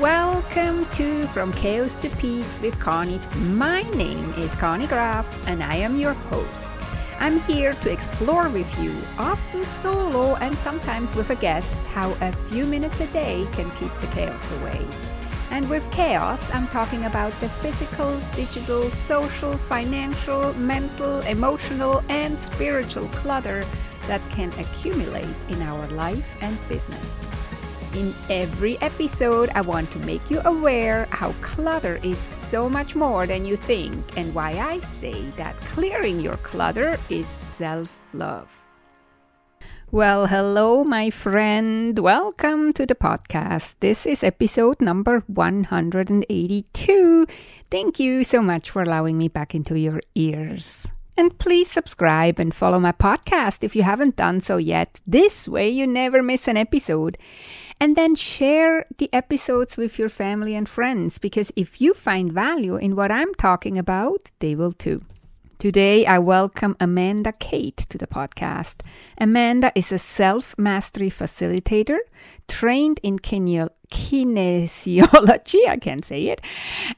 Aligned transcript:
Welcome 0.00 0.86
to 0.92 1.24
From 1.26 1.52
Chaos 1.52 1.96
to 1.96 2.08
Peace 2.08 2.58
with 2.62 2.80
Conny. 2.80 3.20
My 3.36 3.82
name 3.90 4.32
is 4.32 4.54
Conny 4.54 4.86
Graf 4.86 5.46
and 5.46 5.62
I 5.62 5.74
am 5.74 5.98
your 5.98 6.14
host. 6.14 6.72
I'm 7.18 7.40
here 7.40 7.74
to 7.74 7.92
explore 7.92 8.48
with 8.48 8.82
you, 8.82 8.94
often 9.18 9.62
solo 9.62 10.36
and 10.36 10.56
sometimes 10.56 11.14
with 11.14 11.28
a 11.28 11.34
guest, 11.34 11.84
how 11.88 12.16
a 12.22 12.32
few 12.32 12.64
minutes 12.64 12.98
a 13.00 13.08
day 13.08 13.46
can 13.52 13.70
keep 13.72 13.92
the 14.00 14.06
chaos 14.06 14.50
away. 14.62 14.80
And 15.50 15.68
with 15.68 15.84
chaos, 15.92 16.50
I'm 16.50 16.68
talking 16.68 17.04
about 17.04 17.38
the 17.40 17.50
physical, 17.50 18.18
digital, 18.34 18.88
social, 18.92 19.52
financial, 19.52 20.54
mental, 20.54 21.20
emotional, 21.20 22.02
and 22.08 22.38
spiritual 22.38 23.06
clutter 23.08 23.66
that 24.06 24.22
can 24.30 24.48
accumulate 24.58 25.28
in 25.50 25.60
our 25.60 25.86
life 25.88 26.42
and 26.42 26.56
business. 26.70 27.39
In 27.90 28.14
every 28.30 28.78
episode, 28.82 29.50
I 29.52 29.62
want 29.62 29.90
to 29.90 29.98
make 30.06 30.30
you 30.30 30.40
aware 30.44 31.08
how 31.10 31.32
clutter 31.42 31.98
is 32.04 32.18
so 32.18 32.68
much 32.68 32.94
more 32.94 33.26
than 33.26 33.44
you 33.44 33.56
think 33.56 34.16
and 34.16 34.32
why 34.32 34.52
I 34.52 34.78
say 34.78 35.20
that 35.34 35.56
clearing 35.74 36.20
your 36.20 36.36
clutter 36.36 36.96
is 37.10 37.26
self 37.26 37.98
love. 38.12 38.46
Well, 39.90 40.26
hello, 40.26 40.84
my 40.84 41.10
friend. 41.10 41.98
Welcome 41.98 42.72
to 42.74 42.86
the 42.86 42.94
podcast. 42.94 43.74
This 43.80 44.06
is 44.06 44.22
episode 44.22 44.80
number 44.80 45.24
182. 45.26 47.26
Thank 47.72 47.98
you 47.98 48.22
so 48.22 48.40
much 48.40 48.70
for 48.70 48.82
allowing 48.82 49.18
me 49.18 49.26
back 49.26 49.52
into 49.52 49.76
your 49.76 50.00
ears. 50.14 50.86
And 51.16 51.36
please 51.38 51.68
subscribe 51.68 52.38
and 52.38 52.54
follow 52.54 52.78
my 52.78 52.92
podcast 52.92 53.64
if 53.64 53.74
you 53.74 53.82
haven't 53.82 54.14
done 54.14 54.38
so 54.38 54.58
yet. 54.58 55.00
This 55.04 55.48
way, 55.48 55.68
you 55.68 55.88
never 55.88 56.22
miss 56.22 56.46
an 56.46 56.56
episode. 56.56 57.18
And 57.82 57.96
then 57.96 58.14
share 58.14 58.84
the 58.98 59.08
episodes 59.10 59.78
with 59.78 59.98
your 59.98 60.10
family 60.10 60.54
and 60.54 60.68
friends 60.68 61.16
because 61.16 61.50
if 61.56 61.80
you 61.80 61.94
find 61.94 62.30
value 62.30 62.76
in 62.76 62.94
what 62.94 63.10
I'm 63.10 63.34
talking 63.34 63.78
about, 63.78 64.30
they 64.40 64.54
will 64.54 64.72
too. 64.72 65.02
Today, 65.56 66.04
I 66.04 66.18
welcome 66.18 66.76
Amanda 66.78 67.32
Kate 67.32 67.78
to 67.88 67.96
the 67.96 68.06
podcast. 68.06 68.82
Amanda 69.18 69.72
is 69.74 69.92
a 69.92 69.98
self 69.98 70.54
mastery 70.58 71.10
facilitator 71.10 71.98
trained 72.48 73.00
in 73.02 73.18
kinesiology, 73.18 73.68
I 75.68 75.76
can't 75.78 76.04
say 76.04 76.28
it, 76.28 76.40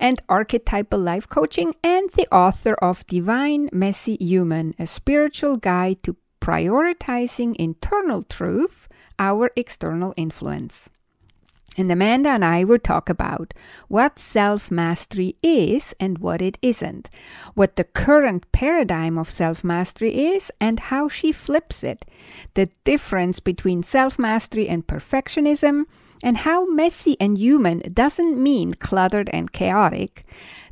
and 0.00 0.20
archetypal 0.28 0.98
life 0.98 1.28
coaching, 1.28 1.74
and 1.84 2.11
the 2.12 2.27
author 2.33 2.74
of 2.74 3.06
Divine 3.06 3.69
Messy 3.72 4.17
Human, 4.20 4.74
a 4.78 4.86
spiritual 4.86 5.56
guide 5.56 6.02
to 6.05 6.17
prioritizing 6.43 7.55
internal 7.55 8.25
truth 8.25 8.89
our 9.17 9.48
external 9.55 10.12
influence. 10.17 10.91
And 11.79 11.91
Amanda 11.91 12.31
and 12.31 12.45
I 12.45 12.65
will 12.65 12.81
talk 12.81 13.09
about 13.09 13.55
what 13.87 14.19
self 14.19 14.69
mastery 14.70 15.37
is 15.43 15.95
and 16.01 16.19
what 16.19 16.43
it 16.43 16.59
isn't, 16.61 17.09
what 17.55 17.77
the 17.77 17.85
current 17.85 18.51
paradigm 18.51 19.17
of 19.17 19.31
self 19.31 19.63
mastery 19.63 20.35
is 20.35 20.51
and 20.61 20.81
how 20.91 21.09
she 21.09 21.31
flips 21.31 21.85
it, 21.85 22.05
the 22.55 22.69
difference 22.85 23.39
between 23.39 23.85
self 23.85 24.19
mastery 24.19 24.69
and 24.69 24.87
perfectionism, 24.87 25.85
and 26.23 26.39
how 26.39 26.67
messy 26.67 27.17
and 27.20 27.39
human 27.39 27.81
doesn't 27.95 28.43
mean 28.43 28.75
cluttered 28.75 29.31
and 29.33 29.53
chaotic, 29.53 30.27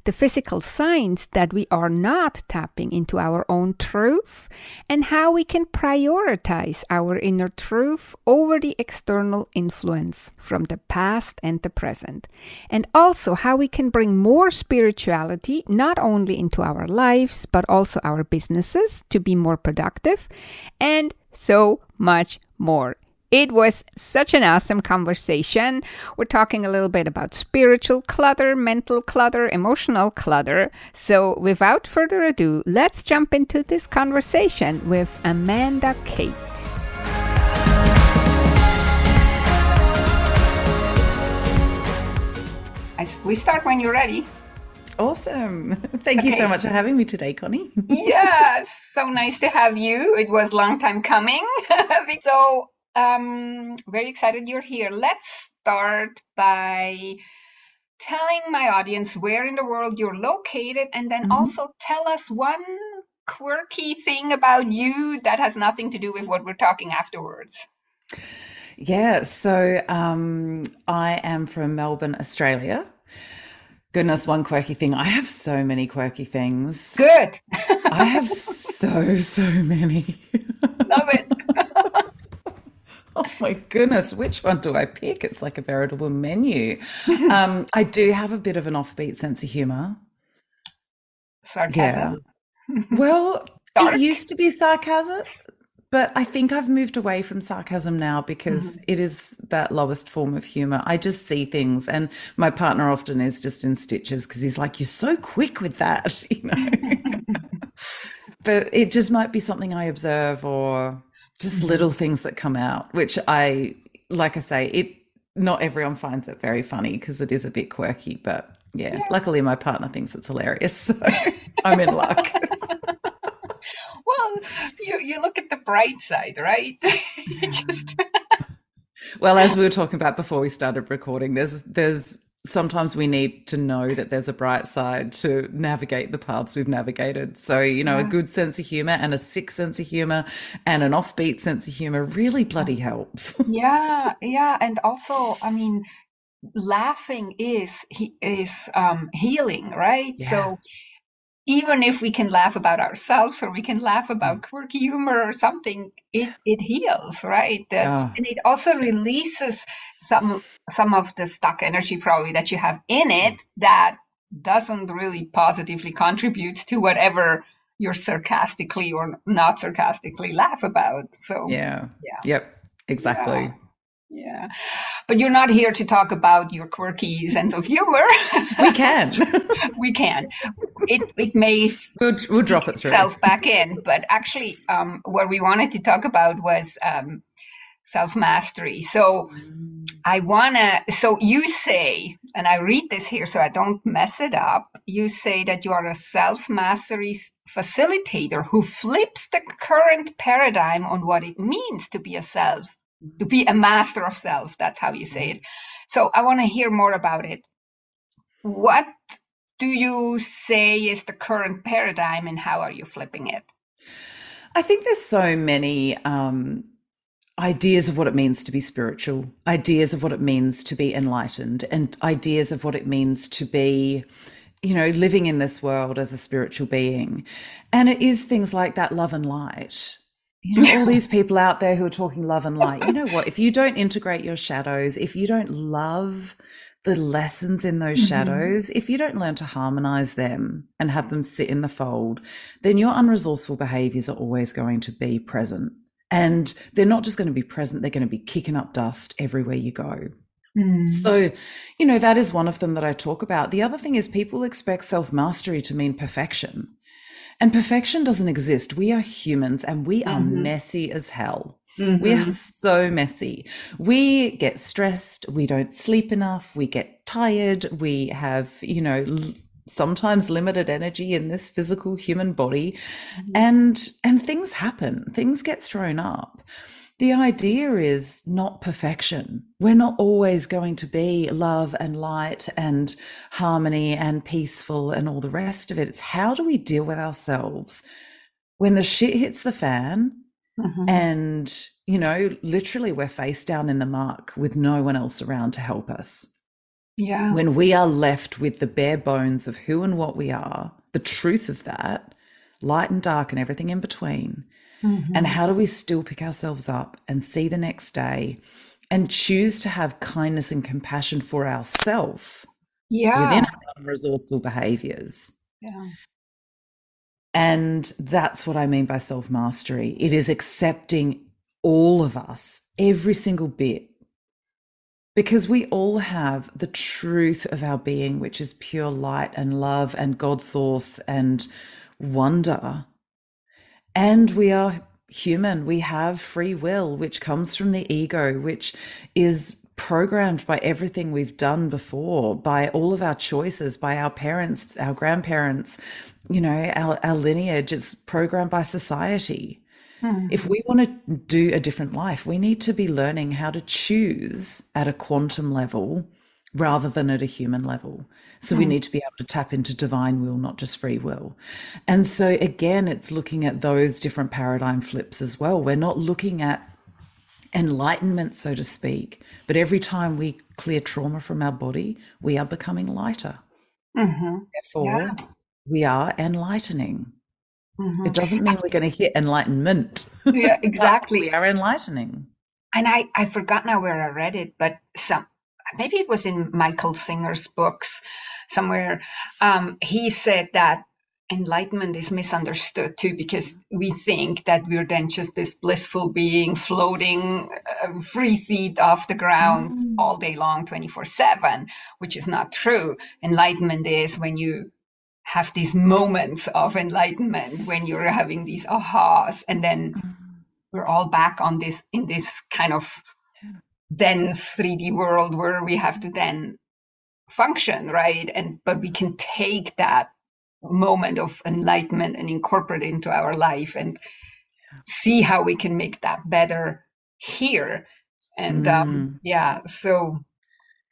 the 0.04 0.12
physical 0.12 0.60
signs 0.60 1.26
that 1.32 1.52
we 1.52 1.66
are 1.70 1.88
not 1.88 2.42
tapping 2.48 2.92
into 2.92 3.18
our 3.18 3.44
own 3.48 3.74
truth, 3.78 4.48
and 4.88 5.04
how 5.04 5.32
we 5.32 5.44
can 5.44 5.66
prioritize 5.66 6.84
our 6.90 7.18
inner 7.18 7.48
truth 7.48 8.14
over 8.26 8.58
the 8.58 8.74
external 8.78 9.48
influence 9.54 10.30
from 10.36 10.64
the 10.64 10.76
past 10.76 11.40
and 11.42 11.62
the 11.62 11.70
present, 11.70 12.26
and 12.68 12.86
also 12.94 13.34
how 13.34 13.56
we 13.56 13.68
can 13.68 13.90
bring 13.90 14.16
more 14.16 14.50
spirituality 14.50 15.64
not 15.68 15.98
only 15.98 16.38
into 16.38 16.62
our 16.62 16.86
lives 16.86 17.46
but 17.46 17.64
also 17.68 18.00
our 18.04 18.24
businesses 18.24 19.02
to 19.10 19.20
be 19.20 19.34
more 19.34 19.56
productive, 19.56 20.28
and 20.80 21.14
so 21.32 21.80
much 21.98 22.40
more. 22.58 22.96
It 23.30 23.52
was 23.52 23.84
such 23.96 24.34
an 24.34 24.42
awesome 24.42 24.80
conversation. 24.80 25.82
We're 26.16 26.24
talking 26.24 26.66
a 26.66 26.70
little 26.70 26.88
bit 26.88 27.06
about 27.06 27.32
spiritual 27.32 28.02
clutter, 28.02 28.56
mental 28.56 29.00
clutter, 29.00 29.48
emotional 29.48 30.10
clutter. 30.10 30.72
So, 30.92 31.38
without 31.38 31.86
further 31.86 32.24
ado, 32.24 32.64
let's 32.66 33.04
jump 33.04 33.32
into 33.32 33.62
this 33.62 33.86
conversation 33.86 34.88
with 34.88 35.16
Amanda 35.22 35.94
Kate. 36.04 36.34
We 43.24 43.36
start 43.36 43.64
when 43.64 43.78
you're 43.78 43.92
ready. 43.92 44.26
Awesome. 44.98 45.76
Thank 46.02 46.20
okay. 46.20 46.30
you 46.30 46.36
so 46.36 46.48
much 46.48 46.62
for 46.62 46.68
having 46.68 46.96
me 46.96 47.04
today, 47.04 47.32
Conny. 47.32 47.70
yes, 47.86 48.74
so 48.92 49.08
nice 49.08 49.38
to 49.38 49.48
have 49.48 49.78
you. 49.78 50.16
It 50.16 50.28
was 50.28 50.50
a 50.50 50.56
long 50.56 50.80
time 50.80 51.00
coming. 51.00 51.46
so 52.22 52.70
um, 52.94 53.76
very 53.88 54.08
excited 54.08 54.46
you're 54.46 54.60
here. 54.60 54.90
Let's 54.90 55.48
start 55.60 56.22
by 56.36 57.16
telling 58.00 58.40
my 58.50 58.68
audience 58.68 59.14
where 59.14 59.46
in 59.46 59.56
the 59.56 59.64
world 59.64 59.98
you're 59.98 60.16
located 60.16 60.88
and 60.92 61.10
then 61.10 61.22
mm-hmm. 61.24 61.32
also 61.32 61.74
tell 61.80 62.08
us 62.08 62.30
one 62.30 62.64
quirky 63.26 63.94
thing 63.94 64.32
about 64.32 64.72
you 64.72 65.20
that 65.22 65.38
has 65.38 65.56
nothing 65.56 65.90
to 65.90 65.98
do 65.98 66.12
with 66.12 66.24
what 66.24 66.44
we're 66.44 66.54
talking 66.54 66.90
afterwards. 66.90 67.56
Yeah, 68.76 69.22
so 69.24 69.82
um, 69.88 70.64
I 70.88 71.20
am 71.22 71.46
from 71.46 71.74
Melbourne, 71.76 72.16
Australia. 72.18 72.86
Goodness, 73.92 74.26
one 74.26 74.44
quirky 74.44 74.74
thing. 74.74 74.94
I 74.94 75.04
have 75.04 75.28
so 75.28 75.64
many 75.64 75.86
quirky 75.86 76.24
things. 76.24 76.94
Good. 76.96 77.38
I 77.52 78.04
have 78.04 78.28
so, 78.28 79.16
so 79.16 79.42
many. 79.42 80.22
Love 80.62 81.08
it. 81.12 81.26
Oh 83.16 83.24
my 83.40 83.54
goodness, 83.54 84.14
which 84.14 84.44
one 84.44 84.60
do 84.60 84.76
I 84.76 84.86
pick? 84.86 85.24
It's 85.24 85.42
like 85.42 85.58
a 85.58 85.62
veritable 85.62 86.10
menu. 86.10 86.80
um, 87.30 87.66
I 87.74 87.82
do 87.82 88.12
have 88.12 88.32
a 88.32 88.38
bit 88.38 88.56
of 88.56 88.68
an 88.68 88.74
offbeat 88.74 89.16
sense 89.16 89.42
of 89.42 89.50
humor. 89.50 89.96
Sarcasm. 91.44 92.12
Yeah. 92.12 92.16
Well, 92.92 93.44
Dark. 93.74 93.94
it 93.94 94.00
used 94.00 94.28
to 94.28 94.36
be 94.36 94.48
sarcasm, 94.50 95.24
but 95.90 96.12
I 96.14 96.22
think 96.22 96.52
I've 96.52 96.68
moved 96.68 96.96
away 96.96 97.20
from 97.20 97.40
sarcasm 97.40 97.98
now 97.98 98.22
because 98.22 98.76
mm-hmm. 98.76 98.84
it 98.86 99.00
is 99.00 99.36
that 99.48 99.72
lowest 99.72 100.08
form 100.08 100.36
of 100.36 100.44
humor. 100.44 100.80
I 100.86 100.96
just 100.96 101.26
see 101.26 101.46
things, 101.46 101.88
and 101.88 102.08
my 102.36 102.48
partner 102.48 102.92
often 102.92 103.20
is 103.20 103.40
just 103.40 103.64
in 103.64 103.74
stitches 103.74 104.24
because 104.24 104.40
he's 104.40 104.56
like, 104.56 104.78
"You're 104.78 104.86
so 104.86 105.16
quick 105.16 105.60
with 105.60 105.78
that," 105.78 106.24
you 106.30 106.42
know. 106.44 107.34
but 108.44 108.68
it 108.72 108.92
just 108.92 109.10
might 109.10 109.32
be 109.32 109.40
something 109.40 109.74
I 109.74 109.86
observe 109.86 110.44
or 110.44 111.02
just 111.40 111.58
mm-hmm. 111.58 111.68
little 111.68 111.90
things 111.90 112.22
that 112.22 112.36
come 112.36 112.54
out, 112.54 112.92
which 112.94 113.18
I, 113.26 113.74
like 114.08 114.36
I 114.36 114.40
say, 114.40 114.66
it, 114.68 114.94
not 115.34 115.62
everyone 115.62 115.96
finds 115.96 116.28
it 116.28 116.40
very 116.40 116.62
funny 116.62 116.92
because 116.92 117.20
it 117.20 117.32
is 117.32 117.44
a 117.44 117.50
bit 117.50 117.70
quirky, 117.70 118.20
but 118.22 118.56
yeah, 118.74 118.94
yeah, 118.94 119.00
luckily 119.10 119.40
my 119.40 119.56
partner 119.56 119.88
thinks 119.88 120.14
it's 120.14 120.26
hilarious. 120.26 120.74
So 120.74 120.94
I'm 121.64 121.80
in 121.80 121.94
luck. 121.94 122.26
well, 124.06 124.36
you, 124.80 125.00
you 125.00 125.20
look 125.20 125.38
at 125.38 125.50
the 125.50 125.56
bright 125.56 126.00
side, 126.00 126.38
right? 126.38 126.78
just... 127.50 127.96
well, 129.18 129.38
as 129.38 129.56
we 129.56 129.62
were 129.62 129.70
talking 129.70 129.96
about 129.96 130.16
before 130.16 130.40
we 130.40 130.50
started 130.50 130.90
recording, 130.90 131.34
there's, 131.34 131.62
there's, 131.62 132.18
sometimes 132.46 132.96
we 132.96 133.06
need 133.06 133.46
to 133.48 133.56
know 133.56 133.90
that 133.90 134.08
there's 134.08 134.28
a 134.28 134.32
bright 134.32 134.66
side 134.66 135.12
to 135.12 135.48
navigate 135.52 136.10
the 136.10 136.18
paths 136.18 136.56
we've 136.56 136.68
navigated. 136.68 137.36
So, 137.36 137.60
you 137.60 137.84
know, 137.84 137.98
yeah. 137.98 138.06
a 138.06 138.08
good 138.08 138.28
sense 138.28 138.58
of 138.58 138.66
humor 138.66 138.92
and 138.92 139.12
a 139.12 139.18
sick 139.18 139.50
sense 139.50 139.78
of 139.78 139.86
humor 139.86 140.24
and 140.66 140.82
an 140.82 140.92
offbeat 140.92 141.40
sense 141.40 141.68
of 141.68 141.74
humor 141.74 142.04
really 142.04 142.44
bloody 142.44 142.76
helps. 142.76 143.34
yeah, 143.46 144.14
yeah, 144.22 144.56
and 144.60 144.78
also, 144.82 145.36
I 145.42 145.50
mean, 145.50 145.84
laughing 146.54 147.34
is 147.38 147.70
is 148.22 148.50
um 148.74 149.10
healing, 149.12 149.70
right? 149.70 150.14
Yeah. 150.18 150.30
So 150.30 150.58
even 151.50 151.82
if 151.82 152.00
we 152.00 152.12
can 152.12 152.28
laugh 152.28 152.54
about 152.54 152.78
ourselves 152.78 153.42
or 153.42 153.50
we 153.50 153.60
can 153.60 153.80
laugh 153.80 154.08
about 154.08 154.38
mm. 154.38 154.48
quirky 154.48 154.78
humor 154.78 155.20
or 155.20 155.32
something, 155.32 155.90
it, 156.12 156.32
it 156.46 156.60
heals, 156.60 157.24
right? 157.24 157.66
Yeah. 157.72 158.12
And 158.16 158.24
it 158.24 158.38
also 158.44 158.74
releases 158.74 159.66
some 160.00 160.44
some 160.70 160.94
of 160.94 161.12
the 161.16 161.26
stuck 161.26 161.60
energy 161.60 161.96
probably 161.96 162.32
that 162.32 162.52
you 162.52 162.58
have 162.58 162.80
in 162.86 163.10
it 163.10 163.42
that 163.56 163.96
doesn't 164.40 164.86
really 164.92 165.24
positively 165.24 165.90
contribute 165.90 166.58
to 166.68 166.76
whatever 166.76 167.44
you're 167.78 167.94
sarcastically 167.94 168.92
or 168.92 169.20
not 169.26 169.58
sarcastically 169.58 170.32
laugh 170.32 170.62
about. 170.62 171.06
So 171.26 171.48
yeah, 171.48 171.88
yeah, 172.04 172.20
yep, 172.24 172.64
exactly. 172.86 173.42
Yeah. 173.42 173.54
Yeah. 174.10 174.48
But 175.06 175.20
you're 175.20 175.30
not 175.30 175.50
here 175.50 175.70
to 175.70 175.84
talk 175.84 176.10
about 176.10 176.52
your 176.52 176.66
quirky 176.66 177.28
sense 177.28 177.54
of 177.54 177.64
humor. 177.64 178.02
We 178.58 178.72
can. 178.72 179.14
we 179.78 179.92
can. 179.92 180.28
It, 180.88 181.02
it 181.16 181.34
may 181.34 181.70
we'll, 182.00 182.16
we'll 182.28 182.42
drop 182.42 182.66
it 182.68 182.78
through. 182.78 182.90
Self 182.90 183.20
back 183.20 183.46
in. 183.46 183.78
But 183.84 184.04
actually, 184.10 184.58
um, 184.68 185.00
what 185.04 185.28
we 185.28 185.40
wanted 185.40 185.70
to 185.72 185.78
talk 185.78 186.04
about 186.04 186.42
was 186.42 186.76
um, 186.84 187.22
self 187.84 188.16
mastery. 188.16 188.82
So, 188.82 189.30
I 190.04 190.20
wanna, 190.20 190.82
so 190.90 191.18
you 191.20 191.48
say, 191.48 192.16
and 192.34 192.46
I 192.46 192.56
read 192.56 192.84
this 192.90 193.06
here 193.06 193.26
so 193.26 193.40
I 193.40 193.48
don't 193.48 193.84
mess 193.84 194.20
it 194.20 194.34
up. 194.34 194.68
You 194.86 195.08
say 195.08 195.44
that 195.44 195.64
you 195.64 195.72
are 195.72 195.86
a 195.86 195.94
self 195.94 196.48
mastery 196.48 197.20
facilitator 197.48 198.46
who 198.46 198.62
flips 198.62 199.28
the 199.28 199.40
current 199.60 200.18
paradigm 200.18 200.84
on 200.84 201.06
what 201.06 201.24
it 201.24 201.38
means 201.38 201.88
to 201.90 201.98
be 201.98 202.16
a 202.16 202.22
self, 202.22 202.66
to 203.18 203.26
be 203.26 203.44
a 203.44 203.54
master 203.54 204.04
of 204.04 204.16
self. 204.16 204.56
That's 204.58 204.78
how 204.78 204.92
you 204.92 205.06
say 205.06 205.30
it. 205.30 205.40
So 205.88 206.10
I 206.14 206.22
want 206.22 206.40
to 206.40 206.46
hear 206.46 206.70
more 206.70 206.92
about 206.92 207.24
it. 207.24 207.40
What 208.42 208.86
do 209.58 209.66
you 209.66 210.18
say 210.18 210.78
is 210.78 211.04
the 211.04 211.12
current 211.12 211.64
paradigm 211.64 212.26
and 212.26 212.38
how 212.38 212.60
are 212.60 212.72
you 212.72 212.84
flipping 212.84 213.28
it? 213.28 213.42
I 214.54 214.62
think 214.62 214.84
there's 214.84 215.00
so 215.00 215.36
many 215.36 215.96
um, 215.98 216.64
ideas 217.38 217.88
of 217.88 217.96
what 217.96 218.06
it 218.06 218.14
means 218.14 218.42
to 218.44 218.52
be 218.52 218.60
spiritual, 218.60 219.32
ideas 219.46 219.94
of 219.94 220.02
what 220.02 220.12
it 220.12 220.20
means 220.20 220.64
to 220.64 220.74
be 220.74 220.94
enlightened, 220.94 221.64
and 221.70 221.96
ideas 222.02 222.50
of 222.50 222.64
what 222.64 222.74
it 222.74 222.86
means 222.86 223.28
to 223.28 223.44
be, 223.44 224.04
you 224.62 224.74
know, 224.74 224.88
living 224.88 225.26
in 225.26 225.38
this 225.38 225.62
world 225.62 225.98
as 225.98 226.12
a 226.12 226.18
spiritual 226.18 226.66
being. 226.66 227.24
And 227.72 227.88
it 227.88 228.02
is 228.02 228.24
things 228.24 228.52
like 228.52 228.74
that 228.74 228.92
love 228.92 229.12
and 229.12 229.24
light. 229.24 229.96
You 230.42 230.62
know, 230.62 230.80
all 230.80 230.86
these 230.86 231.06
people 231.06 231.36
out 231.36 231.60
there 231.60 231.76
who 231.76 231.84
are 231.84 231.90
talking 231.90 232.26
love 232.26 232.46
and 232.46 232.56
light. 232.56 232.86
You 232.86 232.92
know 232.92 233.06
what? 233.06 233.28
If 233.28 233.38
you 233.38 233.50
don't 233.60 233.76
integrate 233.76 234.24
your 234.24 234.36
shadows, 234.36 234.96
if 234.96 235.14
you 235.14 235.26
don't 235.26 235.50
love 235.50 236.36
the 236.84 236.96
lessons 236.96 237.64
in 237.64 237.78
those 237.78 237.98
mm-hmm. 237.98 238.06
shadows, 238.06 238.70
if 238.70 238.88
you 238.88 238.96
don't 238.96 239.18
learn 239.18 239.34
to 239.36 239.44
harmonize 239.44 240.14
them 240.14 240.68
and 240.78 240.90
have 240.90 241.10
them 241.10 241.22
sit 241.22 241.48
in 241.48 241.60
the 241.60 241.68
fold, 241.68 242.20
then 242.62 242.78
your 242.78 242.94
unresourceful 242.94 243.58
behaviors 243.58 244.08
are 244.08 244.16
always 244.16 244.52
going 244.52 244.80
to 244.80 244.92
be 244.92 245.18
present. 245.18 245.72
And 246.10 246.52
they're 246.72 246.86
not 246.86 247.04
just 247.04 247.18
going 247.18 247.28
to 247.28 247.34
be 247.34 247.42
present, 247.42 247.82
they're 247.82 247.90
going 247.90 248.06
to 248.06 248.10
be 248.10 248.18
kicking 248.18 248.56
up 248.56 248.72
dust 248.72 249.14
everywhere 249.18 249.56
you 249.56 249.72
go. 249.72 250.08
Mm. 250.58 250.92
So, 250.92 251.30
you 251.78 251.86
know, 251.86 251.98
that 251.98 252.16
is 252.16 252.32
one 252.32 252.48
of 252.48 252.58
them 252.58 252.74
that 252.74 252.82
I 252.82 252.92
talk 252.92 253.22
about. 253.22 253.50
The 253.50 253.62
other 253.62 253.78
thing 253.78 253.94
is 253.94 254.08
people 254.08 254.42
expect 254.42 254.84
self 254.84 255.12
mastery 255.12 255.62
to 255.62 255.74
mean 255.74 255.94
perfection. 255.94 256.74
And 257.40 257.52
perfection 257.52 258.04
doesn't 258.04 258.28
exist. 258.28 258.76
We 258.76 258.92
are 258.92 259.00
humans 259.00 259.64
and 259.64 259.86
we 259.86 260.04
are 260.04 260.20
mm-hmm. 260.20 260.42
messy 260.42 260.92
as 260.92 261.10
hell. 261.10 261.58
Mm-hmm. 261.78 262.02
We 262.02 262.12
are 262.12 262.18
mm-hmm. 262.18 262.30
so 262.30 262.90
messy. 262.90 263.48
We 263.78 264.32
get 264.32 264.58
stressed. 264.58 265.26
We 265.28 265.46
don't 265.46 265.72
sleep 265.72 266.12
enough. 266.12 266.54
We 266.54 266.66
get 266.66 267.06
tired. 267.06 267.66
We 267.80 268.08
have, 268.08 268.54
you 268.60 268.82
know, 268.82 269.04
l- 269.08 269.32
sometimes 269.66 270.28
limited 270.28 270.68
energy 270.68 271.14
in 271.14 271.28
this 271.28 271.48
physical 271.48 271.94
human 271.94 272.34
body. 272.34 272.72
Mm-hmm. 272.72 273.30
And, 273.34 273.88
and 274.04 274.22
things 274.22 274.52
happen. 274.52 275.06
Things 275.12 275.42
get 275.42 275.62
thrown 275.62 275.98
up 275.98 276.42
the 277.00 277.14
idea 277.14 277.72
is 277.76 278.22
not 278.26 278.60
perfection. 278.60 279.46
We're 279.58 279.74
not 279.74 279.94
always 279.96 280.46
going 280.46 280.76
to 280.76 280.86
be 280.86 281.30
love 281.30 281.74
and 281.80 281.98
light 281.98 282.46
and 282.58 282.94
harmony 283.30 283.94
and 283.94 284.22
peaceful 284.22 284.90
and 284.90 285.08
all 285.08 285.22
the 285.22 285.30
rest 285.30 285.70
of 285.70 285.78
it. 285.78 285.88
It's 285.88 286.00
how 286.00 286.34
do 286.34 286.44
we 286.44 286.58
deal 286.58 286.84
with 286.84 286.98
ourselves 286.98 287.84
when 288.58 288.74
the 288.74 288.82
shit 288.82 289.14
hits 289.14 289.42
the 289.42 289.50
fan 289.50 290.12
mm-hmm. 290.60 290.84
and, 290.90 291.68
you 291.86 291.98
know, 291.98 292.36
literally 292.42 292.92
we're 292.92 293.08
face 293.08 293.46
down 293.46 293.70
in 293.70 293.78
the 293.78 293.86
muck 293.86 294.34
with 294.36 294.54
no 294.54 294.82
one 294.82 294.94
else 294.94 295.22
around 295.22 295.52
to 295.52 295.62
help 295.62 295.88
us. 295.88 296.26
Yeah. 296.98 297.32
When 297.32 297.54
we 297.54 297.72
are 297.72 297.86
left 297.86 298.38
with 298.38 298.58
the 298.58 298.66
bare 298.66 298.98
bones 298.98 299.48
of 299.48 299.56
who 299.56 299.84
and 299.84 299.96
what 299.96 300.18
we 300.18 300.30
are, 300.30 300.72
the 300.92 300.98
truth 300.98 301.48
of 301.48 301.64
that, 301.64 302.14
light 302.60 302.90
and 302.90 303.00
dark 303.00 303.32
and 303.32 303.38
everything 303.38 303.70
in 303.70 303.80
between 303.80 304.44
Mm-hmm. 304.82 305.12
And 305.14 305.26
how 305.26 305.46
do 305.46 305.54
we 305.54 305.66
still 305.66 306.02
pick 306.02 306.22
ourselves 306.22 306.68
up 306.68 306.96
and 307.06 307.22
see 307.22 307.48
the 307.48 307.58
next 307.58 307.92
day 307.92 308.38
and 308.90 309.10
choose 309.10 309.60
to 309.60 309.68
have 309.68 310.00
kindness 310.00 310.50
and 310.50 310.64
compassion 310.64 311.20
for 311.20 311.46
ourselves 311.46 312.46
yeah. 312.88 313.20
within 313.20 313.44
our 313.44 313.84
resourceful 313.84 314.40
behaviors? 314.40 315.32
Yeah. 315.60 315.90
And 317.32 317.92
that's 317.98 318.46
what 318.46 318.56
I 318.56 318.66
mean 318.66 318.86
by 318.86 318.98
self 318.98 319.30
mastery. 319.30 319.90
It 320.00 320.12
is 320.12 320.28
accepting 320.28 321.26
all 321.62 322.02
of 322.02 322.16
us, 322.16 322.62
every 322.78 323.14
single 323.14 323.48
bit, 323.48 323.88
because 325.14 325.48
we 325.48 325.66
all 325.66 325.98
have 325.98 326.50
the 326.58 326.66
truth 326.66 327.46
of 327.46 327.62
our 327.62 327.78
being, 327.78 328.18
which 328.18 328.40
is 328.40 328.54
pure 328.54 328.90
light 328.90 329.32
and 329.36 329.60
love 329.60 329.94
and 329.96 330.18
God 330.18 330.42
source 330.42 330.98
and 331.00 331.46
wonder. 331.98 332.86
And 333.94 334.30
we 334.30 334.52
are 334.52 334.80
human. 335.08 335.66
We 335.66 335.80
have 335.80 336.20
free 336.20 336.54
will, 336.54 336.96
which 336.96 337.20
comes 337.20 337.56
from 337.56 337.72
the 337.72 337.92
ego, 337.92 338.38
which 338.38 338.74
is 339.14 339.56
programmed 339.76 340.46
by 340.46 340.58
everything 340.58 341.10
we've 341.10 341.36
done 341.36 341.68
before, 341.70 342.36
by 342.36 342.68
all 342.68 342.92
of 342.92 343.02
our 343.02 343.14
choices, 343.14 343.76
by 343.76 343.96
our 343.96 344.10
parents, 344.10 344.66
our 344.78 344.94
grandparents, 344.94 345.78
you 346.28 346.40
know, 346.40 346.70
our, 346.76 346.98
our 347.02 347.16
lineage. 347.16 347.72
It's 347.72 347.94
programmed 347.94 348.50
by 348.50 348.62
society. 348.62 349.62
Hmm. 350.00 350.28
If 350.30 350.46
we 350.46 350.62
want 350.66 350.80
to 350.80 351.16
do 351.16 351.50
a 351.52 351.60
different 351.60 351.94
life, 351.94 352.26
we 352.26 352.38
need 352.38 352.60
to 352.62 352.72
be 352.72 352.88
learning 352.88 353.32
how 353.32 353.50
to 353.50 353.60
choose 353.60 354.64
at 354.74 354.88
a 354.88 354.92
quantum 354.92 355.52
level 355.52 356.08
rather 356.54 356.88
than 356.88 357.10
at 357.10 357.22
a 357.22 357.26
human 357.26 357.62
level. 357.62 358.04
So 358.40 358.54
mm. 358.54 358.58
we 358.58 358.64
hmm. 358.64 358.70
need 358.70 358.82
to 358.82 358.90
be 358.90 358.98
able 358.98 359.16
to 359.18 359.24
tap 359.24 359.52
into 359.52 359.74
divine 359.74 360.22
will, 360.22 360.36
not 360.36 360.58
just 360.58 360.78
free 360.78 360.98
will. 360.98 361.36
And 361.86 362.06
so 362.06 362.36
again, 362.40 362.88
it's 362.88 363.12
looking 363.12 363.44
at 363.44 363.60
those 363.60 364.00
different 364.00 364.30
paradigm 364.30 364.80
flips 364.80 365.22
as 365.22 365.38
well. 365.38 365.62
We're 365.62 365.76
not 365.76 365.98
looking 365.98 366.42
at 366.42 366.66
enlightenment, 367.54 368.34
so 368.34 368.54
to 368.54 368.64
speak, 368.64 369.22
but 369.46 369.56
every 369.56 369.80
time 369.80 370.16
we 370.16 370.38
clear 370.56 370.80
trauma 370.80 371.20
from 371.20 371.42
our 371.42 371.52
body, 371.52 371.98
we 372.20 372.38
are 372.38 372.44
becoming 372.44 372.86
lighter. 372.86 373.38
Mm-hmm. 373.96 374.38
Therefore, 374.52 375.14
yeah. 375.18 375.26
we 375.66 375.84
are 375.84 376.14
enlightening. 376.18 377.12
Mm-hmm. 377.78 378.06
It 378.06 378.14
doesn't 378.14 378.42
mean 378.42 378.58
we're 378.62 378.68
going 378.68 378.88
to 378.88 378.96
hit 378.96 379.12
enlightenment. 379.16 380.06
Yeah, 380.26 380.58
exactly. 380.62 381.20
we 381.20 381.30
are 381.30 381.46
enlightening. 381.46 382.26
And 382.74 382.86
I, 382.86 383.08
I 383.16 383.24
forgot 383.24 383.66
now 383.66 383.80
where 383.80 384.00
I 384.00 384.08
read 384.08 384.36
it, 384.36 384.54
but 384.58 384.78
some 384.96 385.26
maybe 385.78 385.96
it 385.98 386.08
was 386.08 386.26
in 386.26 386.50
Michael 386.52 386.94
Singer's 386.94 387.46
books 387.48 388.00
somewhere. 388.48 389.02
Um, 389.40 389.78
he 389.80 390.10
said 390.10 390.48
that 390.52 390.84
enlightenment 391.30 391.94
is 391.94 392.10
misunderstood 392.10 392.98
too 392.98 393.14
because 393.14 393.54
we 393.70 393.90
think 393.90 394.44
that 394.46 394.66
we're 394.66 394.84
then 394.84 395.08
just 395.08 395.34
this 395.34 395.54
blissful 395.54 396.08
being 396.08 396.56
floating 396.56 397.48
uh, 397.84 398.00
free 398.00 398.36
feet 398.36 398.80
off 398.80 399.06
the 399.06 399.14
ground 399.14 399.70
mm. 399.70 399.94
all 399.96 400.18
day 400.18 400.34
long 400.34 400.66
24 400.66 401.04
7 401.04 401.68
which 401.98 402.16
is 402.16 402.26
not 402.26 402.50
true 402.50 402.96
enlightenment 403.22 403.86
is 403.86 404.18
when 404.18 404.36
you 404.36 404.72
have 405.22 405.54
these 405.54 405.72
moments 405.72 406.48
of 406.48 406.76
enlightenment 406.76 407.64
when 407.64 407.86
you're 407.86 408.08
having 408.08 408.44
these 408.44 408.64
ahas 408.64 409.44
and 409.46 409.62
then 409.62 409.94
mm. 409.94 410.16
we're 410.72 410.86
all 410.86 411.08
back 411.08 411.40
on 411.40 411.58
this 411.58 411.80
in 411.92 412.06
this 412.06 412.42
kind 412.50 412.72
of 412.72 413.02
dense 413.94 414.52
3D 414.52 414.92
world 414.92 415.34
where 415.34 415.64
we 415.64 415.76
have 415.76 416.00
to 416.00 416.10
then 416.10 416.56
function, 417.28 417.88
right? 417.88 418.30
And 418.34 418.60
but 418.64 418.80
we 418.80 418.90
can 418.90 419.16
take 419.16 419.76
that 419.76 420.10
moment 420.62 421.18
of 421.18 421.40
enlightenment 421.46 422.16
and 422.16 422.28
incorporate 422.28 422.82
it 422.82 422.88
into 422.88 423.10
our 423.10 423.34
life 423.34 423.76
and 423.76 423.98
see 424.86 425.22
how 425.22 425.42
we 425.42 425.56
can 425.56 425.76
make 425.76 426.00
that 426.02 426.28
better 426.28 426.84
here. 427.16 427.86
And 428.38 428.68
um, 428.68 428.88
mm. 428.88 428.92
um, 428.92 429.20
yeah, 429.22 429.60
so 429.66 430.20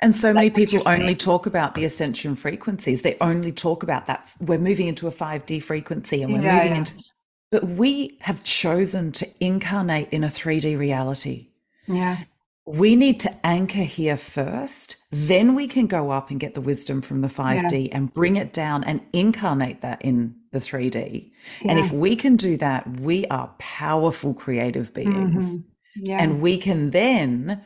and 0.01 0.15
so 0.15 0.33
many 0.33 0.51
people 0.51 0.83
only 0.87 1.17
talk 1.17 1.47
about 1.47 1.75
the 1.75 1.85
ascension 1.85 2.37
frequencies. 2.37 3.03
They 3.03 3.17
only 3.21 3.51
talk 3.51 3.83
about 3.83 4.07
that. 4.07 4.31
We're 4.41 4.59
moving 4.59 4.87
into 4.87 5.09
a 5.09 5.11
5D 5.11 5.63
frequency 5.63 6.23
and 6.23 6.33
we're 6.33 6.43
yeah, 6.43 6.57
moving 6.57 6.73
yeah. 6.73 6.79
into, 6.79 7.03
but 7.51 7.65
we 7.65 8.17
have 8.21 8.45
chosen 8.45 9.11
to 9.13 9.27
incarnate 9.41 10.09
in 10.11 10.23
a 10.23 10.29
3D 10.29 10.79
reality. 10.79 11.49
Yeah 11.89 12.25
we 12.69 12.97
need 12.97 13.19
to 13.21 13.47
anchor 13.47 13.83
here 13.83 14.19
first. 14.19 14.97
Then 15.11 15.55
we 15.55 15.67
can 15.67 15.87
go 15.87 16.11
up 16.11 16.31
and 16.31 16.39
get 16.39 16.55
the 16.55 16.61
wisdom 16.61 17.01
from 17.01 17.23
the 17.23 17.29
5D 17.29 17.89
yeah. 17.89 17.97
and 17.97 18.13
bring 18.13 18.37
it 18.37 18.53
down 18.53 18.85
and 18.85 19.01
incarnate 19.15 19.81
that 19.81 20.03
in 20.03 20.35
the 20.53 20.59
3D. 20.59 21.31
Yeah. 21.63 21.71
And 21.71 21.79
if 21.79 21.93
we 21.93 22.15
can 22.15 22.37
do 22.37 22.59
that, 22.59 23.01
we 23.01 23.27
are 23.27 23.55
powerful 23.59 24.35
creative 24.35 24.93
beings. 24.93 25.57
Mm-hmm. 25.57 26.05
Yeah. 26.05 26.23
And 26.23 26.43
we 26.43 26.59
can 26.59 26.91
then 26.91 27.65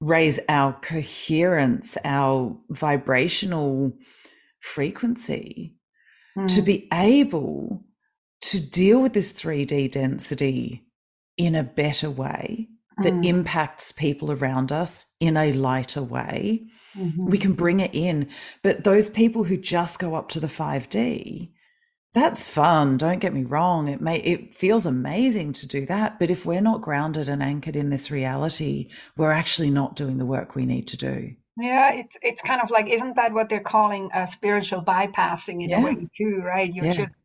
raise 0.00 0.38
our 0.50 0.74
coherence, 0.74 1.96
our 2.04 2.56
vibrational 2.68 3.96
frequency 4.60 5.76
mm. 6.36 6.54
to 6.54 6.60
be 6.60 6.88
able 6.92 7.84
to 8.42 8.60
deal 8.60 9.00
with 9.00 9.14
this 9.14 9.32
3D 9.32 9.90
density 9.90 10.84
in 11.38 11.54
a 11.54 11.64
better 11.64 12.10
way 12.10 12.68
that 13.02 13.12
mm. 13.12 13.26
impacts 13.26 13.92
people 13.92 14.32
around 14.32 14.72
us 14.72 15.06
in 15.20 15.36
a 15.36 15.52
lighter 15.52 16.02
way, 16.02 16.66
mm-hmm. 16.96 17.26
we 17.26 17.38
can 17.38 17.54
bring 17.54 17.80
it 17.80 17.94
in. 17.94 18.28
But 18.62 18.84
those 18.84 19.10
people 19.10 19.44
who 19.44 19.56
just 19.56 19.98
go 19.98 20.14
up 20.14 20.28
to 20.30 20.40
the 20.40 20.46
5D, 20.46 21.52
that's 22.12 22.48
fun 22.48 22.96
don't 22.96 23.20
get 23.20 23.32
me 23.32 23.44
wrong 23.44 23.88
it 23.88 24.00
may 24.00 24.18
it 24.18 24.54
feels 24.54 24.84
amazing 24.84 25.52
to 25.52 25.68
do 25.68 25.86
that 25.86 26.18
but 26.18 26.30
if 26.30 26.44
we're 26.44 26.60
not 26.60 26.82
grounded 26.82 27.28
and 27.28 27.42
anchored 27.42 27.76
in 27.76 27.90
this 27.90 28.10
reality 28.10 28.88
we're 29.16 29.30
actually 29.30 29.70
not 29.70 29.94
doing 29.94 30.18
the 30.18 30.26
work 30.26 30.54
we 30.54 30.66
need 30.66 30.88
to 30.88 30.96
do 30.96 31.30
yeah 31.56 31.92
it's 31.92 32.16
it's 32.22 32.42
kind 32.42 32.60
of 32.60 32.70
like 32.70 32.88
isn't 32.88 33.14
that 33.14 33.32
what 33.32 33.48
they're 33.48 33.60
calling 33.60 34.10
a 34.12 34.26
spiritual 34.26 34.82
bypassing 34.82 35.62
in 35.62 35.68
yeah. 35.68 35.80
a 35.80 35.84
way 35.84 36.08
too 36.16 36.42
right 36.44 36.74
you're 36.74 36.86
yeah. 36.86 36.94
just 36.94 37.16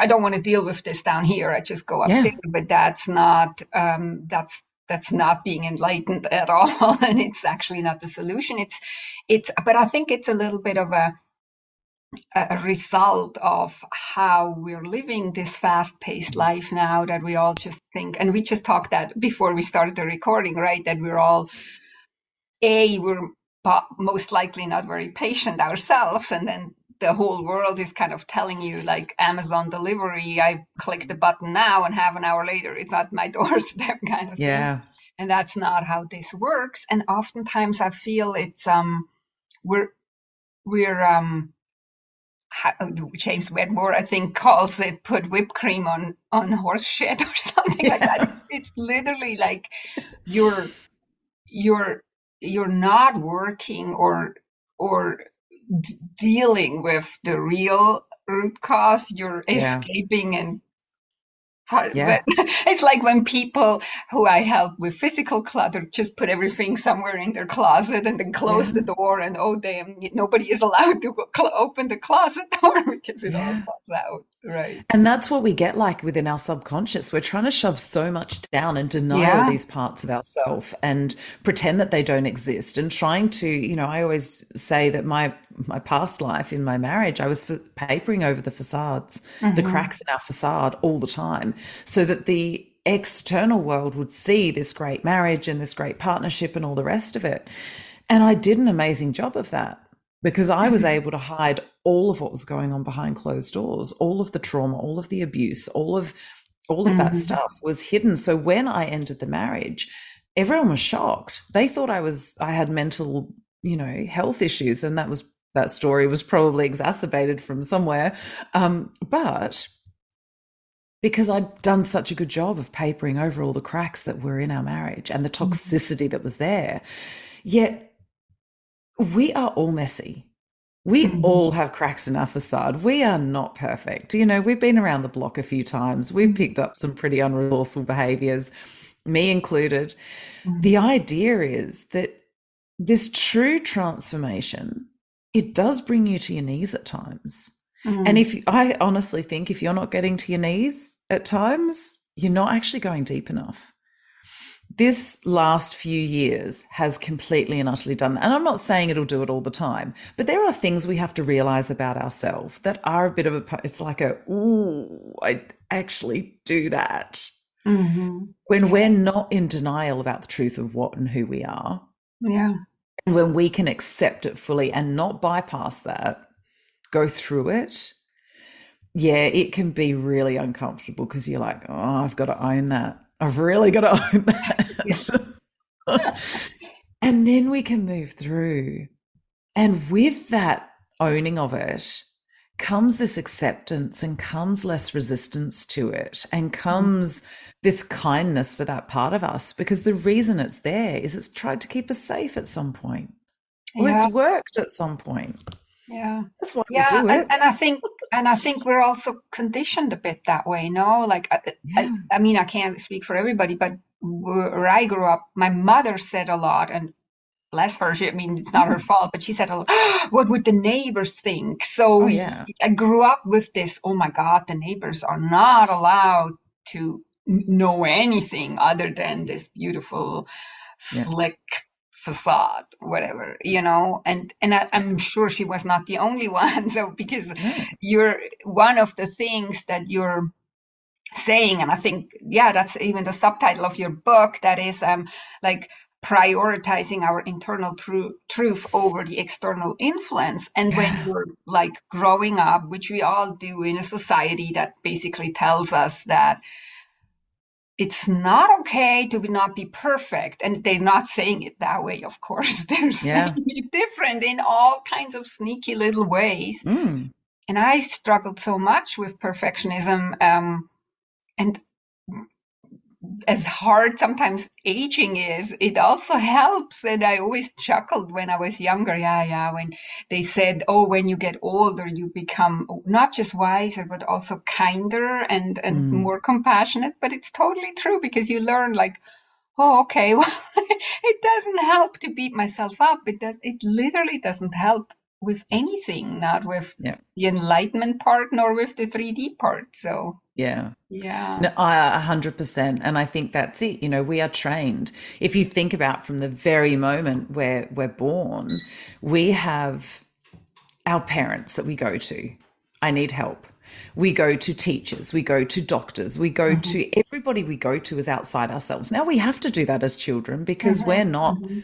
I, 0.00 0.06
don't 0.06 0.22
want 0.22 0.34
to 0.34 0.40
deal 0.40 0.64
with 0.64 0.82
this 0.82 1.02
down 1.02 1.24
here. 1.24 1.50
I 1.50 1.60
just 1.60 1.86
go 1.86 2.02
up 2.02 2.10
yeah. 2.10 2.22
there, 2.22 2.38
but 2.48 2.68
that's 2.68 3.08
not 3.08 3.62
um, 3.74 4.24
that's 4.26 4.62
that's 4.88 5.12
not 5.12 5.44
being 5.44 5.64
enlightened 5.64 6.26
at 6.26 6.50
all, 6.56 6.98
and 7.02 7.20
it's 7.20 7.44
actually 7.44 7.82
not 7.82 8.00
the 8.00 8.08
solution. 8.08 8.58
It's 8.58 8.78
it's, 9.28 9.50
but 9.64 9.76
I 9.76 9.86
think 9.86 10.10
it's 10.10 10.28
a 10.28 10.34
little 10.34 10.60
bit 10.60 10.78
of 10.78 10.92
a 10.92 11.14
a 12.34 12.58
result 12.58 13.38
of 13.38 13.82
how 13.92 14.54
we're 14.58 14.84
living 14.84 15.32
this 15.32 15.56
fast 15.56 15.98
paced 15.98 16.36
life 16.36 16.70
now 16.70 17.06
that 17.06 17.22
we 17.22 17.36
all 17.36 17.54
just 17.54 17.80
think, 17.92 18.16
and 18.20 18.32
we 18.32 18.42
just 18.42 18.64
talked 18.64 18.90
that 18.90 19.18
before 19.18 19.54
we 19.54 19.62
started 19.62 19.96
the 19.96 20.04
recording, 20.04 20.54
right? 20.54 20.84
That 20.84 21.00
we're 21.00 21.18
all, 21.18 21.48
A, 22.60 22.98
we're 22.98 23.30
most 23.98 24.32
likely 24.32 24.66
not 24.66 24.86
very 24.86 25.08
patient 25.08 25.60
ourselves. 25.60 26.32
And 26.32 26.46
then 26.46 26.74
the 27.02 27.12
whole 27.12 27.44
world 27.44 27.78
is 27.80 27.92
kind 27.92 28.12
of 28.12 28.26
telling 28.26 28.62
you, 28.62 28.80
like 28.82 29.14
Amazon 29.18 29.68
delivery, 29.68 30.40
I 30.40 30.64
click 30.78 31.08
the 31.08 31.14
button 31.14 31.52
now 31.52 31.84
and 31.84 31.94
half 31.94 32.16
an 32.16 32.24
hour 32.24 32.46
later 32.46 32.74
it's 32.74 32.92
at 32.92 33.12
my 33.12 33.28
doorstep 33.36 33.98
kind 34.08 34.32
of 34.32 34.38
yeah. 34.38 34.78
Thing. 34.78 34.88
And 35.18 35.30
that's 35.30 35.56
not 35.56 35.84
how 35.84 36.04
this 36.10 36.32
works. 36.32 36.86
And 36.90 37.02
oftentimes 37.08 37.80
I 37.80 37.90
feel 37.90 38.34
it's, 38.34 38.66
um, 38.66 39.08
we're, 39.62 39.88
we're, 40.64 41.02
um, 41.02 41.52
James 43.16 43.50
Wedmore, 43.50 43.94
I 43.94 44.02
think, 44.02 44.34
calls 44.34 44.78
it 44.78 45.02
put 45.04 45.30
whipped 45.30 45.54
cream 45.54 45.86
on 45.86 46.16
on 46.30 46.52
horse 46.52 46.84
shit 46.84 47.20
or 47.22 47.34
something 47.36 47.86
yeah. 47.86 47.92
like 47.92 48.00
that. 48.00 48.22
It's, 48.30 48.42
it's, 48.50 48.72
literally 48.76 49.38
like 49.38 49.70
you're 50.26 50.66
you're 51.46 52.02
you're 52.40 52.68
not 52.68 53.22
working 53.22 53.94
or 53.94 54.34
or 54.78 55.20
d- 55.80 55.98
dealing 56.18 56.82
with 56.82 57.18
the 57.24 57.40
real 57.40 58.06
root 58.28 58.60
cause. 58.60 59.10
You're 59.10 59.44
yeah. 59.48 59.78
escaping 59.78 60.36
and 60.36 60.60
part 61.72 61.94
yeah. 61.94 62.22
It's 62.66 62.82
like 62.82 63.02
when 63.02 63.24
people 63.24 63.82
who 64.10 64.26
I 64.26 64.42
help 64.42 64.78
with 64.78 64.94
physical 64.94 65.42
clutter 65.42 65.88
just 65.90 66.16
put 66.16 66.28
everything 66.28 66.76
somewhere 66.76 67.16
in 67.16 67.32
their 67.32 67.46
closet 67.46 68.06
and 68.06 68.20
then 68.20 68.32
close 68.32 68.68
yeah. 68.68 68.74
the 68.74 68.94
door 68.94 69.20
and 69.20 69.36
oh 69.38 69.56
damn, 69.56 69.96
nobody 70.12 70.50
is 70.52 70.60
allowed 70.66 71.02
to 71.02 71.14
open 71.38 71.88
the 71.88 71.96
closet 71.96 72.44
door 72.60 72.84
because 72.90 73.24
it 73.24 73.34
all 73.34 73.54
falls 73.54 73.90
out. 73.94 74.24
Right. 74.44 74.84
And 74.92 75.06
that's 75.06 75.30
what 75.30 75.42
we 75.42 75.52
get 75.52 75.78
like 75.78 76.02
within 76.02 76.26
our 76.26 76.38
subconscious. 76.38 77.12
We're 77.12 77.20
trying 77.20 77.44
to 77.44 77.50
shove 77.50 77.78
so 77.78 78.10
much 78.10 78.42
down 78.50 78.76
and 78.76 78.90
deny 78.90 79.30
all 79.30 79.48
these 79.48 79.64
parts 79.64 80.02
of 80.02 80.10
ourself 80.10 80.74
and 80.82 81.14
pretend 81.44 81.78
that 81.80 81.92
they 81.92 82.02
don't 82.02 82.26
exist 82.26 82.76
and 82.76 82.90
trying 82.90 83.30
to, 83.30 83.48
you 83.48 83.76
know, 83.76 83.86
I 83.86 84.02
always 84.02 84.44
say 84.60 84.90
that 84.90 85.04
my 85.04 85.32
my 85.66 85.78
past 85.78 86.20
life 86.20 86.52
in 86.52 86.64
my 86.64 86.78
marriage, 86.78 87.20
I 87.20 87.26
was 87.26 87.60
papering 87.76 88.24
over 88.24 88.40
the 88.40 88.50
facades, 88.50 89.22
mm-hmm. 89.40 89.54
the 89.54 89.62
cracks 89.62 90.00
in 90.00 90.12
our 90.12 90.20
facade 90.20 90.76
all 90.82 90.98
the 90.98 91.06
time 91.06 91.54
so 91.84 92.04
that 92.04 92.26
the 92.26 92.66
external 92.84 93.60
world 93.60 93.94
would 93.94 94.10
see 94.10 94.50
this 94.50 94.72
great 94.72 95.04
marriage 95.04 95.46
and 95.46 95.60
this 95.60 95.74
great 95.74 95.98
partnership 95.98 96.56
and 96.56 96.64
all 96.64 96.74
the 96.74 96.82
rest 96.82 97.14
of 97.14 97.24
it. 97.24 97.48
And 98.10 98.22
I 98.22 98.34
did 98.34 98.58
an 98.58 98.66
amazing 98.66 99.12
job 99.12 99.36
of 99.36 99.50
that 99.50 99.81
because 100.22 100.50
I 100.50 100.68
was 100.68 100.82
mm-hmm. 100.82 100.96
able 100.96 101.10
to 101.10 101.18
hide 101.18 101.60
all 101.84 102.10
of 102.10 102.20
what 102.20 102.32
was 102.32 102.44
going 102.44 102.72
on 102.72 102.82
behind 102.82 103.16
closed 103.16 103.54
doors, 103.54 103.92
all 103.92 104.20
of 104.20 104.32
the 104.32 104.38
trauma, 104.38 104.78
all 104.78 104.98
of 104.98 105.08
the 105.08 105.22
abuse, 105.22 105.68
all 105.68 105.96
of 105.96 106.14
all 106.68 106.86
of 106.86 106.96
that 106.96 107.10
mm-hmm. 107.10 107.20
stuff 107.20 107.58
was 107.62 107.82
hidden. 107.82 108.16
So 108.16 108.36
when 108.36 108.68
I 108.68 108.84
ended 108.84 109.18
the 109.18 109.26
marriage, 109.26 109.92
everyone 110.36 110.70
was 110.70 110.80
shocked. 110.80 111.42
They 111.52 111.68
thought 111.68 111.90
I 111.90 112.00
was 112.00 112.36
I 112.40 112.52
had 112.52 112.68
mental, 112.68 113.32
you 113.62 113.76
know, 113.76 114.04
health 114.06 114.42
issues 114.42 114.84
and 114.84 114.96
that 114.96 115.08
was 115.08 115.24
that 115.54 115.70
story 115.70 116.06
was 116.06 116.22
probably 116.22 116.64
exacerbated 116.64 117.40
from 117.40 117.62
somewhere. 117.62 118.16
Um, 118.54 118.92
but 119.06 119.68
because 121.02 121.28
I'd 121.28 121.60
done 121.62 121.84
such 121.84 122.10
a 122.10 122.14
good 122.14 122.28
job 122.28 122.58
of 122.58 122.72
papering 122.72 123.18
over 123.18 123.42
all 123.42 123.52
the 123.52 123.60
cracks 123.60 124.04
that 124.04 124.22
were 124.22 124.38
in 124.38 124.50
our 124.50 124.62
marriage 124.62 125.10
and 125.10 125.24
the 125.24 125.30
mm-hmm. 125.30 125.50
toxicity 125.50 126.08
that 126.10 126.22
was 126.22 126.36
there. 126.36 126.80
Yet 127.42 127.91
we 128.98 129.32
are 129.32 129.48
all 129.50 129.72
messy. 129.72 130.26
We 130.84 131.06
mm-hmm. 131.06 131.24
all 131.24 131.52
have 131.52 131.72
cracks 131.72 132.08
in 132.08 132.16
our 132.16 132.26
facade. 132.26 132.82
We 132.82 133.04
are 133.04 133.18
not 133.18 133.54
perfect. 133.54 134.14
You 134.14 134.26
know, 134.26 134.40
we've 134.40 134.58
been 134.60 134.78
around 134.78 135.02
the 135.02 135.08
block 135.08 135.38
a 135.38 135.42
few 135.42 135.62
times. 135.62 136.12
We've 136.12 136.34
picked 136.34 136.58
up 136.58 136.76
some 136.76 136.94
pretty 136.94 137.18
unresourceful 137.18 137.86
behaviors, 137.86 138.50
me 139.06 139.30
included. 139.30 139.94
Mm-hmm. 140.44 140.60
The 140.60 140.76
idea 140.76 141.40
is 141.42 141.84
that 141.86 142.22
this 142.78 143.10
true 143.12 143.60
transformation, 143.60 144.88
it 145.34 145.54
does 145.54 145.80
bring 145.80 146.06
you 146.06 146.18
to 146.18 146.34
your 146.34 146.42
knees 146.42 146.74
at 146.74 146.84
times. 146.84 147.52
Mm. 147.84 148.08
And 148.08 148.18
if 148.18 148.42
I 148.46 148.74
honestly 148.80 149.22
think 149.22 149.50
if 149.50 149.62
you're 149.62 149.74
not 149.74 149.90
getting 149.90 150.16
to 150.16 150.32
your 150.32 150.40
knees 150.40 150.94
at 151.10 151.24
times, 151.24 152.00
you're 152.16 152.32
not 152.32 152.52
actually 152.54 152.80
going 152.80 153.04
deep 153.04 153.30
enough. 153.30 153.71
This 154.76 155.24
last 155.26 155.74
few 155.74 156.00
years 156.00 156.64
has 156.70 156.96
completely 156.96 157.60
and 157.60 157.68
utterly 157.68 157.94
done 157.94 158.14
that. 158.14 158.24
And 158.24 158.32
I'm 158.32 158.44
not 158.44 158.60
saying 158.60 158.90
it'll 158.90 159.04
do 159.04 159.22
it 159.22 159.28
all 159.28 159.40
the 159.40 159.50
time, 159.50 159.92
but 160.16 160.26
there 160.26 160.44
are 160.44 160.52
things 160.52 160.86
we 160.86 160.96
have 160.96 161.12
to 161.14 161.22
realize 161.22 161.70
about 161.70 161.96
ourselves 161.96 162.58
that 162.60 162.80
are 162.84 163.06
a 163.06 163.10
bit 163.10 163.26
of 163.26 163.34
a, 163.34 163.60
it's 163.64 163.80
like 163.80 164.00
a, 164.00 164.18
ooh, 164.30 165.14
I 165.22 165.42
actually 165.70 166.38
do 166.44 166.70
that. 166.70 167.28
Mm-hmm. 167.66 168.24
When 168.46 168.70
we're 168.70 168.88
not 168.88 169.32
in 169.32 169.48
denial 169.48 170.00
about 170.00 170.22
the 170.22 170.26
truth 170.28 170.58
of 170.58 170.74
what 170.74 170.96
and 170.96 171.08
who 171.08 171.26
we 171.26 171.44
are. 171.44 171.82
Yeah. 172.20 172.54
And 173.04 173.14
when 173.14 173.34
we 173.34 173.50
can 173.50 173.68
accept 173.68 174.26
it 174.26 174.38
fully 174.38 174.72
and 174.72 174.96
not 174.96 175.20
bypass 175.20 175.80
that, 175.80 176.24
go 176.92 177.08
through 177.08 177.50
it, 177.50 177.92
yeah, 178.94 179.24
it 179.24 179.52
can 179.52 179.70
be 179.70 179.94
really 179.94 180.36
uncomfortable 180.36 181.06
because 181.06 181.28
you're 181.28 181.40
like, 181.40 181.64
oh, 181.68 182.04
I've 182.04 182.16
got 182.16 182.26
to 182.26 182.44
own 182.44 182.68
that. 182.68 183.01
I've 183.22 183.38
really 183.38 183.70
got 183.70 183.82
to 183.82 183.92
own 184.14 184.24
that. 184.24 185.20
and 187.02 187.26
then 187.26 187.50
we 187.50 187.62
can 187.62 187.86
move 187.86 188.12
through. 188.12 188.88
And 189.54 189.88
with 189.90 190.30
that 190.30 190.70
owning 190.98 191.38
of 191.38 191.54
it 191.54 192.02
comes 192.58 192.96
this 192.96 193.16
acceptance 193.16 194.02
and 194.02 194.18
comes 194.18 194.64
less 194.64 194.94
resistance 194.94 195.64
to 195.66 195.90
it 195.90 196.26
and 196.32 196.50
mm. 196.50 196.54
comes 196.54 197.22
this 197.62 197.82
kindness 197.82 198.54
for 198.54 198.64
that 198.64 198.88
part 198.88 199.12
of 199.12 199.22
us 199.22 199.52
because 199.52 199.84
the 199.84 199.94
reason 199.94 200.40
it's 200.40 200.60
there 200.60 200.96
is 200.96 201.14
it's 201.14 201.32
tried 201.32 201.60
to 201.60 201.68
keep 201.68 201.90
us 201.90 201.98
safe 201.98 202.36
at 202.36 202.46
some 202.46 202.72
point 202.72 203.14
or 203.76 203.88
it's 203.88 204.08
worked 204.12 204.58
at 204.58 204.68
some 204.68 204.96
point. 204.96 205.54
Yeah, 205.88 206.24
that's 206.40 206.54
why 206.56 206.62
yeah, 206.70 207.02
we 207.02 207.08
do 207.08 207.14
it. 207.14 207.20
And, 207.20 207.32
and, 207.32 207.42
I 207.42 207.52
think, 207.52 207.82
and 208.12 208.28
I 208.28 208.34
think 208.34 208.64
we're 208.64 208.82
also 208.82 209.20
conditioned 209.32 209.92
a 209.92 209.96
bit 209.96 210.20
that 210.26 210.46
way. 210.46 210.68
No, 210.68 211.06
like 211.08 211.28
I, 211.32 211.40
yeah. 211.64 211.90
I, 212.10 212.16
I 212.16 212.18
mean, 212.18 212.36
I 212.36 212.44
can't 212.44 212.78
speak 212.78 213.04
for 213.04 213.16
everybody, 213.16 213.54
but 213.54 213.72
where 214.00 214.68
I 214.68 214.84
grew 214.84 215.06
up, 215.06 215.26
my 215.34 215.48
mother 215.48 215.96
said 215.96 216.28
a 216.28 216.36
lot, 216.36 216.70
and 216.70 216.92
bless 217.50 217.78
her. 217.78 217.94
She, 217.94 218.08
I 218.08 218.12
mean, 218.12 218.36
it's 218.36 218.52
not 218.52 218.68
her 218.68 218.78
fault, 218.88 219.10
but 219.12 219.22
she 219.22 219.32
said, 219.32 219.50
"What 220.10 220.28
would 220.28 220.44
the 220.44 220.52
neighbors 220.52 221.14
think?" 221.14 221.64
So 221.64 222.04
oh, 222.04 222.06
yeah. 222.06 222.44
I 222.60 222.68
grew 222.68 223.02
up 223.02 223.22
with 223.24 223.52
this. 223.54 223.80
Oh 223.82 223.94
my 223.94 224.10
God, 224.10 224.44
the 224.46 224.54
neighbors 224.54 225.02
are 225.02 225.20
not 225.20 225.70
allowed 225.70 226.32
to 226.68 227.02
know 227.26 227.84
anything 227.84 228.58
other 228.58 228.92
than 228.94 229.24
this 229.24 229.48
beautiful, 229.54 230.26
yeah. 230.92 231.04
slick 231.04 231.38
facade 232.02 232.64
whatever 232.80 233.36
you 233.44 233.62
know? 233.62 234.02
And 234.04 234.34
and 234.40 234.54
I, 234.54 234.68
am 234.72 234.98
sure 234.98 235.28
she 235.28 235.44
was 235.44 235.64
not 235.64 235.86
the 235.86 235.98
only 235.98 236.28
one 236.44 236.70
so 236.70 236.90
because 236.96 237.32
you're 237.80 238.20
one 238.44 238.78
of 238.78 238.96
the 238.96 239.06
things 239.06 239.64
that 239.68 239.88
you're 239.88 240.30
saying 241.14 241.60
and 241.60 241.70
i 241.70 241.76
think 241.76 242.10
yeah 242.22 242.52
that's 242.52 242.74
even 242.80 243.04
the 243.04 243.12
subtitle 243.12 243.66
of 243.66 243.76
your 243.76 243.90
book 243.90 244.38
that 244.40 244.58
is 244.58 244.82
um 244.82 245.06
like 245.42 245.68
prioritizing 246.04 247.02
our 247.02 247.20
internal 247.20 247.76
tru- 247.76 248.14
truth 248.28 248.66
over 248.74 249.04
the 249.04 249.18
external 249.18 249.76
influence. 249.78 250.50
And 250.56 250.76
when 250.76 251.06
you're 251.06 251.26
like 251.46 251.74
growing 251.90 252.40
up 252.40 252.68
which 252.68 252.90
we 252.90 253.02
all 253.02 253.34
do 253.34 253.62
in 253.62 253.78
a 253.78 253.82
society 253.84 254.50
that 254.54 254.72
basically 254.82 255.32
tells 255.32 255.72
us 255.72 256.02
that 256.04 256.40
it's 257.78 258.06
not 258.06 258.60
okay 258.60 259.08
to 259.08 259.18
not 259.18 259.56
be 259.56 259.64
perfect. 259.66 260.42
And 260.42 260.62
they're 260.62 260.78
not 260.78 261.08
saying 261.08 261.42
it 261.42 261.58
that 261.60 261.82
way, 261.82 262.02
of 262.02 262.20
course. 262.20 262.64
They're 262.68 262.90
yeah. 262.90 263.34
saying 263.34 263.44
it 263.46 263.72
different 263.72 264.22
in 264.22 264.40
all 264.40 264.82
kinds 264.88 265.14
of 265.14 265.26
sneaky 265.26 265.74
little 265.74 266.04
ways. 266.04 266.62
Mm. 266.64 267.10
And 267.48 267.58
I 267.58 267.80
struggled 267.80 268.38
so 268.38 268.58
much 268.58 268.98
with 268.98 269.18
perfectionism. 269.18 270.20
Um, 270.22 270.68
and 271.38 271.60
as 273.26 273.44
hard 273.44 273.98
sometimes 273.98 274.48
aging 274.64 275.16
is, 275.16 275.54
it 275.60 275.78
also 275.78 276.14
helps. 276.14 276.84
And 276.84 277.02
I 277.04 277.18
always 277.18 277.52
chuckled 277.58 278.12
when 278.12 278.30
I 278.30 278.36
was 278.36 278.60
younger. 278.60 278.96
Yeah, 278.96 279.24
yeah. 279.24 279.52
When 279.52 279.72
they 280.10 280.22
said, 280.22 280.62
"Oh, 280.68 280.86
when 280.86 281.08
you 281.08 281.16
get 281.16 281.36
older, 281.42 281.86
you 281.86 282.10
become 282.14 282.66
not 282.86 283.12
just 283.12 283.34
wiser, 283.34 283.84
but 283.84 284.02
also 284.04 284.42
kinder 284.46 285.22
and 285.28 285.58
and 285.64 285.76
mm. 285.92 286.02
more 286.04 286.20
compassionate." 286.20 286.94
But 287.00 287.12
it's 287.12 287.30
totally 287.30 287.72
true 287.76 288.00
because 288.00 288.30
you 288.30 288.40
learn 288.40 288.72
like, 288.72 289.00
"Oh, 289.58 289.80
okay, 289.82 290.14
well, 290.18 290.36
it 290.56 291.22
doesn't 291.22 291.64
help 291.64 291.98
to 292.00 292.12
beat 292.12 292.34
myself 292.34 292.80
up. 292.80 293.00
It 293.06 293.20
does. 293.20 293.38
It 293.42 293.62
literally 293.62 294.18
doesn't 294.18 294.54
help." 294.54 294.92
With 295.22 295.44
anything, 295.50 296.20
not 296.20 296.44
with 296.44 296.74
yeah. 296.78 296.96
the 297.16 297.26
enlightenment 297.26 298.00
part, 298.00 298.28
nor 298.32 298.54
with 298.54 298.76
the 298.76 298.86
3D 298.86 299.38
part. 299.38 299.68
So, 299.74 300.20
yeah. 300.34 300.72
Yeah. 300.90 301.38
No, 301.40 301.52
I, 301.56 302.04
100%. 302.04 302.80
And 302.82 302.98
I 302.98 303.04
think 303.04 303.32
that's 303.32 303.62
it. 303.62 303.82
You 303.82 303.88
know, 303.88 304.02
we 304.02 304.20
are 304.20 304.28
trained. 304.28 304.90
If 305.20 305.36
you 305.36 305.44
think 305.44 305.72
about 305.72 306.04
from 306.04 306.18
the 306.18 306.28
very 306.28 306.76
moment 306.76 307.30
where 307.30 307.68
we're 307.72 307.88
born, 307.88 308.50
we 309.00 309.30
have 309.30 310.02
our 310.86 311.00
parents 311.00 311.54
that 311.54 311.66
we 311.66 311.76
go 311.76 311.96
to. 311.98 312.32
I 312.80 312.90
need 312.90 313.12
help. 313.12 313.46
We 313.94 314.12
go 314.12 314.36
to 314.36 314.54
teachers, 314.54 315.12
we 315.12 315.22
go 315.22 315.44
to 315.44 315.60
doctors, 315.62 316.18
we 316.18 316.30
go 316.30 316.50
mm-hmm. 316.50 316.60
to 316.60 316.98
everybody 316.98 317.44
we 317.44 317.56
go 317.56 317.78
to 317.78 317.98
is 317.98 318.08
outside 318.08 318.50
ourselves. 318.50 318.90
Now 318.90 319.04
we 319.04 319.18
have 319.18 319.40
to 319.40 319.50
do 319.50 319.64
that 319.66 319.82
as 319.82 319.96
children 319.96 320.44
because 320.44 320.80
mm-hmm. 320.80 320.88
we're 320.88 321.04
not 321.04 321.36
mm-hmm. 321.36 321.60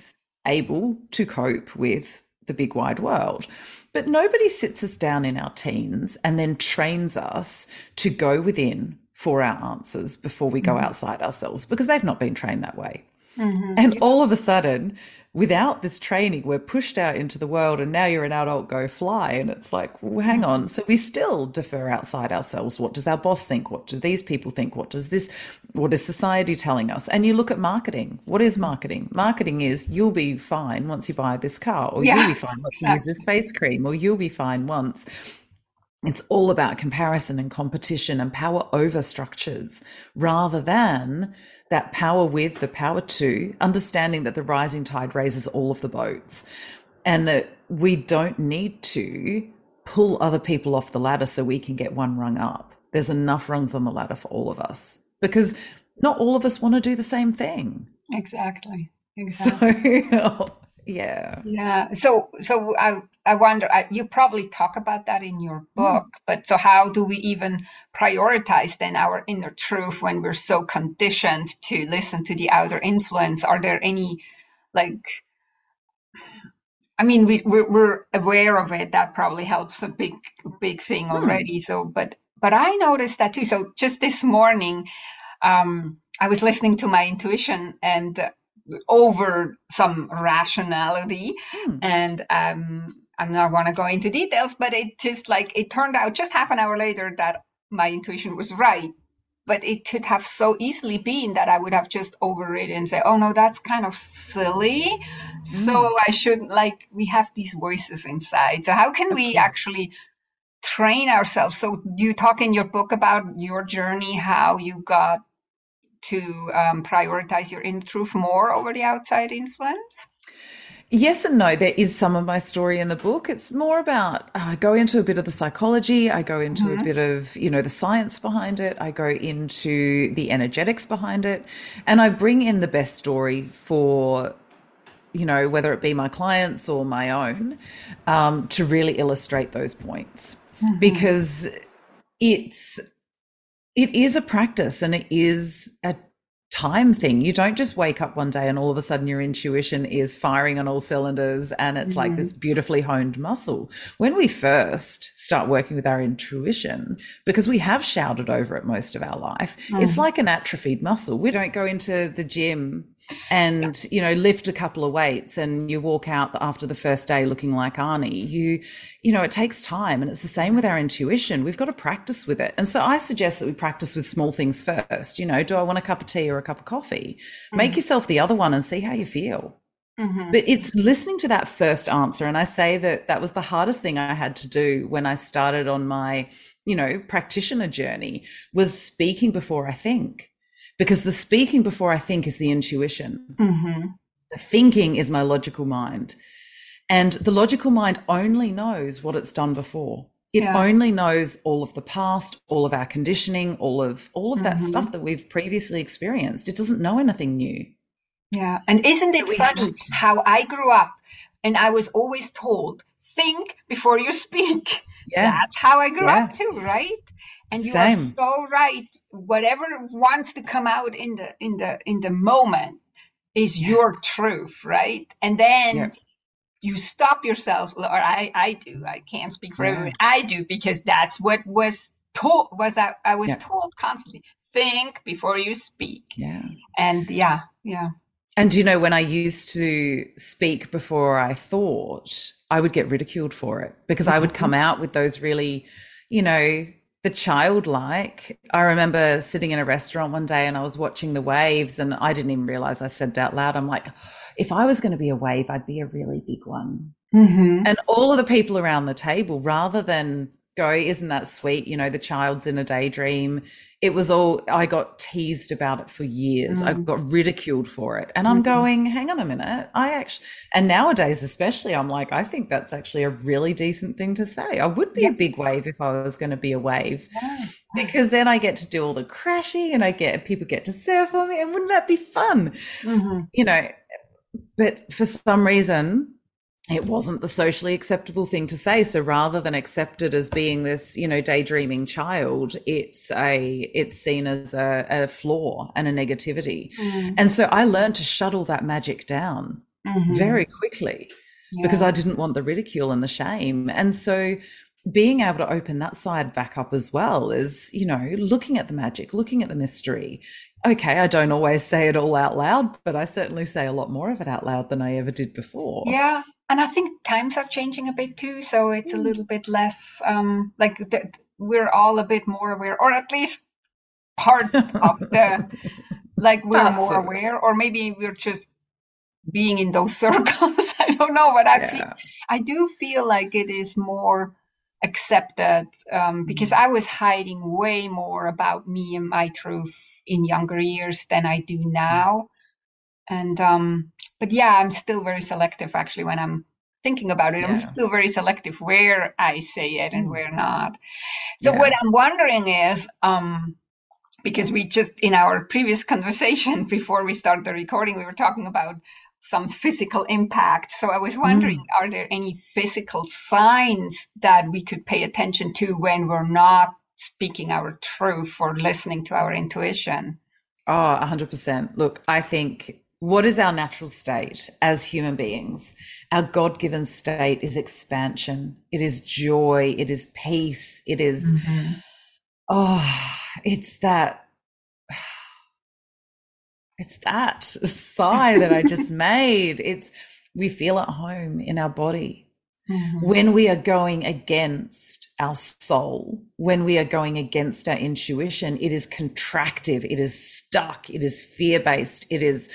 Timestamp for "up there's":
52.39-53.11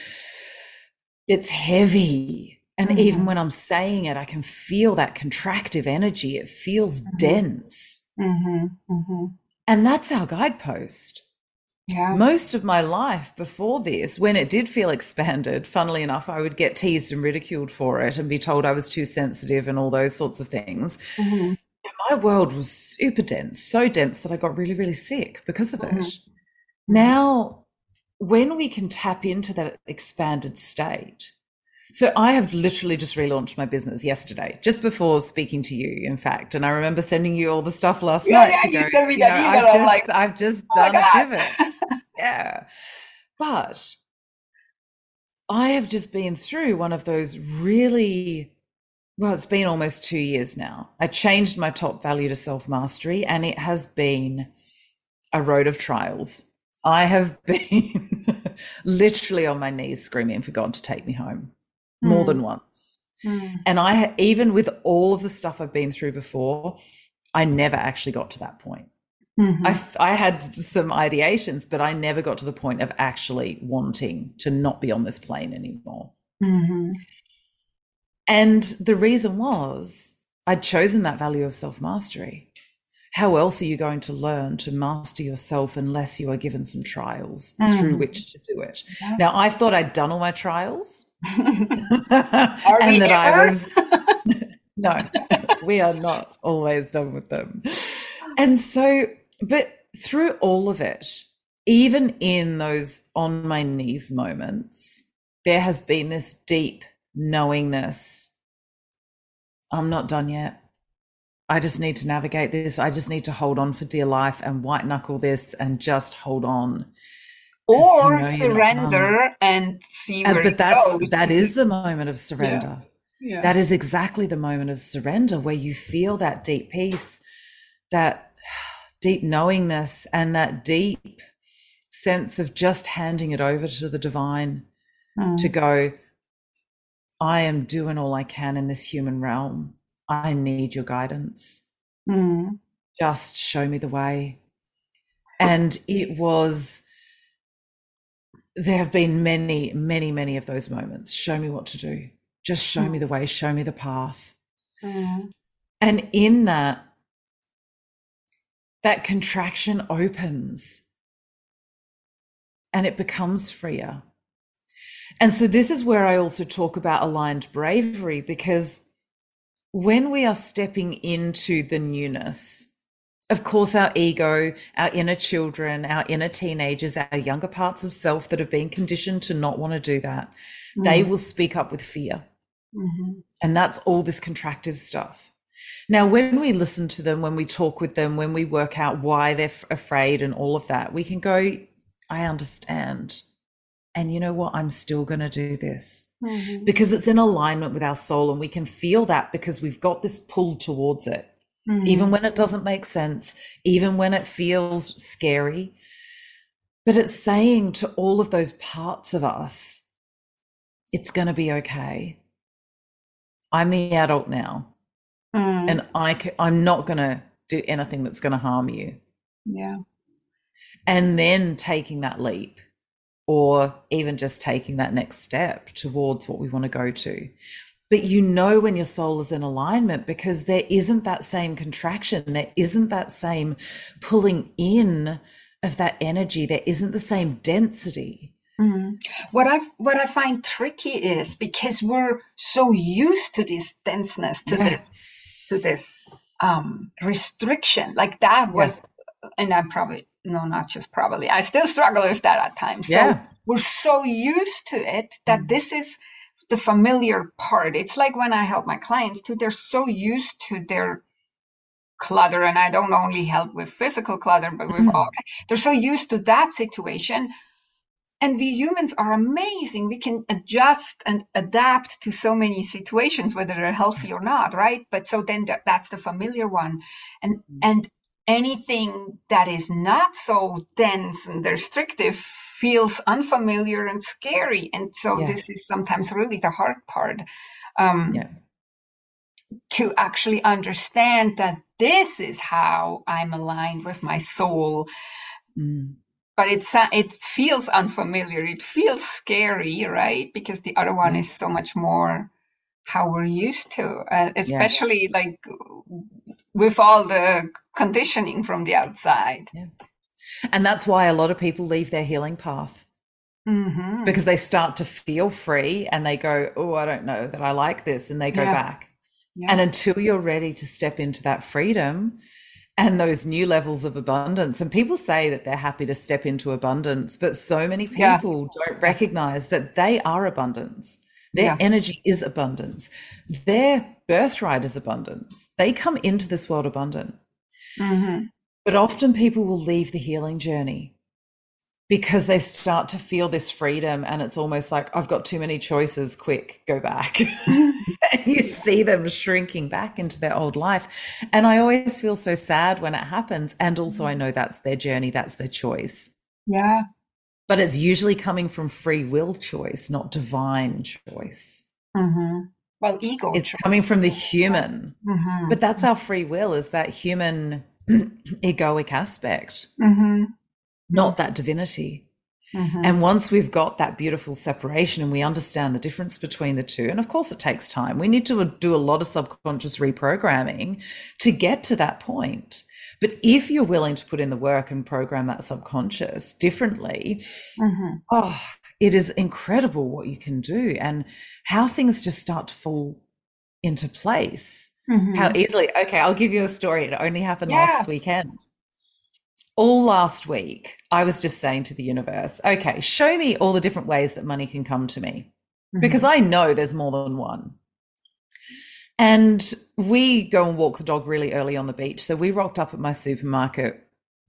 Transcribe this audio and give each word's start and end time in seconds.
it's 1.28 1.50
heavy. 1.50 2.62
And 2.78 2.90
mm-hmm. 2.90 3.00
even 3.00 3.26
when 3.26 3.40
I'm 3.40 3.50
saying 3.50 4.06
it, 4.06 4.16
I 4.16 4.26
can 4.26 4.44
feel 4.44 4.96
that 4.96 5.16
contractive 5.16 5.88
energy. 5.88 6.38
It 6.38 6.48
feels 6.48 7.02
mm-hmm. 7.02 7.18
dense. 7.18 8.04
Mm-hmm. 8.20 8.66
Mm-hmm. 8.94 9.26
And 9.68 9.86
that's 9.86 10.12
our 10.12 10.28
guidepost. 10.28 11.24
Yeah. 11.88 12.16
Most 12.16 12.54
of 12.54 12.64
my 12.64 12.80
life 12.80 13.34
before 13.36 13.82
this, 13.82 14.18
when 14.18 14.38
it 14.38 14.50
did 14.50 14.70
feel 14.70 14.90
expanded, 14.90 15.68
funnily 15.68 16.02
enough, 16.02 16.30
I 16.30 16.40
would 16.42 16.56
get 16.56 16.78
teased 16.78 17.12
and 17.12 17.22
ridiculed 17.22 17.72
for 17.72 18.00
it 18.00 18.18
and 18.18 18.30
be 18.30 18.40
told 18.40 18.66
I 18.66 18.72
was 18.72 18.90
too 18.90 19.04
sensitive 19.04 19.68
and 19.68 19.78
all 19.78 19.90
those 19.90 20.16
sorts 20.16 20.40
of 20.40 20.48
things. 20.48 20.98
Mm-hmm. 21.18 21.54
My 22.10 22.16
world 22.16 22.54
was 22.54 22.72
super 22.72 23.22
dense, 23.22 23.62
so 23.62 23.90
dense 23.90 24.20
that 24.20 24.32
I 24.32 24.38
got 24.38 24.58
really, 24.58 24.74
really 24.74 24.94
sick 24.94 25.44
because 25.46 25.74
of 25.74 25.82
mm-hmm. 25.82 26.00
it. 26.00 26.18
Now, 26.88 27.66
when 28.20 28.56
we 28.56 28.70
can 28.70 28.88
tap 28.88 29.26
into 29.26 29.54
that 29.56 29.80
expanded 29.86 30.58
state, 30.58 31.34
so 31.92 32.12
I 32.16 32.32
have 32.32 32.54
literally 32.54 32.98
just 32.98 33.16
relaunched 33.18 33.58
my 33.58 33.66
business 33.66 34.04
yesterday, 34.04 34.58
just 34.64 34.82
before 34.82 35.20
speaking 35.20 35.62
to 35.64 35.76
you, 35.76 36.08
in 36.08 36.18
fact. 36.18 36.56
And 36.56 36.66
I 36.66 36.70
remember 36.70 37.04
sending 37.04 37.36
you 37.36 37.52
all 37.52 37.62
the 37.62 37.70
stuff 37.70 38.02
last 38.02 38.28
yeah, 38.28 38.48
night 38.48 38.54
yeah, 38.72 38.86
to 38.86 38.92
go. 38.92 39.08
You 39.10 39.18
know, 39.18 39.28
I've 39.28 39.74
just, 39.74 39.86
like, 39.86 40.10
I've 40.10 40.36
just 40.36 40.66
oh 40.76 40.92
done 40.92 40.96
a 40.96 41.04
pivot. 41.12 41.73
Yeah, 42.24 42.68
but 43.38 43.96
I 45.50 45.70
have 45.70 45.90
just 45.90 46.14
been 46.14 46.36
through 46.36 46.78
one 46.78 46.94
of 46.94 47.04
those 47.04 47.38
really. 47.38 48.52
Well, 49.16 49.34
it's 49.34 49.46
been 49.46 49.68
almost 49.68 50.04
two 50.04 50.18
years 50.18 50.58
now. 50.58 50.90
I 51.00 51.06
changed 51.06 51.56
my 51.56 51.70
top 51.70 52.02
value 52.02 52.30
to 52.30 52.36
self 52.36 52.68
mastery, 52.68 53.26
and 53.26 53.46
it 53.46 53.60
has 53.60 53.86
been 53.86 54.48
a 55.34 55.42
road 55.42 55.68
of 55.68 55.78
trials. 55.78 56.46
I 56.84 57.06
have 57.06 57.38
been 57.46 58.56
literally 58.86 59.46
on 59.46 59.60
my 59.60 59.70
knees 59.70 60.04
screaming 60.04 60.42
for 60.42 60.52
God 60.52 60.74
to 60.76 60.82
take 60.82 61.06
me 61.06 61.14
home 61.14 61.52
more 62.02 62.26
than 62.26 62.40
mm. 62.40 62.44
once. 62.44 63.00
Mm. 63.26 63.60
And 63.66 63.80
I, 63.80 64.14
even 64.18 64.54
with 64.54 64.70
all 64.84 65.14
of 65.14 65.22
the 65.22 65.30
stuff 65.30 65.62
I've 65.62 65.72
been 65.72 65.92
through 65.92 66.14
before, 66.14 66.78
I 67.34 67.46
never 67.46 67.76
actually 67.76 68.12
got 68.14 68.32
to 68.32 68.40
that 68.40 68.60
point. 68.60 68.90
Mm-hmm. 69.40 69.66
I, 69.66 69.80
I 70.00 70.14
had 70.14 70.44
some 70.44 70.90
ideations, 70.90 71.68
but 71.68 71.82
I 71.82 71.94
never 71.94 72.22
got 72.22 72.38
to 72.40 72.46
the 72.46 72.54
point 72.54 72.82
of 72.82 72.92
actually 72.98 73.60
wanting 73.62 74.34
to 74.40 74.52
not 74.52 74.80
be 74.80 74.92
on 74.92 75.04
this 75.04 75.18
plane 75.18 75.54
anymore. 75.54 76.12
Mm-hmm. 76.44 76.92
And 78.28 78.64
the 78.80 78.96
reason 78.96 79.38
was 79.38 80.16
I'd 80.46 80.64
chosen 80.64 81.04
that 81.04 81.20
value 81.20 81.46
of 81.46 81.54
self 81.54 81.82
mastery. 81.82 82.50
How 83.14 83.36
else 83.36 83.62
are 83.62 83.66
you 83.66 83.78
going 83.78 84.00
to 84.02 84.14
learn 84.14 84.58
to 84.58 84.72
master 84.72 85.22
yourself 85.22 85.78
unless 85.78 86.20
you 86.20 86.32
are 86.32 86.38
given 86.38 86.66
some 86.66 86.82
trials 86.84 87.54
mm. 87.62 87.80
through 87.80 87.98
which 87.98 88.32
to 88.32 88.40
do 88.40 88.62
it? 88.62 88.84
Yeah. 89.02 89.16
Now, 89.20 89.38
I 89.38 89.50
thought 89.50 89.76
I'd 89.76 89.94
done 89.94 90.12
all 90.12 90.20
my 90.20 90.32
trials 90.32 91.14
and 91.24 91.70
that 92.10 93.12
ever? 93.12 93.12
I 93.12 93.46
was 93.46 93.70
no, 94.78 95.08
we 95.64 95.80
are 95.80 95.94
not 95.94 96.38
always 96.42 96.90
done 96.90 97.14
with 97.14 97.30
them. 97.30 97.62
And 98.38 98.58
so, 98.58 99.06
but 99.48 99.80
through 99.98 100.32
all 100.34 100.70
of 100.70 100.82
it, 100.82 101.24
even 101.66 102.10
in 102.20 102.58
those 102.58 103.04
on 103.16 103.48
my 103.48 103.64
knees 103.64 104.12
moments, 104.12 105.04
there 105.46 105.62
has 105.62 105.82
been 105.82 106.10
this 106.10 106.34
deep 106.34 106.84
knowingness. 107.16 108.32
I'm 109.72 109.90
not 109.90 110.08
done 110.08 110.30
yet. 110.30 110.60
I 111.50 111.60
just 111.60 111.80
need 111.80 111.98
to 111.98 112.08
navigate 112.08 112.52
this. 112.52 112.80
I 112.80 112.90
just 112.90 113.10
need 113.10 113.26
to 113.26 113.32
hold 113.32 113.60
on 113.60 113.74
for 113.74 113.86
dear 113.86 114.06
life 114.06 114.42
and 114.44 114.64
white 114.64 114.86
knuckle 114.86 115.20
this 115.20 115.54
and 115.56 115.80
just 115.80 116.16
hold 116.16 116.46
on 116.46 116.86
or 117.68 118.14
you 118.14 118.20
know 118.20 118.38
surrender 118.38 119.36
and 119.42 119.82
see 119.90 120.24
where 120.24 120.44
but 120.44 120.58
that's 120.58 120.86
goes. 120.88 121.10
that 121.10 121.32
is 121.32 121.54
the 121.54 121.66
moment 121.66 122.10
of 122.10 122.18
surrender 122.18 122.82
yeah. 123.22 123.36
Yeah. 123.36 123.42
that 123.42 123.58
is 123.58 123.72
exactly 123.72 124.26
the 124.26 124.38
moment 124.38 124.70
of 124.70 124.80
surrender 124.80 125.40
where 125.40 125.56
you 125.56 125.74
feel 125.74 126.18
that 126.18 126.44
deep 126.44 126.72
peace 126.72 127.22
that 127.92 128.33
deep 129.04 129.22
knowingness 129.22 130.08
and 130.14 130.34
that 130.34 130.64
deep 130.66 131.22
sense 131.92 132.40
of 132.40 132.54
just 132.54 132.88
handing 132.88 133.32
it 133.32 133.42
over 133.42 133.68
to 133.68 133.90
the 133.90 134.00
divine 134.00 134.66
mm. 135.20 135.38
to 135.38 135.50
go 135.50 135.92
i 137.22 137.42
am 137.42 137.64
doing 137.64 137.98
all 137.98 138.14
i 138.14 138.24
can 138.24 138.58
in 138.58 138.68
this 138.68 138.94
human 138.94 139.20
realm 139.20 139.74
i 140.10 140.34
need 140.34 140.74
your 140.74 140.84
guidance 140.84 141.64
mm. 142.10 142.60
just 143.00 143.36
show 143.36 143.68
me 143.68 143.78
the 143.78 143.88
way. 143.88 144.40
And 145.40 145.78
it 145.88 146.18
was, 146.18 146.84
there 148.56 148.78
have 148.78 148.92
been 148.92 149.24
many, 149.24 149.74
many, 149.74 150.12
many 150.12 150.38
of 150.38 150.46
those 150.46 150.70
moments. 150.70 151.14
Show 151.14 151.38
me 151.38 151.50
what 151.50 151.66
to 151.68 151.78
do. 151.78 152.10
Just 152.46 152.66
show 152.66 152.82
mm. 152.82 152.92
me 152.92 153.00
the 153.00 153.08
way, 153.08 153.26
show 153.26 153.52
me 153.54 153.64
the 153.64 153.72
path. 153.72 154.34
Mm. 154.84 155.32
And 155.82 156.08
in 156.14 156.46
that, 156.46 156.86
that 158.84 159.04
contraction 159.04 159.86
opens 159.90 160.84
and 162.72 162.86
it 162.86 162.98
becomes 162.98 163.52
freer. 163.52 164.04
And 165.20 165.32
so, 165.32 165.48
this 165.48 165.70
is 165.70 165.86
where 165.86 166.06
I 166.06 166.18
also 166.18 166.44
talk 166.44 166.76
about 166.76 167.04
aligned 167.04 167.48
bravery 167.52 168.22
because 168.22 168.82
when 169.72 170.12
we 170.12 170.26
are 170.26 170.36
stepping 170.36 170.94
into 170.94 171.64
the 171.64 171.80
newness, 171.80 172.66
of 173.30 173.44
course, 173.44 173.74
our 173.76 173.92
ego, 173.96 174.54
our 174.76 174.90
inner 174.90 175.16
children, 175.16 175.86
our 175.86 176.04
inner 176.10 176.30
teenagers, 176.30 176.98
our 176.98 177.18
younger 177.18 177.48
parts 177.48 177.84
of 177.84 177.94
self 177.94 178.30
that 178.30 178.40
have 178.40 178.50
been 178.50 178.70
conditioned 178.70 179.22
to 179.24 179.34
not 179.34 179.60
want 179.60 179.74
to 179.74 179.80
do 179.80 180.00
that, 180.02 180.32
mm. 180.78 180.84
they 180.84 181.04
will 181.04 181.18
speak 181.18 181.56
up 181.56 181.72
with 181.72 181.82
fear. 181.82 182.26
Mm-hmm. 182.76 183.20
And 183.42 183.56
that's 183.56 183.80
all 183.80 184.04
this 184.04 184.20
contractive 184.20 184.76
stuff. 184.76 185.33
Now, 185.94 186.08
when 186.08 186.40
we 186.40 186.54
listen 186.54 186.88
to 186.88 187.04
them, 187.04 187.22
when 187.22 187.36
we 187.36 187.46
talk 187.46 187.80
with 187.80 187.94
them, 187.94 188.18
when 188.18 188.34
we 188.34 188.46
work 188.46 188.80
out 188.80 189.04
why 189.04 189.36
they're 189.36 189.46
f- 189.46 189.64
afraid 189.70 190.24
and 190.24 190.34
all 190.34 190.56
of 190.56 190.66
that, 190.66 190.92
we 190.92 191.04
can 191.04 191.20
go, 191.20 191.56
I 192.10 192.26
understand. 192.26 193.22
And 193.94 194.12
you 194.12 194.20
know 194.20 194.34
what? 194.34 194.56
I'm 194.56 194.72
still 194.72 195.06
going 195.06 195.20
to 195.20 195.30
do 195.30 195.56
this 195.56 196.12
mm-hmm. 196.24 196.66
because 196.66 196.94
it's 196.94 197.08
in 197.08 197.20
alignment 197.20 197.76
with 197.76 197.84
our 197.84 197.96
soul. 197.96 198.32
And 198.32 198.40
we 198.40 198.48
can 198.48 198.66
feel 198.66 199.06
that 199.06 199.32
because 199.32 199.62
we've 199.62 199.80
got 199.80 200.02
this 200.02 200.18
pull 200.18 200.56
towards 200.56 201.06
it, 201.06 201.30
mm-hmm. 201.70 201.86
even 201.86 202.10
when 202.10 202.26
it 202.26 202.34
doesn't 202.34 202.64
make 202.64 202.86
sense, 202.86 203.36
even 203.64 203.96
when 203.96 204.16
it 204.16 204.26
feels 204.26 205.00
scary. 205.00 205.76
But 206.88 206.98
it's 206.98 207.14
saying 207.14 207.74
to 207.74 207.90
all 207.90 208.20
of 208.20 208.32
those 208.32 208.54
parts 208.54 209.14
of 209.14 209.24
us, 209.24 209.80
it's 210.92 211.12
going 211.12 211.28
to 211.28 211.34
be 211.34 211.52
okay. 211.52 212.18
I'm 213.52 213.70
the 213.70 213.94
adult 213.94 214.28
now. 214.28 214.73
Mm. 215.36 215.70
And 215.70 215.88
I 215.96 216.14
can, 216.14 216.32
I'm 216.40 216.64
not 216.64 216.86
going 216.86 216.98
to 216.98 217.22
do 217.50 217.62
anything 217.68 218.04
that's 218.04 218.20
going 218.20 218.32
to 218.32 218.38
harm 218.38 218.70
you. 218.70 218.98
Yeah. 219.46 219.78
And 220.86 221.18
then 221.18 221.56
taking 221.56 222.02
that 222.02 222.20
leap 222.20 222.60
or 223.26 223.74
even 223.90 224.18
just 224.18 224.42
taking 224.42 224.78
that 224.78 224.94
next 224.94 225.20
step 225.20 225.68
towards 225.68 226.28
what 226.28 226.40
we 226.40 226.50
want 226.50 226.64
to 226.64 226.70
go 226.70 226.92
to. 226.92 227.30
But 227.90 228.04
you 228.04 228.22
know 228.22 228.60
when 228.60 228.76
your 228.76 228.86
soul 228.86 229.22
is 229.22 229.32
in 229.32 229.44
alignment 229.44 230.08
because 230.08 230.46
there 230.46 230.64
isn't 230.70 231.04
that 231.04 231.24
same 231.24 231.56
contraction, 231.56 232.34
there 232.34 232.52
isn't 232.56 232.90
that 232.90 233.12
same 233.12 233.56
pulling 234.02 234.52
in 234.58 235.20
of 235.62 235.78
that 235.78 235.96
energy, 236.02 236.46
there 236.46 236.64
isn't 236.66 236.92
the 236.92 237.00
same 237.00 237.36
density. 237.36 238.34
Mm. 238.60 238.98
What 239.32 239.48
I 239.48 239.60
what 239.78 239.98
I 239.98 240.06
find 240.06 240.44
tricky 240.44 240.92
is 240.92 241.36
because 241.36 241.82
we're 241.82 242.20
so 242.36 242.72
used 242.72 243.36
to 243.36 243.44
this 243.44 243.74
denseness, 243.86 244.42
to 244.48 244.56
yeah. 244.56 244.70
this 244.70 244.82
to 245.54 245.60
this 245.60 245.94
um, 246.40 246.92
restriction. 247.02 247.94
Like 247.96 248.20
that 248.20 248.54
was, 248.54 248.84
yes. 249.24 249.32
and 249.38 249.54
I 249.54 249.64
probably 249.70 250.08
no, 250.26 250.46
not 250.46 250.70
just 250.70 250.92
probably. 250.92 251.30
I 251.30 251.42
still 251.42 251.68
struggle 251.68 252.04
with 252.04 252.22
that 252.22 252.40
at 252.40 252.56
times. 252.56 252.88
So 252.88 252.94
yeah. 252.94 253.22
we're 253.46 253.58
so 253.58 254.04
used 254.04 254.68
to 254.68 254.78
it 254.78 255.16
that 255.26 255.42
mm. 255.42 255.50
this 255.50 255.72
is 255.72 255.98
the 256.50 256.58
familiar 256.58 257.34
part. 257.38 257.76
It's 257.76 257.98
like 257.98 258.16
when 258.16 258.34
I 258.34 258.44
help 258.44 258.66
my 258.66 258.78
clients 258.78 259.22
too, 259.22 259.36
they're 259.36 259.50
so 259.50 259.88
used 259.88 260.36
to 260.48 260.64
their 260.66 261.04
clutter 262.00 262.44
and 262.44 262.58
I 262.58 262.70
don't 262.70 262.94
only 262.94 263.26
help 263.26 263.54
with 263.54 263.70
physical 263.70 264.18
clutter, 264.18 264.52
but 264.52 264.68
with 264.68 264.88
mm. 264.88 264.94
all, 264.94 265.10
they're 265.48 265.58
so 265.58 265.72
used 265.72 266.10
to 266.12 266.18
that 266.20 266.54
situation. 266.54 267.30
And 268.24 268.40
we 268.40 268.52
humans 268.52 268.94
are 268.98 269.12
amazing. 269.12 269.90
We 269.90 270.00
can 270.00 270.24
adjust 270.30 271.04
and 271.06 271.26
adapt 271.36 272.02
to 272.04 272.10
so 272.10 272.34
many 272.34 272.64
situations, 272.64 273.36
whether 273.36 273.54
they're 273.54 273.74
healthy 273.74 274.14
or 274.14 274.22
not, 274.22 274.54
right? 274.54 274.86
But 274.90 275.08
so 275.08 275.22
then 275.22 275.46
that's 275.66 275.90
the 275.90 275.98
familiar 275.98 276.48
one. 276.48 276.80
And, 277.22 277.40
mm. 277.40 277.60
and 277.62 277.90
anything 278.26 279.20
that 279.28 279.50
is 279.50 279.70
not 279.70 280.16
so 280.16 280.66
dense 280.78 281.26
and 281.28 281.44
restrictive 281.44 282.16
feels 282.16 283.02
unfamiliar 283.06 283.88
and 283.88 284.02
scary. 284.02 284.70
And 284.72 284.94
so 284.96 285.20
yeah. 285.20 285.28
this 285.28 285.50
is 285.50 285.68
sometimes 285.68 286.14
really 286.14 286.38
the 286.38 286.52
hard 286.52 286.78
part. 286.88 287.20
Um, 287.78 288.14
yeah. 288.16 288.30
To 289.72 289.94
actually 289.98 290.42
understand 290.46 291.36
that 291.40 291.58
this 291.78 292.22
is 292.22 292.40
how 292.40 293.04
I'm 293.06 293.34
aligned 293.34 293.84
with 293.84 294.02
my 294.02 294.18
soul. 294.18 294.88
Mm. 295.60 295.96
But 296.36 296.48
it's 296.48 296.74
it 296.92 297.14
feels 297.14 297.68
unfamiliar. 297.70 298.44
It 298.44 298.64
feels 298.64 299.04
scary, 299.04 299.86
right? 299.86 300.32
Because 300.34 300.62
the 300.62 300.76
other 300.76 300.94
one 300.94 301.16
is 301.16 301.32
so 301.32 301.48
much 301.48 301.76
more 301.76 302.32
how 302.86 303.10
we're 303.10 303.24
used 303.24 303.72
to, 303.72 304.04
uh, 304.12 304.32
especially 304.36 305.04
yeah. 305.04 305.18
like 305.18 305.40
with 306.54 306.80
all 306.80 307.08
the 307.08 307.50
conditioning 307.76 308.44
from 308.44 308.64
the 308.64 308.76
outside. 308.76 309.48
Yeah. 309.54 309.68
And 310.52 310.66
that's 310.66 310.88
why 310.88 311.06
a 311.06 311.14
lot 311.14 311.32
of 311.32 311.38
people 311.38 311.66
leave 311.66 311.92
their 311.92 312.04
healing 312.04 312.36
path 312.36 312.86
mm-hmm. 313.48 314.04
because 314.04 314.26
they 314.26 314.38
start 314.38 314.78
to 314.78 314.86
feel 314.86 315.30
free 315.30 315.88
and 315.92 316.06
they 316.06 316.18
go, 316.18 316.52
Oh, 316.56 316.74
I 316.76 316.86
don't 316.86 317.06
know 317.06 317.28
that 317.28 317.42
I 317.42 317.52
like 317.52 317.86
this. 317.86 318.10
And 318.10 318.22
they 318.22 318.32
go 318.32 318.44
yeah. 318.44 318.54
back. 318.54 318.90
And 319.50 319.60
until 319.60 320.00
you're 320.00 320.20
ready 320.20 320.54
to 320.54 320.68
step 320.68 321.00
into 321.00 321.24
that 321.24 321.44
freedom 321.44 322.20
and 322.78 323.00
those 323.00 323.26
new 323.26 323.46
levels 323.46 323.86
of 323.86 323.96
abundance, 323.96 324.60
and 324.60 324.72
people 324.72 324.98
say 324.98 325.30
that 325.30 325.46
they're 325.46 325.56
happy 325.56 325.86
to 325.86 325.96
step 325.96 326.26
into 326.26 326.52
abundance, 326.52 327.18
but 327.18 327.36
so 327.36 327.68
many 327.68 327.88
people 327.88 328.50
yeah. 328.56 328.66
don't 328.68 328.82
recognize 328.82 329.48
that 329.48 329.76
they 329.76 330.00
are 330.02 330.26
abundance. 330.26 330.98
Their 331.34 331.46
yeah. 331.46 331.58
energy 331.60 332.02
is 332.06 332.22
abundance. 332.22 332.90
Their 333.46 333.96
birthright 334.08 334.64
is 334.64 334.76
abundance. 334.76 335.50
They 335.58 335.72
come 335.72 335.98
into 335.98 336.28
this 336.28 336.50
world 336.50 336.66
abundant. 336.66 337.16
Mm-hmm. 337.80 338.26
But 338.66 338.76
often 338.76 339.14
people 339.14 339.44
will 339.44 339.60
leave 339.62 339.92
the 339.92 340.00
healing 340.00 340.40
journey 340.40 340.96
because 341.94 342.26
they 342.26 342.40
start 342.40 342.90
to 342.90 342.98
feel 342.98 343.30
this 343.30 343.52
freedom 343.52 344.04
and 344.04 344.20
it's 344.20 344.36
almost 344.36 344.72
like 344.72 344.90
I've 344.96 345.08
got 345.08 345.26
too 345.26 345.38
many 345.38 345.60
choices, 345.60 346.16
quick, 346.16 346.64
go 346.68 346.80
back. 346.80 347.22
and 347.48 348.26
you 348.26 348.42
see 348.42 348.82
them 348.82 349.08
shrinking 349.08 349.70
back 349.70 350.00
into 350.00 350.20
their 350.20 350.36
old 350.36 350.56
life. 350.56 350.88
And 351.32 351.46
I 351.46 351.60
always 351.60 352.02
feel 352.02 352.16
so 352.16 352.34
sad 352.34 352.80
when 352.80 352.96
it 352.96 353.04
happens. 353.04 353.56
And 353.60 353.78
also, 353.78 354.08
I 354.08 354.16
know 354.16 354.32
that's 354.32 354.58
their 354.58 354.76
journey, 354.76 355.12
that's 355.12 355.36
their 355.36 355.48
choice. 355.48 356.10
Yeah. 356.48 356.86
But 357.48 357.60
it's 357.60 357.78
usually 357.78 358.16
coming 358.16 358.50
from 358.50 358.70
free 358.70 359.04
will 359.04 359.36
choice, 359.36 359.92
not 359.92 360.12
divine 360.12 360.82
choice. 360.82 361.62
Mm-hmm. 361.96 362.40
Well, 362.82 362.98
ego. 363.02 363.34
It's 363.36 363.50
choice. 363.50 363.62
coming 363.62 363.84
from 363.84 364.02
the 364.02 364.10
human. 364.10 364.96
Mm-hmm. 365.08 365.50
But 365.50 365.62
that's 365.62 365.84
our 365.84 365.96
free 365.96 366.24
will, 366.24 366.56
is 366.56 366.70
that 366.70 366.90
human 366.90 367.64
egoic 367.88 368.92
aspect, 368.92 369.68
mm-hmm. 369.80 370.24
Not 370.90 371.18
that 371.18 371.36
divinity. 371.36 372.08
Mm-hmm. 372.54 372.82
And 372.84 373.02
once 373.02 373.32
we've 373.32 373.50
got 373.50 373.80
that 373.80 373.98
beautiful 373.98 374.36
separation 374.36 375.02
and 375.02 375.12
we 375.12 375.24
understand 375.24 375.74
the 375.74 375.80
difference 375.80 376.18
between 376.18 376.56
the 376.56 376.64
two, 376.64 376.88
and 376.88 377.00
of 377.00 377.08
course 377.08 377.32
it 377.32 377.40
takes 377.40 377.68
time, 377.68 377.98
we 377.98 378.08
need 378.08 378.26
to 378.28 378.46
do 378.46 378.76
a 378.76 378.78
lot 378.78 379.02
of 379.02 379.08
subconscious 379.08 379.80
reprogramming 379.80 380.82
to 381.20 381.32
get 381.32 381.64
to 381.66 381.76
that 381.78 382.00
point. 382.00 382.64
But 383.02 383.18
if 383.24 383.50
you're 383.50 383.64
willing 383.64 383.96
to 383.96 384.06
put 384.06 384.20
in 384.20 384.30
the 384.30 384.38
work 384.38 384.70
and 384.70 384.86
program 384.86 385.26
that 385.28 385.44
subconscious 385.44 386.34
differently, 386.34 387.24
mm-hmm. 387.60 387.96
oh, 388.12 388.42
it 388.80 388.94
is 388.94 389.10
incredible 389.12 389.90
what 389.90 390.08
you 390.08 390.18
can 390.18 390.42
do 390.42 390.76
and 390.80 391.06
how 391.46 391.68
things 391.68 392.04
just 392.04 392.20
start 392.20 392.48
to 392.50 392.54
fall 392.54 393.02
into 393.64 393.90
place. 393.90 394.72
Mm-hmm. 394.90 395.16
How 395.16 395.32
easily. 395.34 395.70
Okay, 395.76 396.00
I'll 396.00 396.14
give 396.14 396.34
you 396.34 396.44
a 396.44 396.48
story. 396.50 396.86
It 396.86 396.94
only 397.00 397.22
happened 397.22 397.52
yeah. 397.52 397.66
last 397.66 397.88
weekend. 397.88 398.46
All 399.56 399.84
last 399.84 400.28
week, 400.28 400.78
I 400.92 401.04
was 401.04 401.20
just 401.20 401.38
saying 401.38 401.66
to 401.66 401.74
the 401.74 401.84
universe, 401.84 402.42
okay, 402.44 402.80
show 402.82 403.18
me 403.18 403.36
all 403.38 403.54
the 403.54 403.62
different 403.62 403.88
ways 403.88 404.16
that 404.16 404.26
money 404.26 404.48
can 404.48 404.64
come 404.64 404.88
to 404.88 405.02
me. 405.02 405.32
Mm-hmm. 405.76 405.82
Because 405.82 406.04
I 406.04 406.18
know 406.18 406.54
there's 406.54 406.74
more 406.74 406.92
than 406.92 407.18
one. 407.18 407.56
And 408.98 409.54
we 409.78 410.24
go 410.24 410.48
and 410.48 410.58
walk 410.58 410.78
the 410.78 410.84
dog 410.84 411.08
really 411.08 411.34
early 411.34 411.58
on 411.58 411.66
the 411.66 411.74
beach. 411.74 412.04
So 412.04 412.16
we 412.16 412.32
rocked 412.32 412.60
up 412.60 412.74
at 412.74 412.80
my 412.80 412.92
supermarket. 412.92 413.86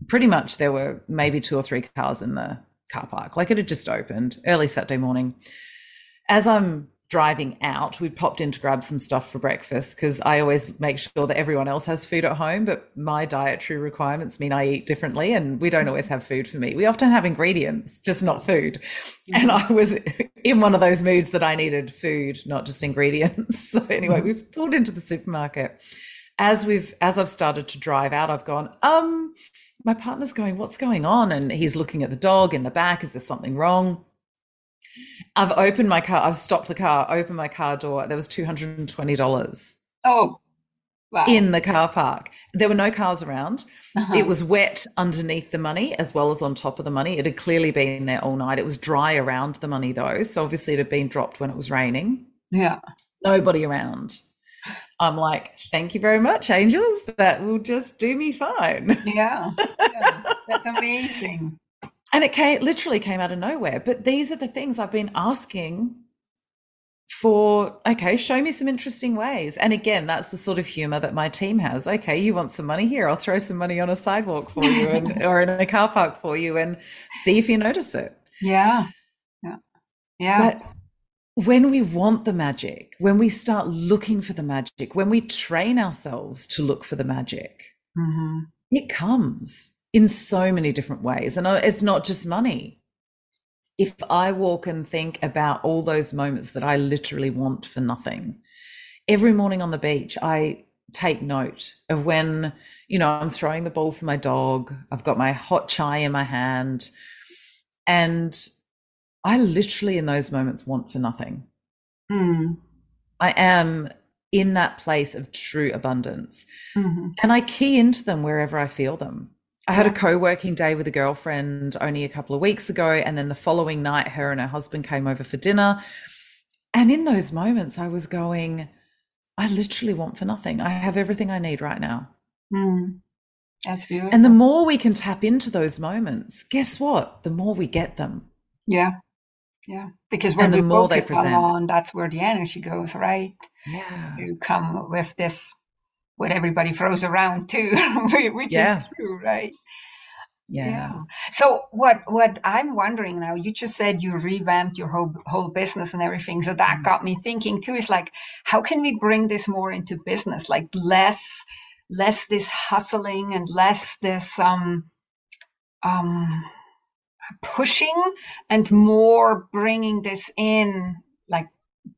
Pretty 0.09 0.27
much 0.27 0.57
there 0.57 0.73
were 0.73 1.03
maybe 1.09 1.41
two 1.41 1.57
or 1.57 1.63
three 1.63 1.83
cars 1.83 2.23
in 2.23 2.35
the 2.35 2.59
car 2.91 3.07
park. 3.07 3.37
Like 3.37 3.51
it 3.51 3.59
had 3.59 3.69
just 3.69 3.89
opened 3.89 4.39
early 4.47 4.67
Saturday 4.67 4.97
morning. 4.97 5.35
As 6.29 6.47
I'm 6.47 6.89
driving 7.11 7.57
out, 7.61 8.01
we 8.01 8.09
popped 8.09 8.41
in 8.41 8.51
to 8.51 8.61
grab 8.61 8.83
some 8.83 8.99
stuff 8.99 9.31
for 9.31 9.39
breakfast 9.39 9.97
because 9.97 10.21
I 10.23 10.41
always 10.41 10.81
make 10.81 10.99
sure 10.99 11.27
that 11.27 11.37
everyone 11.37 11.69
else 11.69 11.87
has 11.87 12.07
food 12.07 12.25
at 12.25 12.37
home, 12.37 12.65
but 12.65 12.91
my 12.97 13.25
dietary 13.27 13.79
requirements 13.79 14.41
mean 14.41 14.53
I 14.53 14.67
eat 14.69 14.87
differently 14.87 15.33
and 15.33 15.61
we 15.61 15.71
don't 15.71 15.89
always 15.89 16.09
have 16.09 16.25
food 16.25 16.49
for 16.49 16.59
me. 16.59 16.75
We 16.75 16.87
often 16.87 17.11
have 17.11 17.25
ingredients, 17.25 17.99
just 17.99 18.23
not 18.23 18.45
food. 18.45 18.75
Mm-hmm. 18.75 19.37
And 19.37 19.51
I 19.51 19.73
was 19.73 19.95
in 20.45 20.61
one 20.61 20.75
of 20.75 20.81
those 20.81 21.03
moods 21.03 21.31
that 21.31 21.45
I 21.45 21.55
needed 21.55 21.93
food, 21.93 22.39
not 22.47 22.67
just 22.67 22.83
ingredients. 22.83 23.63
So 23.75 23.85
anyway, 23.91 24.19
mm-hmm. 24.19 24.27
we 24.27 24.35
pulled 24.35 24.73
into 24.73 24.93
the 24.93 25.01
supermarket 25.01 25.83
as 26.39 26.67
we've 26.67 26.95
as 27.01 27.19
I've 27.19 27.29
started 27.29 27.69
to 27.69 27.79
drive 27.79 28.13
out, 28.13 28.31
I've 28.31 28.45
gone, 28.45 28.75
um, 28.83 29.35
my 29.85 29.95
partner's 29.95 30.33
going, 30.33 30.59
what's 30.59 30.77
going 30.77 31.05
on? 31.05 31.33
And 31.33 31.53
he's 31.53 31.77
looking 31.77 32.03
at 32.03 32.11
the 32.11 32.17
dog 32.17 32.55
in 32.55 32.63
the 32.63 32.71
back. 32.71 33.05
Is 33.05 33.13
there 33.13 33.21
something 33.21 33.57
wrong? 33.57 34.05
I've 35.37 35.53
opened 35.53 35.89
my 35.89 36.01
car, 36.01 36.23
I've 36.23 36.37
stopped 36.37 36.69
the 36.69 36.75
car, 36.75 37.07
opened 37.11 37.37
my 37.37 37.49
car 37.49 37.77
door. 37.77 38.07
There 38.07 38.17
was 38.17 38.29
$220. 38.29 39.75
Oh, 40.05 40.41
wow. 41.11 41.25
In 41.27 41.51
the 41.51 41.61
car 41.61 41.89
park. 41.89 42.31
There 42.53 42.69
were 42.69 42.75
no 42.75 42.91
cars 42.91 43.23
around. 43.23 43.65
Uh-huh. 43.97 44.15
It 44.15 44.27
was 44.27 44.45
wet 44.45 44.87
underneath 44.97 45.51
the 45.51 45.59
money 45.59 45.99
as 45.99 46.15
well 46.15 46.31
as 46.31 46.43
on 46.43 46.55
top 46.55 46.79
of 46.79 46.85
the 46.85 46.91
money. 46.91 47.19
It 47.19 47.27
had 47.27 47.37
clearly 47.37 47.71
been 47.71 48.07
there 48.07 48.23
all 48.23 48.37
night. 48.37 48.59
It 48.59 48.65
was 48.65 48.79
dry 48.79 49.15
around 49.17 49.57
the 49.57 49.69
money 49.69 49.93
though. 49.93 50.23
So 50.23 50.43
obviously 50.43 50.75
it 50.75 50.79
had 50.79 50.89
been 50.89 51.09
dropped 51.09 51.41
when 51.41 51.51
it 51.51 51.57
was 51.57 51.71
raining. 51.71 52.27
Yeah. 52.51 52.81
Nobody 53.25 53.65
around. 53.65 54.21
I'm 55.01 55.17
like, 55.17 55.59
thank 55.71 55.95
you 55.95 56.01
very 56.01 56.21
much, 56.21 56.51
angels. 56.51 57.03
That 57.17 57.43
will 57.43 57.59
just 57.59 57.99
do 57.99 58.17
me 58.17 58.33
fine. 58.33 58.97
Yeah. 59.05 59.51
yeah. 59.81 60.23
That's 60.49 60.67
amazing. 60.67 61.59
And 62.15 62.23
it 62.23 62.33
came 62.33 62.63
literally 62.63 63.01
came 63.01 63.19
out 63.19 63.33
of 63.33 63.39
nowhere. 63.39 63.83
But 63.85 64.05
these 64.05 64.31
are 64.31 64.37
the 64.37 64.47
things 64.47 64.79
I've 64.79 64.93
been 64.93 65.11
asking 65.17 65.97
for 67.11 67.77
okay 67.87 68.17
show 68.17 68.41
me 68.41 68.53
some 68.53 68.69
interesting 68.69 69.17
ways. 69.17 69.57
And 69.57 69.73
again 69.73 70.07
that's 70.07 70.29
the 70.29 70.37
sort 70.37 70.61
of 70.61 70.67
humor 70.67 71.01
that 71.01 71.13
my 71.13 71.29
team 71.29 71.59
has. 71.59 71.87
Okay 71.87 72.19
you 72.19 72.33
want 72.33 72.53
some 72.53 72.67
money 72.67 72.87
here? 72.87 73.09
I'll 73.09 73.17
throw 73.17 73.39
some 73.39 73.57
money 73.57 73.81
on 73.81 73.91
a 73.91 73.97
sidewalk 73.97 74.49
for 74.49 74.65
you 74.65 74.89
and, 74.89 75.23
or 75.25 75.43
in 75.43 75.49
a 75.49 75.67
car 75.67 75.89
park 75.89 76.21
for 76.21 76.37
you 76.37 76.57
and 76.57 76.79
see 77.25 77.37
if 77.37 77.49
you 77.49 77.59
notice 77.59 77.95
it. 77.97 78.17
Yeah. 78.41 78.87
Yeah. 79.43 79.57
Yeah. 80.21 80.39
But 80.39 81.47
when 81.47 81.69
we 81.69 81.83
want 81.83 82.25
the 82.25 82.33
magic, 82.33 82.95
when 83.01 83.19
we 83.19 83.29
start 83.29 83.67
looking 83.67 84.23
for 84.23 84.35
the 84.35 84.43
magic, 84.45 84.95
when 84.95 85.11
we 85.11 85.21
train 85.21 85.81
ourselves 85.81 86.47
to 86.47 86.63
look 86.63 86.85
for 86.85 86.95
the 86.95 87.03
magic, 87.03 87.65
mm-hmm. 87.99 88.39
it 88.71 88.89
comes 88.89 89.74
in 89.95 90.09
so 90.09 90.53
many 90.53 90.73
different 90.73 91.03
ways. 91.03 91.37
And 91.39 91.47
it's 91.47 91.83
not 91.83 92.05
just 92.05 92.27
money. 92.27 92.81
If 93.79 93.95
I 94.11 94.33
walk 94.33 94.67
and 94.67 94.87
think 94.87 95.21
about 95.23 95.65
all 95.65 95.83
those 95.83 96.13
moments 96.13 96.51
that 96.51 96.65
I 96.65 96.77
literally 96.77 97.31
want 97.31 97.65
for 97.65 97.81
nothing, 97.81 98.41
every 99.09 99.33
morning 99.33 99.63
on 99.63 99.71
the 99.71 99.79
beach, 99.79 100.19
I 100.21 100.65
take 100.93 101.23
note 101.23 101.75
of 101.89 102.05
when, 102.05 102.53
you 102.89 102.99
know, 102.99 103.09
I'm 103.09 103.31
throwing 103.31 103.63
the 103.63 103.71
ball 103.71 103.93
for 103.93 104.05
my 104.05 104.17
dog, 104.17 104.75
I've 104.91 105.05
got 105.05 105.17
my 105.17 105.31
hot 105.31 105.69
chai 105.69 105.99
in 105.99 106.13
my 106.13 106.25
hand, 106.25 106.91
and 107.87 108.37
I 109.25 109.39
literally, 109.39 109.97
in 109.97 110.07
those 110.07 110.33
moments, 110.33 110.67
want 110.67 110.91
for 110.91 110.99
nothing. 110.99 111.45
Mm. 112.11 112.59
I 113.21 113.33
am 113.37 113.89
in 114.33 114.55
that 114.55 114.79
place 114.79 115.15
of 115.15 115.31
true 115.31 115.71
abundance. 115.73 116.47
Mm-hmm. 116.77 117.11
And 117.23 117.33
I 117.33 117.41
key 117.41 117.79
into 117.79 118.05
them 118.05 118.25
wherever 118.25 118.59
I 118.59 118.67
feel 118.67 118.97
them. 118.97 119.31
I 119.67 119.73
had 119.73 119.87
a 119.87 119.93
co 119.93 120.19
working 120.19 120.55
day 120.55 120.75
with 120.75 120.87
a 120.87 120.91
girlfriend 120.91 121.77
only 121.81 122.05
a 122.05 122.09
couple 122.09 122.35
of 122.35 122.41
weeks 122.41 122.69
ago. 122.69 122.93
And 122.93 123.17
then 123.17 123.29
the 123.29 123.35
following 123.35 123.83
night, 123.83 124.09
her 124.09 124.31
and 124.31 124.41
her 124.41 124.47
husband 124.47 124.87
came 124.87 125.07
over 125.07 125.25
for 125.25 125.37
dinner. 125.37 125.81
And 126.73 126.91
in 126.91 127.05
those 127.05 127.33
moments, 127.33 127.79
I 127.79 127.89
was 127.89 128.07
going, 128.07 128.69
I 129.39 129.49
literally 129.49 129.95
want 129.95 130.19
for 130.19 130.25
nothing. 130.25 130.61
I 130.61 130.71
have 130.71 130.97
everything 130.97 131.31
I 131.31 131.39
need 131.39 131.61
right 131.61 131.81
now. 131.81 132.11
Mm. 132.53 133.01
That's 133.65 133.87
beautiful. 133.87 134.11
And 134.13 134.25
the 134.25 134.31
more 134.31 134.67
we 134.67 134.77
can 134.77 134.93
tap 134.93 135.25
into 135.25 135.51
those 135.51 135.79
moments, 135.79 136.43
guess 136.43 136.79
what? 136.79 137.23
The 137.23 137.31
more 137.31 137.55
we 137.55 137.67
get 137.67 137.97
them. 137.97 138.31
Yeah. 138.67 138.93
Yeah, 139.67 139.89
because 140.11 140.37
when 140.37 140.47
and 140.47 140.55
the 140.55 140.63
more 140.63 140.89
they 140.89 141.01
present, 141.01 141.35
on, 141.35 141.67
that's 141.67 141.95
where 141.95 142.09
the 142.09 142.21
energy 142.21 142.61
goes, 142.61 142.95
right? 142.95 143.35
Yeah, 143.67 144.15
to 144.19 144.37
come 144.37 144.91
with 144.91 145.15
this, 145.17 145.43
what 146.17 146.31
everybody 146.31 146.73
throws 146.73 147.05
around 147.05 147.49
too, 147.49 147.71
which 148.33 148.53
yeah. 148.53 148.79
is 148.79 148.85
true, 148.97 149.21
right? 149.23 149.53
Yeah. 150.49 150.69
yeah. 150.69 150.93
So 151.33 151.63
what 151.71 152.03
what 152.07 152.39
I'm 152.45 152.77
wondering 152.77 153.19
now, 153.19 153.35
you 153.35 153.53
just 153.53 153.77
said 153.77 154.03
you 154.03 154.13
revamped 154.13 154.77
your 154.77 154.89
whole 154.89 155.15
whole 155.27 155.49
business 155.49 155.95
and 155.95 156.03
everything. 156.03 156.43
So 156.43 156.55
that 156.55 156.79
mm. 156.81 156.85
got 156.85 157.03
me 157.03 157.17
thinking 157.23 157.63
too, 157.63 157.75
is 157.75 157.89
like, 157.89 158.13
how 158.45 158.61
can 158.61 158.83
we 158.83 158.97
bring 158.99 159.29
this 159.29 159.49
more 159.49 159.73
into 159.73 159.99
business? 160.05 160.49
Like 160.49 160.69
less 160.75 161.45
less 161.91 162.27
this 162.27 162.49
hustling 162.49 163.35
and 163.35 163.49
less 163.49 163.97
this 164.03 164.39
um 164.39 164.91
um 165.83 166.45
pushing 167.43 168.15
and 168.51 168.71
more 168.71 169.47
bringing 169.53 170.03
this 170.03 170.31
in 170.37 170.97
like 171.29 171.49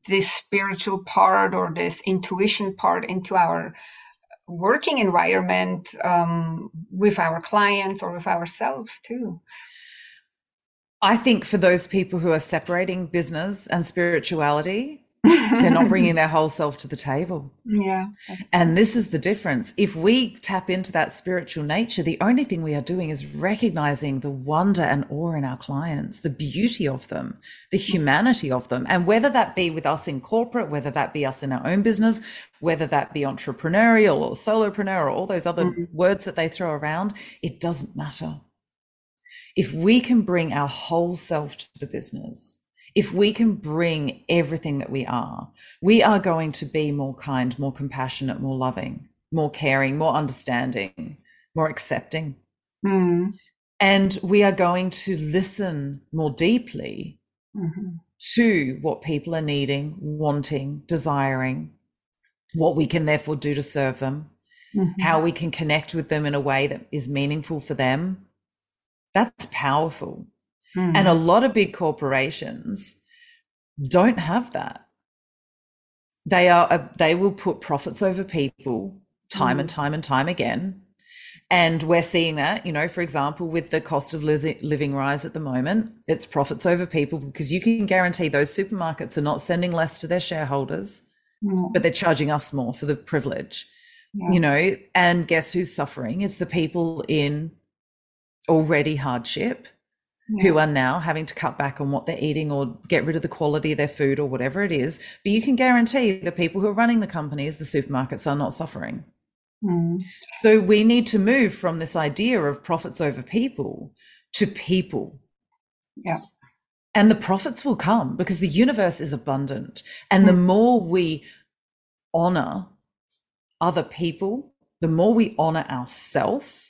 this 0.07 0.31
spiritual 0.31 1.03
part 1.03 1.53
or 1.53 1.73
this 1.73 2.01
intuition 2.05 2.75
part 2.75 3.05
into 3.05 3.35
our 3.35 3.73
working 4.47 4.97
environment 4.97 5.89
um, 6.03 6.69
with 6.89 7.19
our 7.19 7.41
clients 7.41 8.01
or 8.01 8.11
with 8.13 8.27
ourselves 8.27 8.99
too? 9.03 9.39
I 11.01 11.15
think 11.17 11.45
for 11.45 11.57
those 11.57 11.85
people 11.85 12.19
who 12.19 12.31
are 12.31 12.39
separating 12.39 13.07
business 13.07 13.67
and 13.67 13.85
spirituality 13.85 15.06
they're 15.23 15.71
not 15.71 15.87
bringing 15.89 16.15
their 16.15 16.27
whole 16.27 16.49
self 16.49 16.77
to 16.79 16.87
the 16.87 16.95
table. 16.95 17.51
Yeah. 17.65 18.07
And 18.53 18.77
this 18.77 18.95
is 18.95 19.09
the 19.09 19.19
difference. 19.19 19.73
If 19.77 19.95
we 19.95 20.35
tap 20.35 20.69
into 20.69 20.91
that 20.93 21.11
spiritual 21.11 21.63
nature, 21.63 22.03
the 22.03 22.17
only 22.21 22.43
thing 22.43 22.63
we 22.63 22.75
are 22.75 22.81
doing 22.81 23.09
is 23.09 23.25
recognizing 23.25 24.19
the 24.19 24.29
wonder 24.29 24.81
and 24.81 25.05
awe 25.09 25.33
in 25.33 25.43
our 25.43 25.57
clients, 25.57 26.19
the 26.19 26.29
beauty 26.29 26.87
of 26.87 27.07
them, 27.07 27.39
the 27.71 27.77
humanity 27.77 28.51
of 28.51 28.67
them. 28.69 28.85
And 28.89 29.05
whether 29.05 29.29
that 29.29 29.55
be 29.55 29.69
with 29.69 29.85
us 29.85 30.07
in 30.07 30.21
corporate, 30.21 30.69
whether 30.69 30.91
that 30.91 31.13
be 31.13 31.25
us 31.25 31.43
in 31.43 31.51
our 31.51 31.65
own 31.65 31.81
business, 31.81 32.21
whether 32.59 32.87
that 32.87 33.13
be 33.13 33.21
entrepreneurial 33.21 34.17
or 34.17 34.31
solopreneur 34.31 35.05
or 35.05 35.09
all 35.09 35.27
those 35.27 35.45
other 35.45 35.65
mm-hmm. 35.65 35.83
words 35.91 36.25
that 36.25 36.35
they 36.35 36.47
throw 36.47 36.71
around, 36.71 37.13
it 37.41 37.59
doesn't 37.59 37.95
matter. 37.95 38.41
If 39.55 39.73
we 39.73 40.01
can 40.01 40.21
bring 40.21 40.53
our 40.53 40.67
whole 40.67 41.15
self 41.15 41.57
to 41.57 41.79
the 41.79 41.87
business, 41.87 42.61
if 42.95 43.13
we 43.13 43.31
can 43.31 43.53
bring 43.53 44.23
everything 44.29 44.79
that 44.79 44.89
we 44.89 45.05
are, 45.05 45.51
we 45.81 46.01
are 46.01 46.19
going 46.19 46.51
to 46.53 46.65
be 46.65 46.91
more 46.91 47.15
kind, 47.15 47.57
more 47.59 47.71
compassionate, 47.71 48.39
more 48.39 48.55
loving, 48.55 49.09
more 49.31 49.51
caring, 49.51 49.97
more 49.97 50.13
understanding, 50.13 51.17
more 51.55 51.69
accepting. 51.69 52.35
Mm. 52.85 53.33
And 53.79 54.17
we 54.23 54.43
are 54.43 54.51
going 54.51 54.89
to 54.91 55.17
listen 55.17 56.01
more 56.11 56.31
deeply 56.31 57.19
mm-hmm. 57.55 57.97
to 58.33 58.79
what 58.81 59.01
people 59.01 59.35
are 59.35 59.41
needing, 59.41 59.95
wanting, 59.99 60.83
desiring, 60.87 61.73
what 62.55 62.75
we 62.75 62.87
can 62.87 63.05
therefore 63.05 63.35
do 63.35 63.53
to 63.53 63.61
serve 63.61 63.99
them, 63.99 64.29
mm-hmm. 64.75 65.01
how 65.01 65.21
we 65.21 65.31
can 65.31 65.51
connect 65.51 65.93
with 65.93 66.09
them 66.09 66.25
in 66.25 66.33
a 66.33 66.39
way 66.39 66.67
that 66.67 66.87
is 66.91 67.07
meaningful 67.07 67.59
for 67.59 67.75
them. 67.75 68.25
That's 69.13 69.47
powerful. 69.51 70.27
Mm. 70.77 70.95
And 70.95 71.07
a 71.07 71.13
lot 71.13 71.43
of 71.43 71.53
big 71.53 71.73
corporations 71.73 72.95
don't 73.89 74.19
have 74.19 74.51
that. 74.51 74.85
They 76.25 76.49
are 76.49 76.67
uh, 76.71 76.87
they 76.97 77.15
will 77.15 77.31
put 77.31 77.61
profits 77.61 78.01
over 78.01 78.23
people 78.23 79.01
time 79.31 79.57
mm. 79.57 79.61
and 79.61 79.69
time 79.69 79.93
and 79.93 80.03
time 80.03 80.27
again. 80.27 80.83
And 81.49 81.81
we're 81.83 82.03
seeing 82.03 82.35
that, 82.35 82.65
you 82.65 82.73
know, 82.73 82.89
for 82.89 83.01
example, 83.01 83.47
with 83.47 83.69
the 83.69 83.79
cost 83.79 84.13
of 84.13 84.21
living 84.21 84.93
rise 84.93 85.23
at 85.23 85.33
the 85.33 85.39
moment, 85.39 85.93
it's 86.05 86.25
profits 86.25 86.65
over 86.65 86.85
people 86.85 87.19
because 87.19 87.53
you 87.53 87.61
can 87.61 87.85
guarantee 87.85 88.27
those 88.27 88.53
supermarkets 88.53 89.17
are 89.17 89.21
not 89.21 89.39
sending 89.39 89.71
less 89.71 89.99
to 89.99 90.07
their 90.07 90.19
shareholders, 90.19 91.03
mm. 91.41 91.71
but 91.71 91.83
they're 91.83 91.91
charging 91.91 92.29
us 92.29 92.51
more 92.51 92.73
for 92.73 92.85
the 92.85 92.97
privilege, 92.97 93.65
yeah. 94.13 94.29
you 94.29 94.41
know. 94.41 94.75
And 94.93 95.25
guess 95.25 95.53
who's 95.53 95.73
suffering? 95.73 96.19
It's 96.19 96.35
the 96.35 96.45
people 96.45 97.05
in 97.07 97.53
already 98.49 98.97
hardship 98.97 99.69
yeah. 100.29 100.43
who 100.43 100.57
are 100.57 100.67
now 100.67 100.99
having 100.99 101.25
to 101.25 101.35
cut 101.35 101.57
back 101.57 101.79
on 101.79 101.91
what 101.91 102.05
they're 102.05 102.17
eating 102.19 102.51
or 102.51 102.77
get 102.87 103.05
rid 103.05 103.15
of 103.15 103.21
the 103.21 103.27
quality 103.27 103.71
of 103.71 103.77
their 103.77 103.87
food 103.87 104.19
or 104.19 104.27
whatever 104.27 104.63
it 104.63 104.71
is. 104.71 104.99
But 105.23 105.31
you 105.31 105.41
can 105.41 105.55
guarantee 105.55 106.19
the 106.19 106.31
people 106.31 106.61
who 106.61 106.67
are 106.67 106.73
running 106.73 106.99
the 106.99 107.07
companies, 107.07 107.57
the 107.57 107.65
supermarkets, 107.65 108.29
are 108.29 108.35
not 108.35 108.53
suffering. 108.53 109.05
Mm. 109.63 110.03
So 110.41 110.59
we 110.59 110.83
need 110.83 111.07
to 111.07 111.19
move 111.19 111.53
from 111.53 111.79
this 111.79 111.95
idea 111.95 112.41
of 112.41 112.63
profits 112.63 113.01
over 113.01 113.23
people 113.23 113.93
to 114.33 114.47
people. 114.47 115.19
Yeah. 115.95 116.19
And 116.93 117.11
the 117.11 117.15
profits 117.15 117.63
will 117.63 117.75
come 117.75 118.15
because 118.15 118.39
the 118.39 118.47
universe 118.47 118.99
is 119.01 119.13
abundant. 119.13 119.83
And 120.11 120.23
mm. 120.23 120.27
the 120.27 120.33
more 120.33 120.81
we 120.81 121.23
honor 122.13 122.67
other 123.61 123.83
people, 123.83 124.53
the 124.81 124.87
more 124.87 125.13
we 125.13 125.35
honor 125.39 125.65
ourselves, 125.69 126.66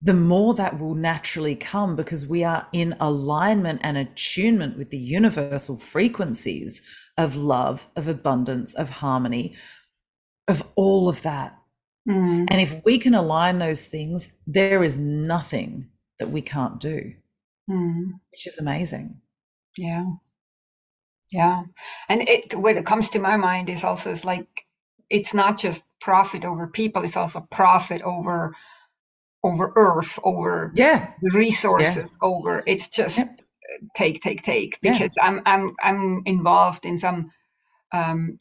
the 0.00 0.14
more 0.14 0.54
that 0.54 0.78
will 0.78 0.94
naturally 0.94 1.56
come 1.56 1.96
because 1.96 2.26
we 2.26 2.44
are 2.44 2.68
in 2.72 2.94
alignment 3.00 3.80
and 3.82 3.96
attunement 3.96 4.78
with 4.78 4.90
the 4.90 4.98
universal 4.98 5.76
frequencies 5.76 6.82
of 7.16 7.34
love, 7.36 7.88
of 7.96 8.06
abundance, 8.06 8.74
of 8.74 8.90
harmony, 8.90 9.56
of 10.46 10.66
all 10.76 11.08
of 11.08 11.22
that. 11.22 11.58
Mm. 12.08 12.46
And 12.48 12.60
if 12.60 12.80
we 12.84 12.98
can 12.98 13.14
align 13.14 13.58
those 13.58 13.86
things, 13.86 14.30
there 14.46 14.84
is 14.84 15.00
nothing 15.00 15.88
that 16.20 16.30
we 16.30 16.42
can't 16.42 16.78
do, 16.78 17.12
mm. 17.68 18.04
which 18.30 18.46
is 18.46 18.58
amazing. 18.58 19.20
Yeah. 19.76 20.04
Yeah. 21.30 21.64
And 22.08 22.22
it, 22.22 22.54
what 22.54 22.76
it 22.76 22.86
comes 22.86 23.10
to 23.10 23.18
my 23.18 23.36
mind 23.36 23.68
is 23.68 23.84
also 23.84 24.12
is 24.12 24.24
like 24.24 24.46
it's 25.10 25.34
not 25.34 25.58
just 25.58 25.84
profit 26.00 26.44
over 26.44 26.66
people; 26.66 27.04
it's 27.04 27.16
also 27.16 27.46
profit 27.50 28.00
over 28.02 28.54
over 29.42 29.72
Earth, 29.76 30.18
over 30.24 30.72
yeah 30.74 31.12
the 31.22 31.30
resources, 31.30 32.16
yeah. 32.20 32.28
over 32.28 32.62
it's 32.66 32.88
just 32.88 33.18
yeah. 33.18 33.28
take, 33.96 34.22
take, 34.22 34.42
take. 34.42 34.78
Because 34.80 35.14
yeah. 35.16 35.24
I'm 35.24 35.42
I'm 35.46 35.74
I'm 35.82 36.22
involved 36.26 36.84
in 36.84 36.98
some 36.98 37.30
um, 37.92 38.38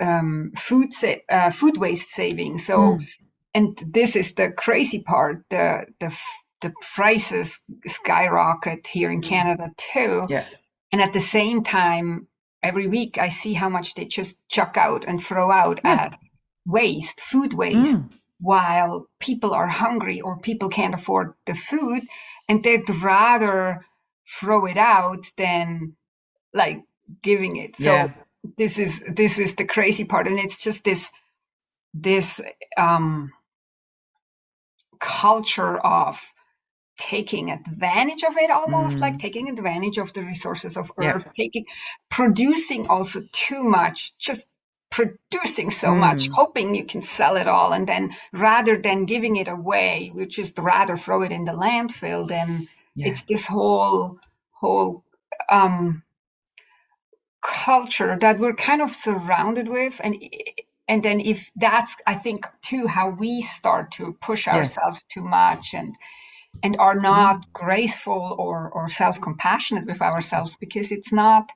um, 0.00 0.52
food 0.56 0.92
sa- 0.92 1.24
uh, 1.28 1.50
food 1.50 1.76
waste 1.76 2.10
saving. 2.10 2.58
So, 2.58 2.78
mm. 2.78 3.06
and 3.54 3.78
this 3.86 4.16
is 4.16 4.34
the 4.34 4.50
crazy 4.50 5.02
part. 5.02 5.44
The 5.50 5.86
the 6.00 6.16
the 6.60 6.72
prices 6.94 7.60
skyrocket 7.86 8.86
here 8.86 9.10
in 9.10 9.20
mm. 9.20 9.28
Canada 9.28 9.70
too. 9.76 10.26
Yeah. 10.28 10.46
And 10.90 11.02
at 11.02 11.12
the 11.12 11.20
same 11.20 11.62
time, 11.62 12.28
every 12.62 12.86
week 12.86 13.18
I 13.18 13.28
see 13.28 13.54
how 13.54 13.68
much 13.68 13.94
they 13.94 14.06
just 14.06 14.36
chuck 14.48 14.76
out 14.76 15.04
and 15.06 15.22
throw 15.22 15.50
out 15.50 15.80
as 15.84 16.12
waste, 16.66 17.20
food 17.20 17.52
waste, 17.52 17.96
mm. 17.96 18.10
While 18.44 19.08
people 19.20 19.54
are 19.54 19.68
hungry 19.68 20.20
or 20.20 20.38
people 20.38 20.68
can't 20.68 20.94
afford 20.94 21.32
the 21.46 21.54
food, 21.54 22.02
and 22.46 22.62
they'd 22.62 22.88
rather 23.02 23.86
throw 24.38 24.66
it 24.66 24.76
out 24.76 25.24
than 25.38 25.96
like 26.52 26.82
giving 27.22 27.56
it. 27.56 27.74
So 27.78 28.12
this 28.58 28.78
is 28.78 29.02
this 29.08 29.38
is 29.38 29.54
the 29.54 29.64
crazy 29.64 30.04
part, 30.04 30.26
and 30.26 30.38
it's 30.38 30.62
just 30.62 30.84
this 30.84 31.10
this 31.94 32.38
um 32.76 33.32
culture 35.00 35.78
of 35.78 36.20
taking 36.98 37.50
advantage 37.50 38.22
of 38.22 38.36
it 38.36 38.50
almost 38.50 38.96
mm. 38.96 39.00
like 39.00 39.18
taking 39.18 39.48
advantage 39.48 39.98
of 39.98 40.12
the 40.12 40.22
resources 40.22 40.76
of 40.76 40.92
earth 40.98 41.28
taking 41.36 41.64
producing 42.08 42.86
also 42.86 43.20
too 43.32 43.64
much 43.64 44.16
just 44.18 44.46
producing 44.94 45.70
so 45.70 45.88
mm. 45.88 45.98
much 45.98 46.28
hoping 46.28 46.74
you 46.74 46.84
can 46.84 47.02
sell 47.02 47.34
it 47.36 47.48
all 47.48 47.72
and 47.72 47.88
then 47.88 48.14
rather 48.32 48.76
than 48.80 49.04
giving 49.04 49.34
it 49.34 49.48
away 49.48 50.12
we 50.14 50.24
just 50.24 50.56
rather 50.58 50.96
throw 50.96 51.22
it 51.22 51.32
in 51.32 51.44
the 51.44 51.52
landfill 51.52 52.28
then 52.28 52.68
yeah. 52.94 53.08
it's 53.08 53.22
this 53.22 53.46
whole 53.46 54.20
whole 54.60 55.02
um 55.50 56.04
culture 57.42 58.16
that 58.20 58.38
we're 58.38 58.54
kind 58.54 58.80
of 58.80 58.90
surrounded 58.90 59.68
with 59.68 60.00
and 60.04 60.14
and 60.86 61.02
then 61.02 61.18
if 61.18 61.50
that's 61.56 61.96
i 62.06 62.14
think 62.14 62.46
too 62.62 62.86
how 62.86 63.08
we 63.08 63.42
start 63.42 63.90
to 63.90 64.16
push 64.20 64.46
ourselves 64.46 65.04
yeah. 65.04 65.14
too 65.14 65.28
much 65.28 65.74
and 65.74 65.96
and 66.62 66.76
are 66.78 66.94
not 66.94 67.36
mm-hmm. 67.36 67.50
graceful 67.52 68.36
or, 68.38 68.70
or 68.70 68.88
self 68.88 69.20
compassionate 69.20 69.86
with 69.86 70.00
ourselves 70.00 70.56
because 70.58 70.92
it's 70.92 71.12
not. 71.12 71.50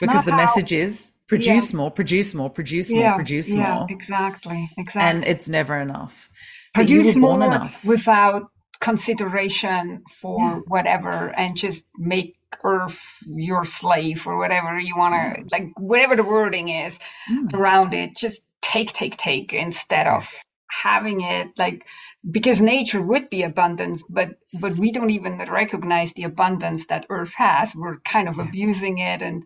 Because 0.00 0.16
not 0.16 0.24
the 0.24 0.30
how, 0.32 0.36
message 0.38 0.72
is 0.72 1.12
produce 1.26 1.72
yeah. 1.72 1.76
more, 1.76 1.90
produce 1.90 2.34
more, 2.34 2.50
produce 2.50 2.90
yeah, 2.90 3.08
more, 3.08 3.14
produce 3.16 3.52
yeah, 3.52 3.74
more. 3.74 3.86
Exactly, 3.88 4.68
exactly. 4.76 5.02
And 5.02 5.24
it's 5.24 5.48
never 5.48 5.76
enough. 5.76 6.30
Produce 6.74 7.14
more 7.14 7.42
enough. 7.42 7.84
without 7.84 8.50
consideration 8.80 10.02
for 10.20 10.62
whatever 10.66 11.32
and 11.38 11.56
just 11.56 11.84
make 11.96 12.36
earth 12.64 12.98
your 13.26 13.64
slave 13.64 14.26
or 14.26 14.36
whatever 14.36 14.78
you 14.78 14.96
want 14.96 15.14
to 15.14 15.44
like 15.52 15.68
whatever 15.76 16.16
the 16.16 16.24
wording 16.24 16.68
is 16.68 16.98
mm. 17.30 17.52
around 17.54 17.94
it 17.94 18.14
just 18.16 18.40
take 18.60 18.92
take 18.92 19.16
take 19.16 19.54
instead 19.54 20.08
of 20.08 20.28
having 20.68 21.20
it 21.20 21.48
like 21.56 21.86
because 22.30 22.60
nature 22.60 23.00
would 23.00 23.30
be 23.30 23.42
abundance 23.42 24.02
but 24.08 24.30
but 24.60 24.76
we 24.76 24.90
don't 24.90 25.10
even 25.10 25.38
recognize 25.38 26.12
the 26.14 26.24
abundance 26.24 26.86
that 26.86 27.06
earth 27.08 27.34
has 27.36 27.74
we're 27.76 28.00
kind 28.00 28.28
of 28.28 28.38
abusing 28.38 28.98
it 28.98 29.22
and 29.22 29.44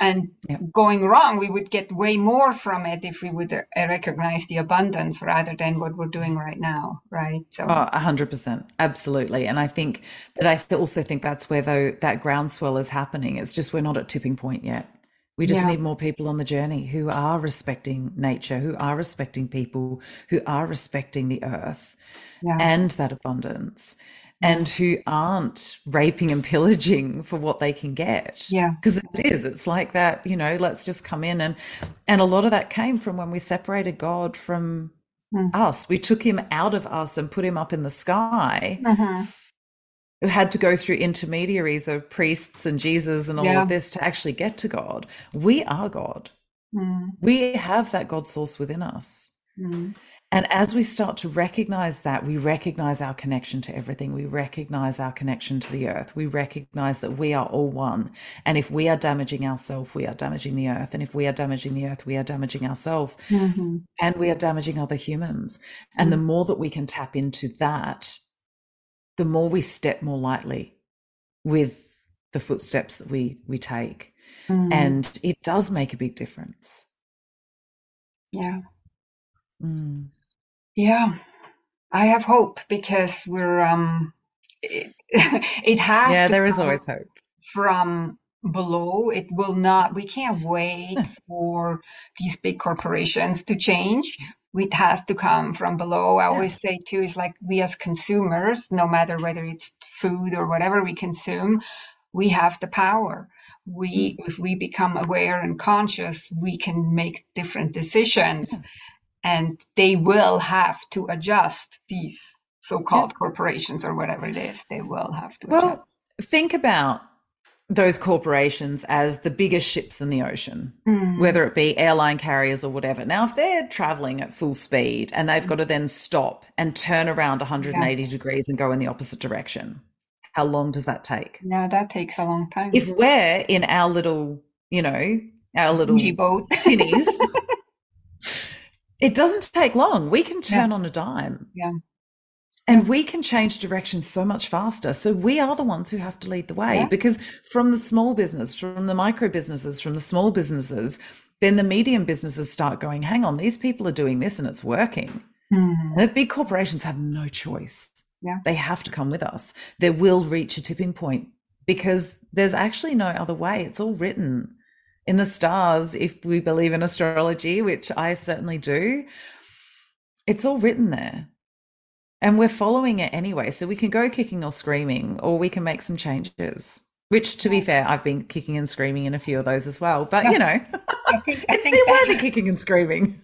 and 0.00 0.30
yeah. 0.48 0.58
going 0.72 1.04
wrong 1.04 1.38
we 1.38 1.48
would 1.48 1.70
get 1.70 1.92
way 1.92 2.16
more 2.16 2.52
from 2.52 2.84
it 2.84 3.04
if 3.04 3.22
we 3.22 3.30
would 3.30 3.52
uh, 3.52 3.62
recognize 3.76 4.46
the 4.46 4.56
abundance 4.56 5.22
rather 5.22 5.54
than 5.56 5.78
what 5.78 5.96
we're 5.96 6.06
doing 6.06 6.36
right 6.36 6.58
now 6.58 7.00
right 7.10 7.42
so 7.50 7.64
oh, 7.68 7.88
100% 7.92 8.66
absolutely 8.78 9.46
and 9.46 9.58
i 9.58 9.66
think 9.66 10.02
but 10.34 10.46
i 10.46 10.60
also 10.74 11.02
think 11.02 11.22
that's 11.22 11.48
where 11.48 11.62
though 11.62 11.90
that 12.00 12.22
groundswell 12.22 12.76
is 12.76 12.88
happening 12.88 13.36
it's 13.36 13.54
just 13.54 13.72
we're 13.72 13.80
not 13.80 13.96
at 13.96 14.08
tipping 14.08 14.36
point 14.36 14.64
yet 14.64 14.88
we 15.36 15.46
just 15.46 15.62
yeah. 15.62 15.70
need 15.70 15.80
more 15.80 15.96
people 15.96 16.28
on 16.28 16.38
the 16.38 16.44
journey 16.44 16.86
who 16.86 17.10
are 17.10 17.40
respecting 17.40 18.12
nature, 18.14 18.58
who 18.60 18.76
are 18.76 18.94
respecting 18.94 19.48
people, 19.48 20.00
who 20.28 20.40
are 20.46 20.64
respecting 20.64 21.28
the 21.28 21.42
earth 21.42 21.96
yeah. 22.40 22.56
and 22.60 22.92
that 22.92 23.10
abundance, 23.10 23.96
and 24.44 24.68
who 24.68 24.98
aren't 25.06 25.78
raping 25.86 26.30
and 26.30 26.44
pillaging 26.44 27.22
for 27.22 27.38
what 27.38 27.58
they 27.58 27.72
can 27.72 27.94
get. 27.94 28.46
Yeah. 28.50 28.70
Because 28.70 28.98
it 28.98 29.26
is. 29.26 29.44
It's 29.44 29.66
like 29.66 29.92
that, 29.92 30.26
you 30.26 30.36
know, 30.36 30.56
let's 30.56 30.84
just 30.84 31.04
come 31.04 31.24
in 31.24 31.40
and 31.40 31.56
and 32.06 32.20
a 32.20 32.24
lot 32.24 32.44
of 32.44 32.50
that 32.50 32.70
came 32.70 32.98
from 32.98 33.16
when 33.16 33.30
we 33.30 33.38
separated 33.38 33.98
God 33.98 34.36
from 34.36 34.92
mm. 35.34 35.50
us. 35.54 35.88
We 35.88 35.98
took 35.98 36.22
him 36.22 36.40
out 36.50 36.74
of 36.74 36.86
us 36.86 37.16
and 37.18 37.30
put 37.30 37.44
him 37.44 37.56
up 37.56 37.72
in 37.72 37.82
the 37.82 37.90
sky. 37.90 38.80
Mm-hmm 38.82 39.24
had 40.22 40.50
to 40.52 40.58
go 40.58 40.76
through 40.76 40.96
intermediaries 40.96 41.88
of 41.88 42.08
priests 42.08 42.66
and 42.66 42.78
Jesus 42.78 43.28
and 43.28 43.38
all 43.38 43.44
yeah. 43.44 43.62
of 43.62 43.68
this 43.68 43.90
to 43.90 44.02
actually 44.02 44.32
get 44.32 44.56
to 44.58 44.68
God. 44.68 45.06
We 45.32 45.64
are 45.64 45.88
God. 45.88 46.30
Mm. 46.74 47.10
We 47.20 47.52
have 47.54 47.92
that 47.92 48.08
God 48.08 48.26
source 48.26 48.58
within 48.58 48.82
us. 48.82 49.32
Mm. 49.58 49.94
And 50.34 50.50
as 50.50 50.74
we 50.74 50.82
start 50.82 51.16
to 51.18 51.28
recognize 51.28 52.00
that, 52.00 52.26
we 52.26 52.38
recognize 52.38 53.00
our 53.00 53.14
connection 53.14 53.60
to 53.62 53.76
everything. 53.76 54.12
We 54.12 54.26
recognize 54.26 54.98
our 54.98 55.12
connection 55.12 55.60
to 55.60 55.70
the 55.70 55.86
earth. 55.88 56.16
We 56.16 56.26
recognize 56.26 56.98
that 57.02 57.12
we 57.12 57.32
are 57.32 57.46
all 57.46 57.70
one. 57.70 58.10
And 58.44 58.58
if 58.58 58.68
we 58.68 58.88
are 58.88 58.96
damaging 58.96 59.46
ourselves, 59.46 59.94
we 59.94 60.08
are 60.08 60.14
damaging 60.14 60.56
the 60.56 60.68
earth. 60.68 60.92
And 60.92 61.04
if 61.04 61.14
we 61.14 61.28
are 61.28 61.32
damaging 61.32 61.74
the 61.74 61.86
earth, 61.86 62.04
we 62.04 62.16
are 62.16 62.24
damaging 62.24 62.66
ourselves. 62.66 63.16
Mm-hmm. 63.28 63.76
And 64.00 64.16
we 64.16 64.28
are 64.28 64.34
damaging 64.34 64.76
other 64.76 64.96
humans. 64.96 65.60
And 65.96 66.10
mm-hmm. 66.10 66.18
the 66.18 66.26
more 66.26 66.44
that 66.46 66.58
we 66.58 66.68
can 66.68 66.86
tap 66.86 67.14
into 67.14 67.46
that, 67.60 68.18
the 69.16 69.24
more 69.24 69.48
we 69.48 69.60
step 69.60 70.02
more 70.02 70.18
lightly 70.18 70.74
with 71.44 71.86
the 72.32 72.40
footsteps 72.40 72.96
that 72.96 73.08
we 73.08 73.38
we 73.46 73.56
take 73.56 74.12
mm. 74.48 74.72
and 74.72 75.18
it 75.22 75.36
does 75.42 75.70
make 75.70 75.94
a 75.94 75.96
big 75.96 76.16
difference 76.16 76.86
yeah 78.32 78.60
mm. 79.62 80.08
Yeah 80.76 81.18
i 81.92 82.06
have 82.06 82.24
hope 82.24 82.60
because 82.68 83.24
we're 83.26 83.60
um 83.60 84.12
it, 84.62 84.92
it 85.64 85.78
has 85.78 86.12
yeah 86.12 86.28
there 86.28 86.46
is 86.46 86.58
always 86.58 86.84
hope 86.86 87.08
from 87.52 88.18
below 88.52 89.08
it 89.10 89.26
will 89.30 89.54
not 89.54 89.94
we 89.94 90.04
can't 90.04 90.42
wait 90.44 90.98
for 91.26 91.80
these 92.18 92.36
big 92.36 92.58
corporations 92.58 93.42
to 93.42 93.56
change 93.56 94.18
it 94.56 94.74
has 94.74 95.04
to 95.06 95.14
come 95.14 95.52
from 95.52 95.76
below. 95.76 96.18
I 96.18 96.26
always 96.26 96.60
say 96.60 96.78
too, 96.86 97.02
is 97.02 97.16
like 97.16 97.34
we 97.42 97.60
as 97.60 97.74
consumers, 97.74 98.68
no 98.70 98.86
matter 98.86 99.18
whether 99.18 99.44
it's 99.44 99.72
food 99.84 100.34
or 100.34 100.46
whatever 100.46 100.82
we 100.82 100.94
consume, 100.94 101.60
we 102.12 102.28
have 102.28 102.58
the 102.60 102.68
power. 102.68 103.28
We, 103.66 104.16
mm. 104.20 104.28
if 104.28 104.38
we 104.38 104.54
become 104.54 104.96
aware 104.96 105.40
and 105.40 105.58
conscious, 105.58 106.28
we 106.40 106.56
can 106.56 106.94
make 106.94 107.26
different 107.34 107.72
decisions. 107.72 108.52
And 109.24 109.58
they 109.74 109.96
will 109.96 110.38
have 110.38 110.78
to 110.90 111.06
adjust 111.06 111.80
these 111.88 112.20
so-called 112.62 113.12
yeah. 113.12 113.18
corporations 113.18 113.84
or 113.84 113.94
whatever 113.94 114.26
it 114.26 114.36
is. 114.36 114.64
They 114.70 114.80
will 114.82 115.12
have 115.12 115.38
to. 115.40 115.46
Well, 115.48 115.72
adjust. 115.72 116.30
think 116.30 116.54
about 116.54 117.00
those 117.70 117.96
corporations 117.96 118.84
as 118.88 119.22
the 119.22 119.30
biggest 119.30 119.68
ships 119.68 120.00
in 120.02 120.10
the 120.10 120.22
ocean, 120.22 120.74
mm. 120.86 121.18
whether 121.18 121.44
it 121.44 121.54
be 121.54 121.76
airline 121.78 122.18
carriers 122.18 122.62
or 122.62 122.68
whatever. 122.70 123.04
Now, 123.06 123.24
if 123.24 123.34
they're 123.34 123.66
traveling 123.68 124.20
at 124.20 124.34
full 124.34 124.52
speed 124.52 125.10
and 125.14 125.28
they've 125.28 125.46
got 125.46 125.56
to 125.56 125.64
then 125.64 125.88
stop 125.88 126.44
and 126.58 126.76
turn 126.76 127.08
around 127.08 127.40
180 127.40 128.02
yeah. 128.02 128.08
degrees 128.08 128.48
and 128.48 128.58
go 128.58 128.70
in 128.70 128.78
the 128.78 128.86
opposite 128.86 129.18
direction, 129.18 129.80
how 130.32 130.44
long 130.44 130.72
does 130.72 130.84
that 130.84 131.04
take? 131.04 131.40
Yeah, 131.42 131.66
that 131.68 131.88
takes 131.88 132.18
a 132.18 132.24
long 132.24 132.50
time. 132.50 132.70
If 132.74 132.88
we're 132.88 133.44
in 133.48 133.64
our 133.64 133.88
little, 133.88 134.42
you 134.68 134.82
know, 134.82 135.20
our 135.56 135.72
little 135.72 135.96
tinnies, 135.96 137.06
it 139.04 139.14
doesn't 139.14 139.52
take 139.52 139.74
long. 139.74 140.10
We 140.10 140.22
can 140.22 140.40
turn 140.40 140.70
yeah. 140.70 140.74
on 140.74 140.84
a 140.84 140.90
dime. 140.90 141.48
Yeah. 141.54 141.72
And 142.66 142.88
we 142.88 143.04
can 143.04 143.22
change 143.22 143.58
direction 143.58 144.00
so 144.00 144.24
much 144.24 144.48
faster. 144.48 144.94
So 144.94 145.12
we 145.12 145.38
are 145.38 145.54
the 145.54 145.62
ones 145.62 145.90
who 145.90 145.98
have 145.98 146.18
to 146.20 146.30
lead 146.30 146.48
the 146.48 146.54
way 146.54 146.76
yeah. 146.76 146.86
because 146.86 147.18
from 147.52 147.70
the 147.70 147.76
small 147.76 148.14
business, 148.14 148.54
from 148.54 148.86
the 148.86 148.94
micro 148.94 149.28
businesses, 149.28 149.82
from 149.82 149.92
the 149.92 150.00
small 150.00 150.30
businesses, 150.30 150.98
then 151.42 151.56
the 151.56 151.62
medium 151.62 152.06
businesses 152.06 152.50
start 152.50 152.80
going, 152.80 153.02
hang 153.02 153.22
on, 153.22 153.36
these 153.36 153.58
people 153.58 153.86
are 153.86 153.92
doing 153.92 154.20
this 154.20 154.38
and 154.38 154.48
it's 154.48 154.64
working. 154.64 155.22
Mm. 155.52 155.96
The 155.96 156.08
big 156.08 156.30
corporations 156.30 156.84
have 156.84 156.98
no 156.98 157.28
choice. 157.28 157.90
Yeah. 158.22 158.38
They 158.46 158.54
have 158.54 158.82
to 158.84 158.90
come 158.90 159.10
with 159.10 159.22
us. 159.22 159.52
There 159.78 159.92
will 159.92 160.24
reach 160.24 160.56
a 160.56 160.62
tipping 160.62 160.94
point 160.94 161.28
because 161.66 162.18
there's 162.32 162.54
actually 162.54 162.94
no 162.94 163.08
other 163.08 163.34
way. 163.34 163.62
It's 163.62 163.80
all 163.80 163.92
written 163.92 164.56
in 165.06 165.16
the 165.16 165.26
stars 165.26 165.94
if 165.94 166.24
we 166.24 166.40
believe 166.40 166.72
in 166.72 166.82
astrology, 166.82 167.62
which 167.62 167.90
I 167.96 168.14
certainly 168.14 168.58
do. 168.58 169.04
It's 170.26 170.44
all 170.44 170.58
written 170.58 170.90
there 170.90 171.28
and 172.24 172.38
we're 172.38 172.48
following 172.48 173.00
it 173.00 173.12
anyway. 173.12 173.50
So 173.50 173.66
we 173.66 173.76
can 173.76 173.90
go 173.90 174.08
kicking 174.08 174.42
or 174.42 174.50
screaming, 174.50 175.20
or 175.20 175.38
we 175.38 175.50
can 175.50 175.62
make 175.62 175.82
some 175.82 175.98
changes. 175.98 176.82
Which, 177.10 177.36
to 177.36 177.50
be 177.50 177.60
fair, 177.60 177.86
I've 177.86 178.02
been 178.02 178.24
kicking 178.24 178.56
and 178.56 178.68
screaming 178.68 179.04
in 179.04 179.12
a 179.12 179.18
few 179.18 179.38
of 179.38 179.44
those 179.44 179.66
as 179.66 179.78
well. 179.78 180.06
But 180.06 180.24
you 180.24 180.38
know, 180.38 180.46
I 181.06 181.20
think, 181.20 181.44
I 181.48 181.54
it's 181.54 181.64
been 181.64 181.78
worthy 181.86 182.16
kicking 182.16 182.48
and 182.48 182.58
screaming. 182.58 183.20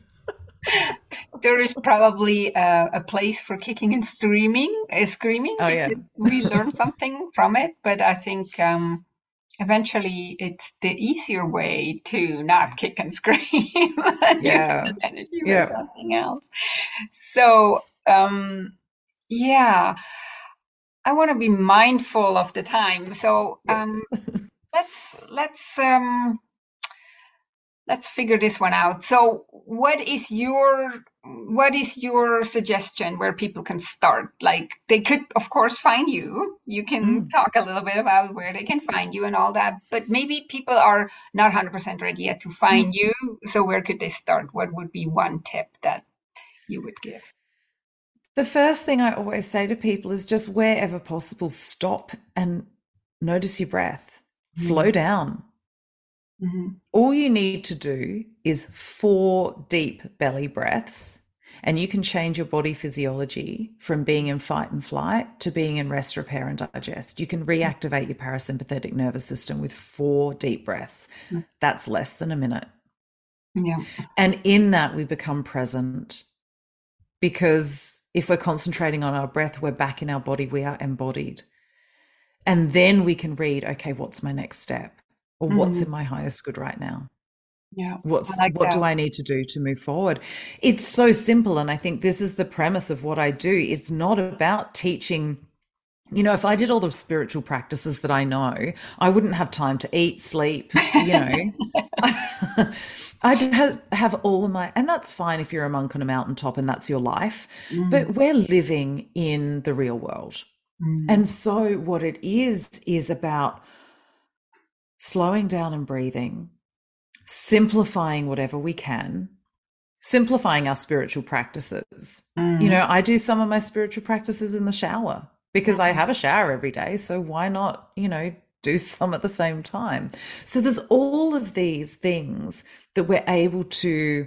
there 1.42 1.58
is 1.58 1.74
probably 1.82 2.52
a, 2.54 2.90
a, 2.92 3.00
place 3.00 3.40
for 3.40 3.56
kicking 3.56 3.94
and 3.94 4.04
screaming, 4.04 4.70
uh, 4.92 5.06
screaming 5.06 5.56
oh, 5.60 5.68
yeah. 5.68 5.88
we 6.18 6.42
learn 6.42 6.72
something 6.74 7.30
from 7.34 7.56
it. 7.56 7.72
But 7.82 8.02
I 8.02 8.14
think 8.14 8.60
um, 8.60 9.06
eventually 9.60 10.36
it's 10.40 10.72
the 10.82 10.90
easier 10.90 11.46
way 11.46 11.98
to 12.06 12.42
not 12.42 12.76
kick 12.76 12.98
and 12.98 13.14
scream 13.14 13.94
and 14.22 14.42
yeah. 14.42 14.90
energy 15.02 15.42
yeah. 15.44 15.66
for 15.66 15.74
something 15.74 16.14
else. 16.14 16.50
So 17.32 17.82
um, 18.06 18.72
yeah, 19.28 19.94
I 21.04 21.12
want 21.12 21.30
to 21.30 21.38
be 21.38 21.48
mindful 21.48 22.36
of 22.36 22.52
the 22.54 22.62
time. 22.62 23.14
So 23.14 23.60
um, 23.68 24.02
yes. 24.12 24.22
let's 24.74 25.16
let's 25.30 25.78
um, 25.78 26.40
let's 27.90 28.06
figure 28.06 28.38
this 28.38 28.60
one 28.60 28.72
out. 28.72 29.02
So, 29.02 29.44
what 29.50 30.00
is 30.00 30.30
your 30.30 31.04
what 31.48 31.74
is 31.74 31.96
your 31.96 32.44
suggestion 32.44 33.18
where 33.18 33.32
people 33.32 33.62
can 33.62 33.78
start? 33.78 34.32
Like 34.40 34.72
they 34.88 35.00
could, 35.00 35.20
of 35.36 35.50
course, 35.50 35.78
find 35.78 36.08
you. 36.08 36.58
You 36.66 36.84
can 36.84 37.22
mm. 37.22 37.30
talk 37.30 37.52
a 37.56 37.64
little 37.64 37.82
bit 37.82 37.96
about 37.96 38.34
where 38.34 38.52
they 38.52 38.64
can 38.64 38.80
find 38.80 39.14
you 39.14 39.24
and 39.24 39.36
all 39.36 39.52
that. 39.52 39.74
But 39.90 40.08
maybe 40.08 40.46
people 40.48 40.74
are 40.74 41.10
not 41.34 41.52
hundred 41.52 41.72
percent 41.72 42.02
ready 42.02 42.24
yet 42.24 42.40
to 42.42 42.50
find 42.50 42.92
mm. 42.92 42.96
you. 42.96 43.38
So, 43.46 43.64
where 43.64 43.82
could 43.82 44.00
they 44.00 44.08
start? 44.08 44.48
What 44.52 44.72
would 44.72 44.92
be 44.92 45.06
one 45.06 45.40
tip 45.40 45.68
that 45.82 46.04
you 46.68 46.82
would 46.82 47.00
give? 47.02 47.22
The 48.36 48.44
first 48.44 48.86
thing 48.86 49.00
I 49.00 49.12
always 49.12 49.46
say 49.46 49.66
to 49.66 49.76
people 49.76 50.12
is 50.12 50.24
just 50.24 50.48
wherever 50.48 50.98
possible, 50.98 51.50
stop 51.50 52.12
and 52.36 52.66
notice 53.20 53.60
your 53.60 53.68
breath. 53.68 54.22
Mm. 54.58 54.62
Slow 54.62 54.90
down 54.90 55.42
Mm-hmm. 56.42 56.68
All 56.92 57.12
you 57.12 57.28
need 57.28 57.64
to 57.64 57.74
do 57.74 58.24
is 58.44 58.66
four 58.66 59.64
deep 59.68 60.18
belly 60.18 60.46
breaths, 60.46 61.20
and 61.62 61.78
you 61.78 61.86
can 61.88 62.02
change 62.02 62.38
your 62.38 62.46
body 62.46 62.74
physiology 62.74 63.72
from 63.78 64.04
being 64.04 64.28
in 64.28 64.38
fight 64.38 64.70
and 64.70 64.84
flight 64.84 65.40
to 65.40 65.50
being 65.50 65.76
in 65.76 65.90
rest, 65.90 66.16
repair, 66.16 66.48
and 66.48 66.58
digest. 66.72 67.20
You 67.20 67.26
can 67.26 67.44
reactivate 67.44 68.06
your 68.06 68.14
parasympathetic 68.14 68.92
nervous 68.92 69.24
system 69.24 69.60
with 69.60 69.72
four 69.72 70.32
deep 70.34 70.64
breaths. 70.64 71.08
Mm-hmm. 71.26 71.40
That's 71.60 71.88
less 71.88 72.14
than 72.16 72.32
a 72.32 72.36
minute. 72.36 72.66
Yeah. 73.54 73.76
And 74.16 74.40
in 74.44 74.70
that, 74.70 74.94
we 74.94 75.04
become 75.04 75.42
present 75.42 76.24
because 77.20 78.00
if 78.14 78.30
we're 78.30 78.36
concentrating 78.36 79.04
on 79.04 79.14
our 79.14 79.26
breath, 79.26 79.60
we're 79.60 79.72
back 79.72 80.00
in 80.02 80.08
our 80.08 80.20
body, 80.20 80.46
we 80.46 80.64
are 80.64 80.78
embodied. 80.80 81.42
And 82.46 82.72
then 82.72 83.04
we 83.04 83.14
can 83.14 83.34
read, 83.34 83.64
okay, 83.64 83.92
what's 83.92 84.22
my 84.22 84.32
next 84.32 84.60
step? 84.60 85.00
or 85.40 85.48
mm. 85.48 85.56
what's 85.56 85.82
in 85.82 85.90
my 85.90 86.04
highest 86.04 86.44
good 86.44 86.58
right 86.58 86.78
now 86.78 87.08
yeah 87.72 87.98
what's 88.02 88.36
like 88.36 88.58
what 88.58 88.70
that. 88.70 88.78
do 88.78 88.84
i 88.84 88.94
need 88.94 89.12
to 89.12 89.22
do 89.22 89.44
to 89.44 89.60
move 89.60 89.78
forward 89.78 90.20
it's 90.60 90.86
so 90.86 91.12
simple 91.12 91.58
and 91.58 91.70
i 91.70 91.76
think 91.76 92.00
this 92.00 92.20
is 92.20 92.34
the 92.34 92.44
premise 92.44 92.90
of 92.90 93.04
what 93.04 93.18
i 93.18 93.30
do 93.30 93.56
it's 93.56 93.90
not 93.90 94.18
about 94.18 94.74
teaching 94.74 95.38
you 96.10 96.22
know 96.22 96.32
if 96.32 96.44
i 96.44 96.56
did 96.56 96.70
all 96.70 96.80
the 96.80 96.90
spiritual 96.90 97.42
practices 97.42 98.00
that 98.00 98.10
i 98.10 98.24
know 98.24 98.72
i 98.98 99.08
wouldn't 99.08 99.34
have 99.34 99.50
time 99.50 99.78
to 99.78 99.88
eat 99.96 100.18
sleep 100.20 100.72
you 100.94 101.12
know 101.12 101.52
i'd 103.22 103.42
have, 103.42 103.80
have 103.92 104.14
all 104.24 104.44
of 104.44 104.50
my 104.50 104.72
and 104.74 104.88
that's 104.88 105.12
fine 105.12 105.38
if 105.38 105.52
you're 105.52 105.64
a 105.64 105.70
monk 105.70 105.94
on 105.94 106.02
a 106.02 106.06
mountaintop 106.06 106.58
and 106.58 106.68
that's 106.68 106.90
your 106.90 107.00
life 107.00 107.46
mm. 107.68 107.88
but 107.90 108.14
we're 108.14 108.34
living 108.34 109.08
in 109.14 109.62
the 109.62 109.74
real 109.74 109.96
world 109.96 110.42
mm. 110.82 111.04
and 111.08 111.28
so 111.28 111.74
what 111.74 112.02
it 112.02 112.18
is 112.22 112.68
is 112.84 113.10
about 113.10 113.62
slowing 115.00 115.48
down 115.48 115.74
and 115.74 115.86
breathing, 115.86 116.50
simplifying 117.30 118.26
whatever 118.26 118.58
we 118.58 118.72
can, 118.72 119.28
simplifying 120.02 120.66
our 120.66 120.74
spiritual 120.74 121.22
practices. 121.22 122.24
Mm. 122.36 122.60
You 122.60 122.70
know, 122.70 122.84
I 122.88 123.02
do 123.02 123.18
some 123.18 123.40
of 123.40 123.48
my 123.48 123.60
spiritual 123.60 124.02
practices 124.02 124.52
in 124.52 124.64
the 124.64 124.72
shower 124.72 125.28
because 125.54 125.78
I 125.78 125.90
have 125.90 126.10
a 126.10 126.14
shower 126.14 126.50
every 126.50 126.72
day. 126.72 126.96
So 126.96 127.20
why 127.20 127.48
not, 127.48 127.90
you 127.94 128.08
know, 128.08 128.34
do 128.64 128.76
some 128.78 129.14
at 129.14 129.22
the 129.22 129.28
same 129.28 129.62
time? 129.62 130.10
So 130.44 130.60
there's 130.60 130.80
all 130.88 131.36
of 131.36 131.54
these 131.54 131.94
things 131.94 132.64
that 132.94 133.04
we're 133.04 133.24
able 133.28 133.62
to 133.62 134.26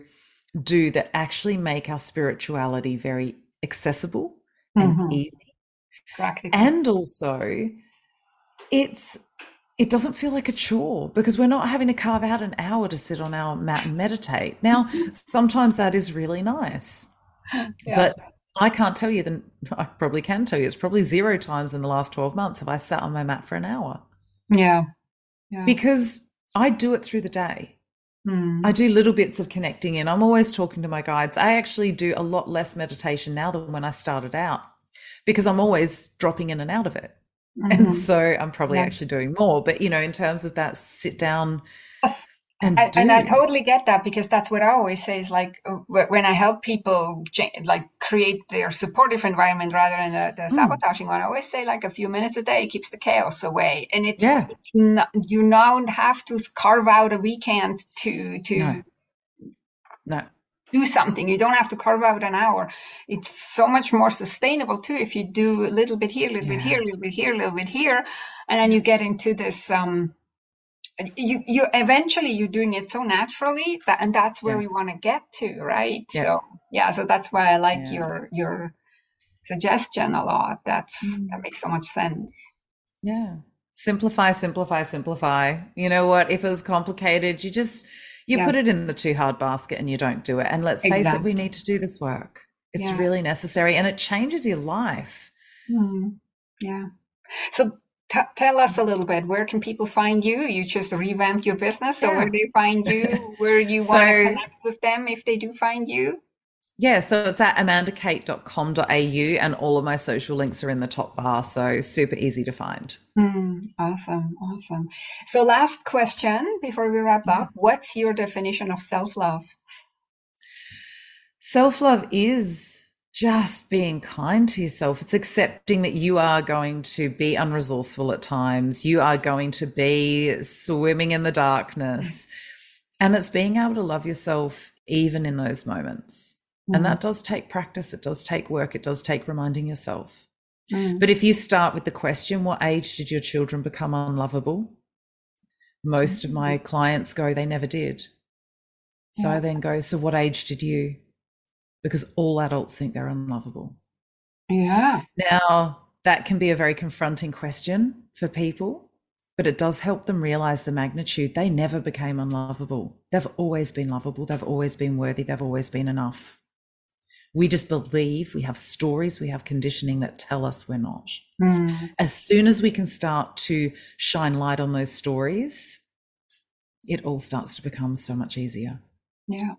do 0.62 0.90
that 0.92 1.10
actually 1.14 1.58
make 1.58 1.90
our 1.90 2.00
spirituality 2.00 2.96
very 2.96 3.36
accessible 3.64 4.38
mm-hmm. 4.78 5.02
and 5.02 5.14
easy. 5.14 5.56
Practical. 6.16 6.52
And 6.54 6.88
also, 6.88 7.68
it's 8.72 9.20
it 9.78 9.90
doesn't 9.90 10.14
feel 10.14 10.32
like 10.32 10.50
a 10.50 10.54
chore 10.54 11.10
because 11.10 11.38
we're 11.38 11.48
not 11.48 11.68
having 11.68 11.88
to 11.88 11.94
carve 11.94 12.24
out 12.24 12.42
an 12.42 12.54
hour 12.60 12.88
to 12.88 12.98
sit 12.98 13.20
on 13.20 13.34
our 13.34 13.56
mat 13.56 13.86
and 13.86 13.98
meditate. 13.98 14.62
Now, 14.62 14.88
sometimes 15.12 15.78
that 15.78 15.96
is 15.96 16.14
really 16.14 16.42
nice. 16.44 17.08
Yeah. 17.54 17.96
But 17.96 18.20
I 18.60 18.70
can't 18.70 18.96
tell 18.96 19.10
you, 19.10 19.24
then 19.24 19.44
I 19.72 19.86
probably 19.86 20.22
can 20.22 20.46
tell 20.46 20.60
you, 20.60 20.66
it's 20.66 20.76
probably 20.76 21.02
zero 21.02 21.38
times 21.38 21.74
in 21.74 21.82
the 21.82 21.88
last 21.88 22.14
12 22.14 22.36
months 22.36 22.60
have 22.60 22.70
I 22.70 22.78
sat 22.78 23.02
on 23.02 23.14
my 23.14 23.24
mat 23.24 23.48
for 23.48 23.56
an 23.56 23.66
hour. 23.66 24.02
Yeah. 24.50 24.84
yeah. 25.50 25.66
Because 25.66 26.30
I 26.54 26.70
do 26.70 26.94
it 26.94 27.04
through 27.04 27.22
the 27.22 27.30
day. 27.30 27.78
Mm. 28.28 28.62
I 28.64 28.72
do 28.72 28.90
little 28.90 29.12
bits 29.14 29.40
of 29.40 29.50
connecting 29.50 29.96
in. 29.96 30.08
I'm 30.08 30.24
always 30.24 30.52
talking 30.52 30.84
to 30.84 30.90
my 30.90 31.02
guides. 31.02 31.36
I 31.36 31.56
actually 31.56 31.92
do 31.92 32.14
a 32.16 32.24
lot 32.24 32.48
less 32.48 32.76
meditation 32.76 33.34
now 33.34 33.52
than 33.52 33.72
when 33.72 33.84
I 33.84 33.90
started 33.90 34.36
out 34.36 34.62
because 35.26 35.46
I'm 35.46 35.60
always 35.60 36.10
dropping 36.20 36.50
in 36.50 36.60
and 36.60 36.72
out 36.72 36.88
of 36.88 36.96
it. 36.96 37.16
Mm-hmm. 37.58 37.72
And 37.72 37.94
so 37.94 38.18
I'm 38.18 38.52
probably 38.52 38.78
yeah. 38.80 38.86
actually 38.86 39.08
doing 39.08 39.36
more. 39.38 39.64
But, 39.64 39.82
you 39.82 39.90
know, 39.90 40.02
in 40.02 40.12
terms 40.12 40.46
of 40.46 40.56
that 40.56 40.76
sit 40.76 41.20
down 41.20 41.62
and, 42.62 42.80
I, 42.80 42.92
and 42.96 43.12
I 43.12 43.24
totally 43.24 43.62
get 43.62 43.86
that 43.86 44.04
because 44.04 44.28
that's 44.28 44.50
what 44.50 44.62
I 44.62 44.72
always 44.72 45.04
say 45.04 45.20
is 45.20 45.30
like 45.30 45.62
uh, 45.66 45.78
when 45.88 46.26
I 46.26 46.32
help 46.32 46.64
people 46.64 47.24
like 47.64 47.88
create 48.00 48.42
their 48.50 48.72
supportive 48.72 49.24
environment 49.26 49.74
rather 49.74 49.98
than 49.98 50.12
the, 50.12 50.42
the 50.42 50.54
mm. 50.54 50.56
sabotaging 50.56 51.08
one, 51.08 51.22
I 51.22 51.26
always 51.26 51.50
say 51.50 51.66
like 51.66 51.84
a 51.84 51.90
few 51.90 52.10
minutes 52.10 52.38
a 52.38 52.42
day 52.42 52.68
keeps 52.68 52.90
the 52.90 52.98
chaos 52.98 53.44
away. 53.44 53.88
And 53.92 54.06
it's, 54.06 54.24
yeah. 54.24 54.48
It's 54.50 54.72
not, 54.74 55.10
you 55.14 55.48
don't 55.48 55.90
have 55.90 56.26
to 56.26 56.40
carve 56.56 56.88
out 56.88 57.14
a 57.14 57.18
weekend 57.18 57.80
to, 58.02 58.42
to, 58.42 58.58
no. 58.58 58.84
no 60.06 60.22
do 60.74 60.86
something. 60.86 61.30
You 61.30 61.38
don't 61.38 61.54
have 61.54 61.70
to 61.70 61.78
carve 61.78 62.04
out 62.04 62.24
an 62.24 62.36
hour. 62.36 62.70
It's 63.08 63.32
so 63.56 63.68
much 63.68 63.94
more 63.94 64.10
sustainable 64.10 64.80
too 64.80 64.96
if 64.96 65.16
you 65.16 65.24
do 65.24 65.66
a 65.66 65.72
little 65.80 65.96
bit 65.96 66.12
here, 66.12 66.30
a 66.30 66.34
little 66.34 66.50
yeah. 66.50 66.56
bit 66.56 66.64
here, 66.64 66.82
a 66.82 66.84
little 66.84 67.00
bit 67.00 67.14
here, 67.14 67.34
a 67.34 67.38
little 67.38 67.56
bit 67.56 67.70
here, 67.70 68.06
and 68.50 68.60
then 68.60 68.72
you 68.74 68.82
get 68.82 69.00
into 69.00 69.34
this. 69.34 69.70
Um, 69.70 70.16
you 71.16 71.42
you 71.48 71.66
eventually 71.74 72.32
you're 72.32 72.48
doing 72.60 72.74
it 72.74 72.90
so 72.90 73.02
naturally 73.02 73.82
that 73.88 73.98
and 74.00 74.14
that's 74.14 74.44
where 74.44 74.56
yeah. 74.56 74.60
we 74.60 74.68
want 74.68 74.90
to 74.90 74.98
get 74.98 75.22
to, 75.40 75.62
right? 75.62 76.06
Yeah. 76.14 76.24
So 76.24 76.42
yeah, 76.72 76.92
so 76.92 77.06
that's 77.06 77.30
why 77.32 77.54
I 77.54 77.58
like 77.58 77.92
your 77.92 78.30
your 78.32 78.74
suggestion 79.46 80.16
a 80.16 80.24
lot. 80.24 80.60
That's 80.66 80.96
mm. 81.04 81.28
that 81.30 81.42
makes 81.42 81.62
so 81.62 81.68
much 81.68 81.86
sense. 81.86 82.38
Yeah. 83.02 83.38
Simplify, 83.76 84.32
simplify, 84.34 84.84
simplify. 84.84 85.58
You 85.76 85.90
know 85.90 86.08
what? 86.08 86.32
If 86.32 86.46
it 86.46 86.50
was 86.50 86.62
complicated, 86.62 87.44
you 87.44 87.50
just 87.50 87.88
you 88.26 88.38
yeah. 88.38 88.46
put 88.46 88.56
it 88.56 88.68
in 88.68 88.88
the 88.88 88.94
too 88.94 89.14
hard 89.14 89.38
basket 89.40 89.80
and 89.80 89.90
you 89.90 89.98
don't 89.98 90.24
do 90.24 90.40
it. 90.40 90.48
And 90.50 90.64
let's 90.64 90.82
face 90.82 91.14
it, 91.14 91.22
we 91.22 91.34
need 91.34 91.54
to 91.54 91.64
do 91.64 91.80
this 91.80 92.00
work. 92.00 92.42
It's 92.74 92.90
yeah. 92.90 92.98
really 92.98 93.22
necessary 93.22 93.76
and 93.76 93.86
it 93.86 93.98
changes 93.98 94.46
your 94.46 94.58
life. 94.58 95.32
Mm. 95.70 96.18
Yeah. 96.62 96.86
So 97.54 97.78
t- 98.12 98.20
tell 98.36 98.58
us 98.58 98.78
a 98.78 98.84
little 98.84 99.06
bit 99.06 99.28
where 99.28 99.46
can 99.46 99.60
people 99.60 99.86
find 99.86 100.24
you? 100.24 100.42
You 100.42 100.66
just 100.66 100.92
revamped 100.92 101.46
your 101.46 101.56
business. 101.56 102.00
So 102.00 102.08
yeah. 102.08 102.18
where 102.18 102.30
do 102.30 102.32
they 102.32 102.50
find 102.54 102.86
you? 102.88 103.36
where 103.38 103.60
you 103.74 103.84
want 103.84 104.02
to 104.02 104.24
connect 104.30 104.64
with 104.64 104.82
them 104.82 105.08
if 105.08 105.24
they 105.26 105.38
do 105.38 105.54
find 105.54 105.88
you? 105.88 106.23
Yeah, 106.80 107.02
so 107.02 107.26
it's 107.26 107.40
at 107.40 107.56
amandakate.com.au 107.58 108.84
and 108.84 109.56
all 109.56 109.78
of 109.78 109.86
my 109.86 109.96
social 109.96 110.36
links 110.36 110.64
are 110.64 110.70
in 110.72 110.80
the 110.80 110.88
top 110.88 111.16
bar. 111.16 111.44
So 111.44 111.82
super 111.82 112.16
easy 112.16 112.44
to 112.46 112.52
find. 112.52 112.98
Mm, 113.18 113.70
awesome. 113.78 114.36
Awesome. 114.42 114.90
So, 115.28 115.44
last 115.44 115.86
question 115.86 116.60
before 116.62 116.92
we 116.92 116.98
wrap 116.98 117.28
up 117.28 117.52
What's 117.54 117.96
your 117.96 118.14
definition 118.14 118.72
of 118.72 118.82
self 118.82 119.16
love? 119.16 119.46
Self 121.40 121.82
love 121.82 122.08
is 122.12 122.82
just 123.14 123.70
being 123.70 124.02
kind 124.02 124.50
to 124.50 124.64
yourself. 124.64 125.02
It's 125.02 125.14
accepting 125.14 125.84
that 125.84 125.94
you 125.94 126.18
are 126.18 126.42
going 126.42 126.82
to 126.82 127.10
be 127.10 127.36
unresourceful 127.36 128.12
at 128.12 128.24
times, 128.24 128.84
you 128.84 129.00
are 129.02 129.18
going 129.18 129.52
to 129.52 129.68
be 129.68 130.42
swimming 130.42 131.12
in 131.12 131.22
the 131.22 131.32
darkness. 131.32 132.28
And 133.00 133.16
it's 133.16 133.30
being 133.30 133.58
able 133.58 133.76
to 133.76 133.82
love 133.82 134.06
yourself 134.06 134.72
even 134.88 135.26
in 135.26 135.38
those 135.38 135.66
moments. 135.66 136.34
Mm. 136.70 136.76
And 136.76 136.86
that 136.86 137.02
does 137.02 137.22
take 137.22 137.50
practice, 137.50 137.94
it 137.94 138.02
does 138.02 138.24
take 138.24 138.50
work, 138.50 138.76
it 138.76 138.84
does 138.84 139.02
take 139.02 139.28
reminding 139.28 139.68
yourself. 139.68 140.28
Mm. 140.72 141.00
But 141.00 141.10
if 141.10 141.24
you 141.24 141.34
start 141.34 141.74
with 141.74 141.86
the 141.86 141.92
question, 141.92 142.44
what 142.44 142.64
age 142.64 142.96
did 142.96 143.12
your 143.12 143.20
children 143.20 143.62
become 143.62 143.94
unlovable? 143.94 144.74
Most 145.84 146.24
of 146.24 146.32
my 146.32 146.56
mm-hmm. 146.56 146.66
clients 146.66 147.14
go, 147.14 147.34
they 147.34 147.46
never 147.46 147.68
did. 147.68 148.04
So 149.16 149.28
yeah. 149.28 149.36
I 149.36 149.40
then 149.40 149.60
go, 149.60 149.82
so 149.82 149.98
what 149.98 150.14
age 150.14 150.46
did 150.46 150.64
you? 150.64 150.96
Because 151.84 152.12
all 152.16 152.40
adults 152.40 152.78
think 152.78 152.94
they're 152.94 153.08
unlovable. 153.08 153.76
Yeah. 154.50 155.02
Now, 155.30 155.80
that 156.06 156.26
can 156.26 156.38
be 156.40 156.50
a 156.50 156.56
very 156.56 156.74
confronting 156.74 157.32
question 157.32 158.04
for 158.14 158.28
people, 158.28 158.90
but 159.38 159.48
it 159.48 159.58
does 159.58 159.82
help 159.82 160.06
them 160.06 160.24
realize 160.24 160.64
the 160.64 160.72
magnitude. 160.72 161.36
They 161.36 161.50
never 161.50 161.80
became 161.80 162.20
unlovable. 162.20 162.98
they've 163.12 163.28
always 163.38 163.72
been 163.72 163.90
lovable, 163.90 164.26
they've 164.26 164.44
always 164.44 164.76
been 164.76 164.98
worthy, 164.98 165.24
they've 165.24 165.42
always 165.42 165.70
been 165.70 165.88
enough. 165.88 166.40
We 167.34 167.48
just 167.48 167.68
believe 167.68 168.36
we 168.36 168.44
have 168.44 168.58
stories, 168.58 169.20
we 169.20 169.30
have 169.30 169.44
conditioning 169.44 170.02
that 170.02 170.20
tell 170.20 170.46
us 170.46 170.68
we're 170.68 170.78
not. 170.78 171.10
Mm. 171.42 171.92
As 171.98 172.14
soon 172.14 172.46
as 172.46 172.62
we 172.62 172.70
can 172.70 172.86
start 172.86 173.38
to 173.38 173.72
shine 173.98 174.36
light 174.36 174.60
on 174.60 174.74
those 174.74 174.92
stories, 174.92 175.80
it 176.84 177.04
all 177.04 177.20
starts 177.20 177.56
to 177.56 177.64
become 177.64 177.96
so 177.96 178.16
much 178.16 178.38
easier. 178.38 178.80
Yeah, 179.28 179.56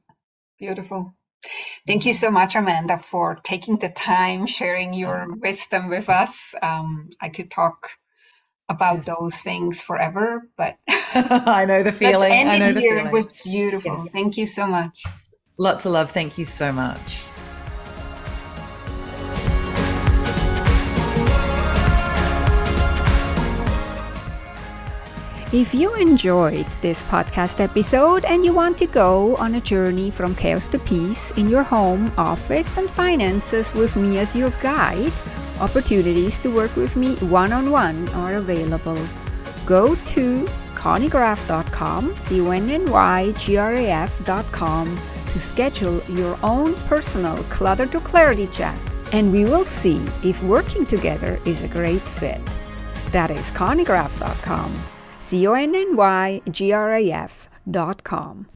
beautiful. 0.59 1.14
Thank 1.87 2.07
you 2.07 2.14
so 2.14 2.31
much, 2.31 2.55
Amanda, 2.55 2.99
for 2.99 3.37
taking 3.45 3.77
the 3.79 3.91
time, 3.91 4.47
sharing 4.47 4.95
your 4.95 5.27
wisdom 5.43 5.89
with 5.89 6.09
us. 6.09 6.55
Um, 6.62 7.11
I 7.20 7.29
could 7.29 7.51
talk 7.51 7.91
about 8.68 9.05
those 9.05 9.35
things 9.43 9.81
forever, 9.81 10.49
but 10.57 10.79
I 10.89 11.64
know 11.66 11.83
the 11.83 11.93
feeling. 11.93 12.33
I 12.33 12.59
know 12.59 12.72
the 12.72 12.81
feeling. 12.81 13.07
It 13.07 13.12
was 13.12 13.33
beautiful. 13.33 13.99
Yes. 14.05 14.12
Thank 14.12 14.37
you 14.37 14.47
so 14.47 14.66
much. 14.66 15.03
Lots 15.59 15.85
of 15.87 15.93
love. 15.93 16.11
Thank 16.11 16.39
you 16.39 16.45
so 16.45 16.72
much. 16.72 17.27
If 25.55 25.73
you 25.73 25.95
enjoyed 25.95 26.67
this 26.83 27.05
podcast 27.05 27.61
episode 27.61 28.25
and 28.25 28.45
you 28.45 28.53
want 28.53 28.77
to 28.79 28.89
go 28.89 29.37
on 29.37 29.55
a 29.55 29.61
journey 29.61 30.11
from 30.11 30.35
chaos 30.35 30.67
to 30.75 30.81
peace 30.81 31.31
in 31.39 31.49
your 31.49 31.63
home, 31.63 32.11
office, 32.19 32.77
and 32.77 32.91
finances 32.91 33.73
with 33.73 33.95
me 33.95 34.19
as 34.19 34.35
your 34.35 34.51
guide, 34.61 35.13
opportunities 35.61 36.41
to 36.41 36.53
work 36.53 36.75
with 36.75 36.97
me 36.97 37.15
one 37.31 37.53
on 37.53 37.71
one 37.71 38.09
are 38.15 38.35
available. 38.35 38.99
Go 39.65 39.95
to 39.95 40.45
connygraf.com, 40.75 42.17
C 42.17 42.41
O 42.41 42.51
N 42.51 42.69
N 42.69 42.91
Y 42.91 43.33
G 43.39 43.57
R 43.57 43.75
A 43.75 43.87
F.com 44.11 44.99
to 45.29 45.39
schedule 45.39 46.03
your 46.09 46.37
own 46.43 46.75
personal 46.91 47.37
clutter 47.45 47.87
to 47.87 48.01
clarity 48.01 48.49
chat, 48.49 48.77
and 49.13 49.31
we 49.31 49.45
will 49.45 49.65
see 49.65 50.05
if 50.25 50.43
working 50.43 50.85
together 50.85 51.39
is 51.45 51.63
a 51.63 51.69
great 51.69 52.03
fit. 52.03 52.41
That 53.13 53.31
is 53.31 53.53
connygraf.com. 53.53 54.93
C 55.35 55.49
O 55.49 55.55
N 55.55 55.74
N 55.74 55.97
Y 55.97 56.43
G 56.49 56.70
R 56.72 56.95
A 56.95 57.11
F 57.11 57.49
dot 57.68 58.05
com. 58.05 58.47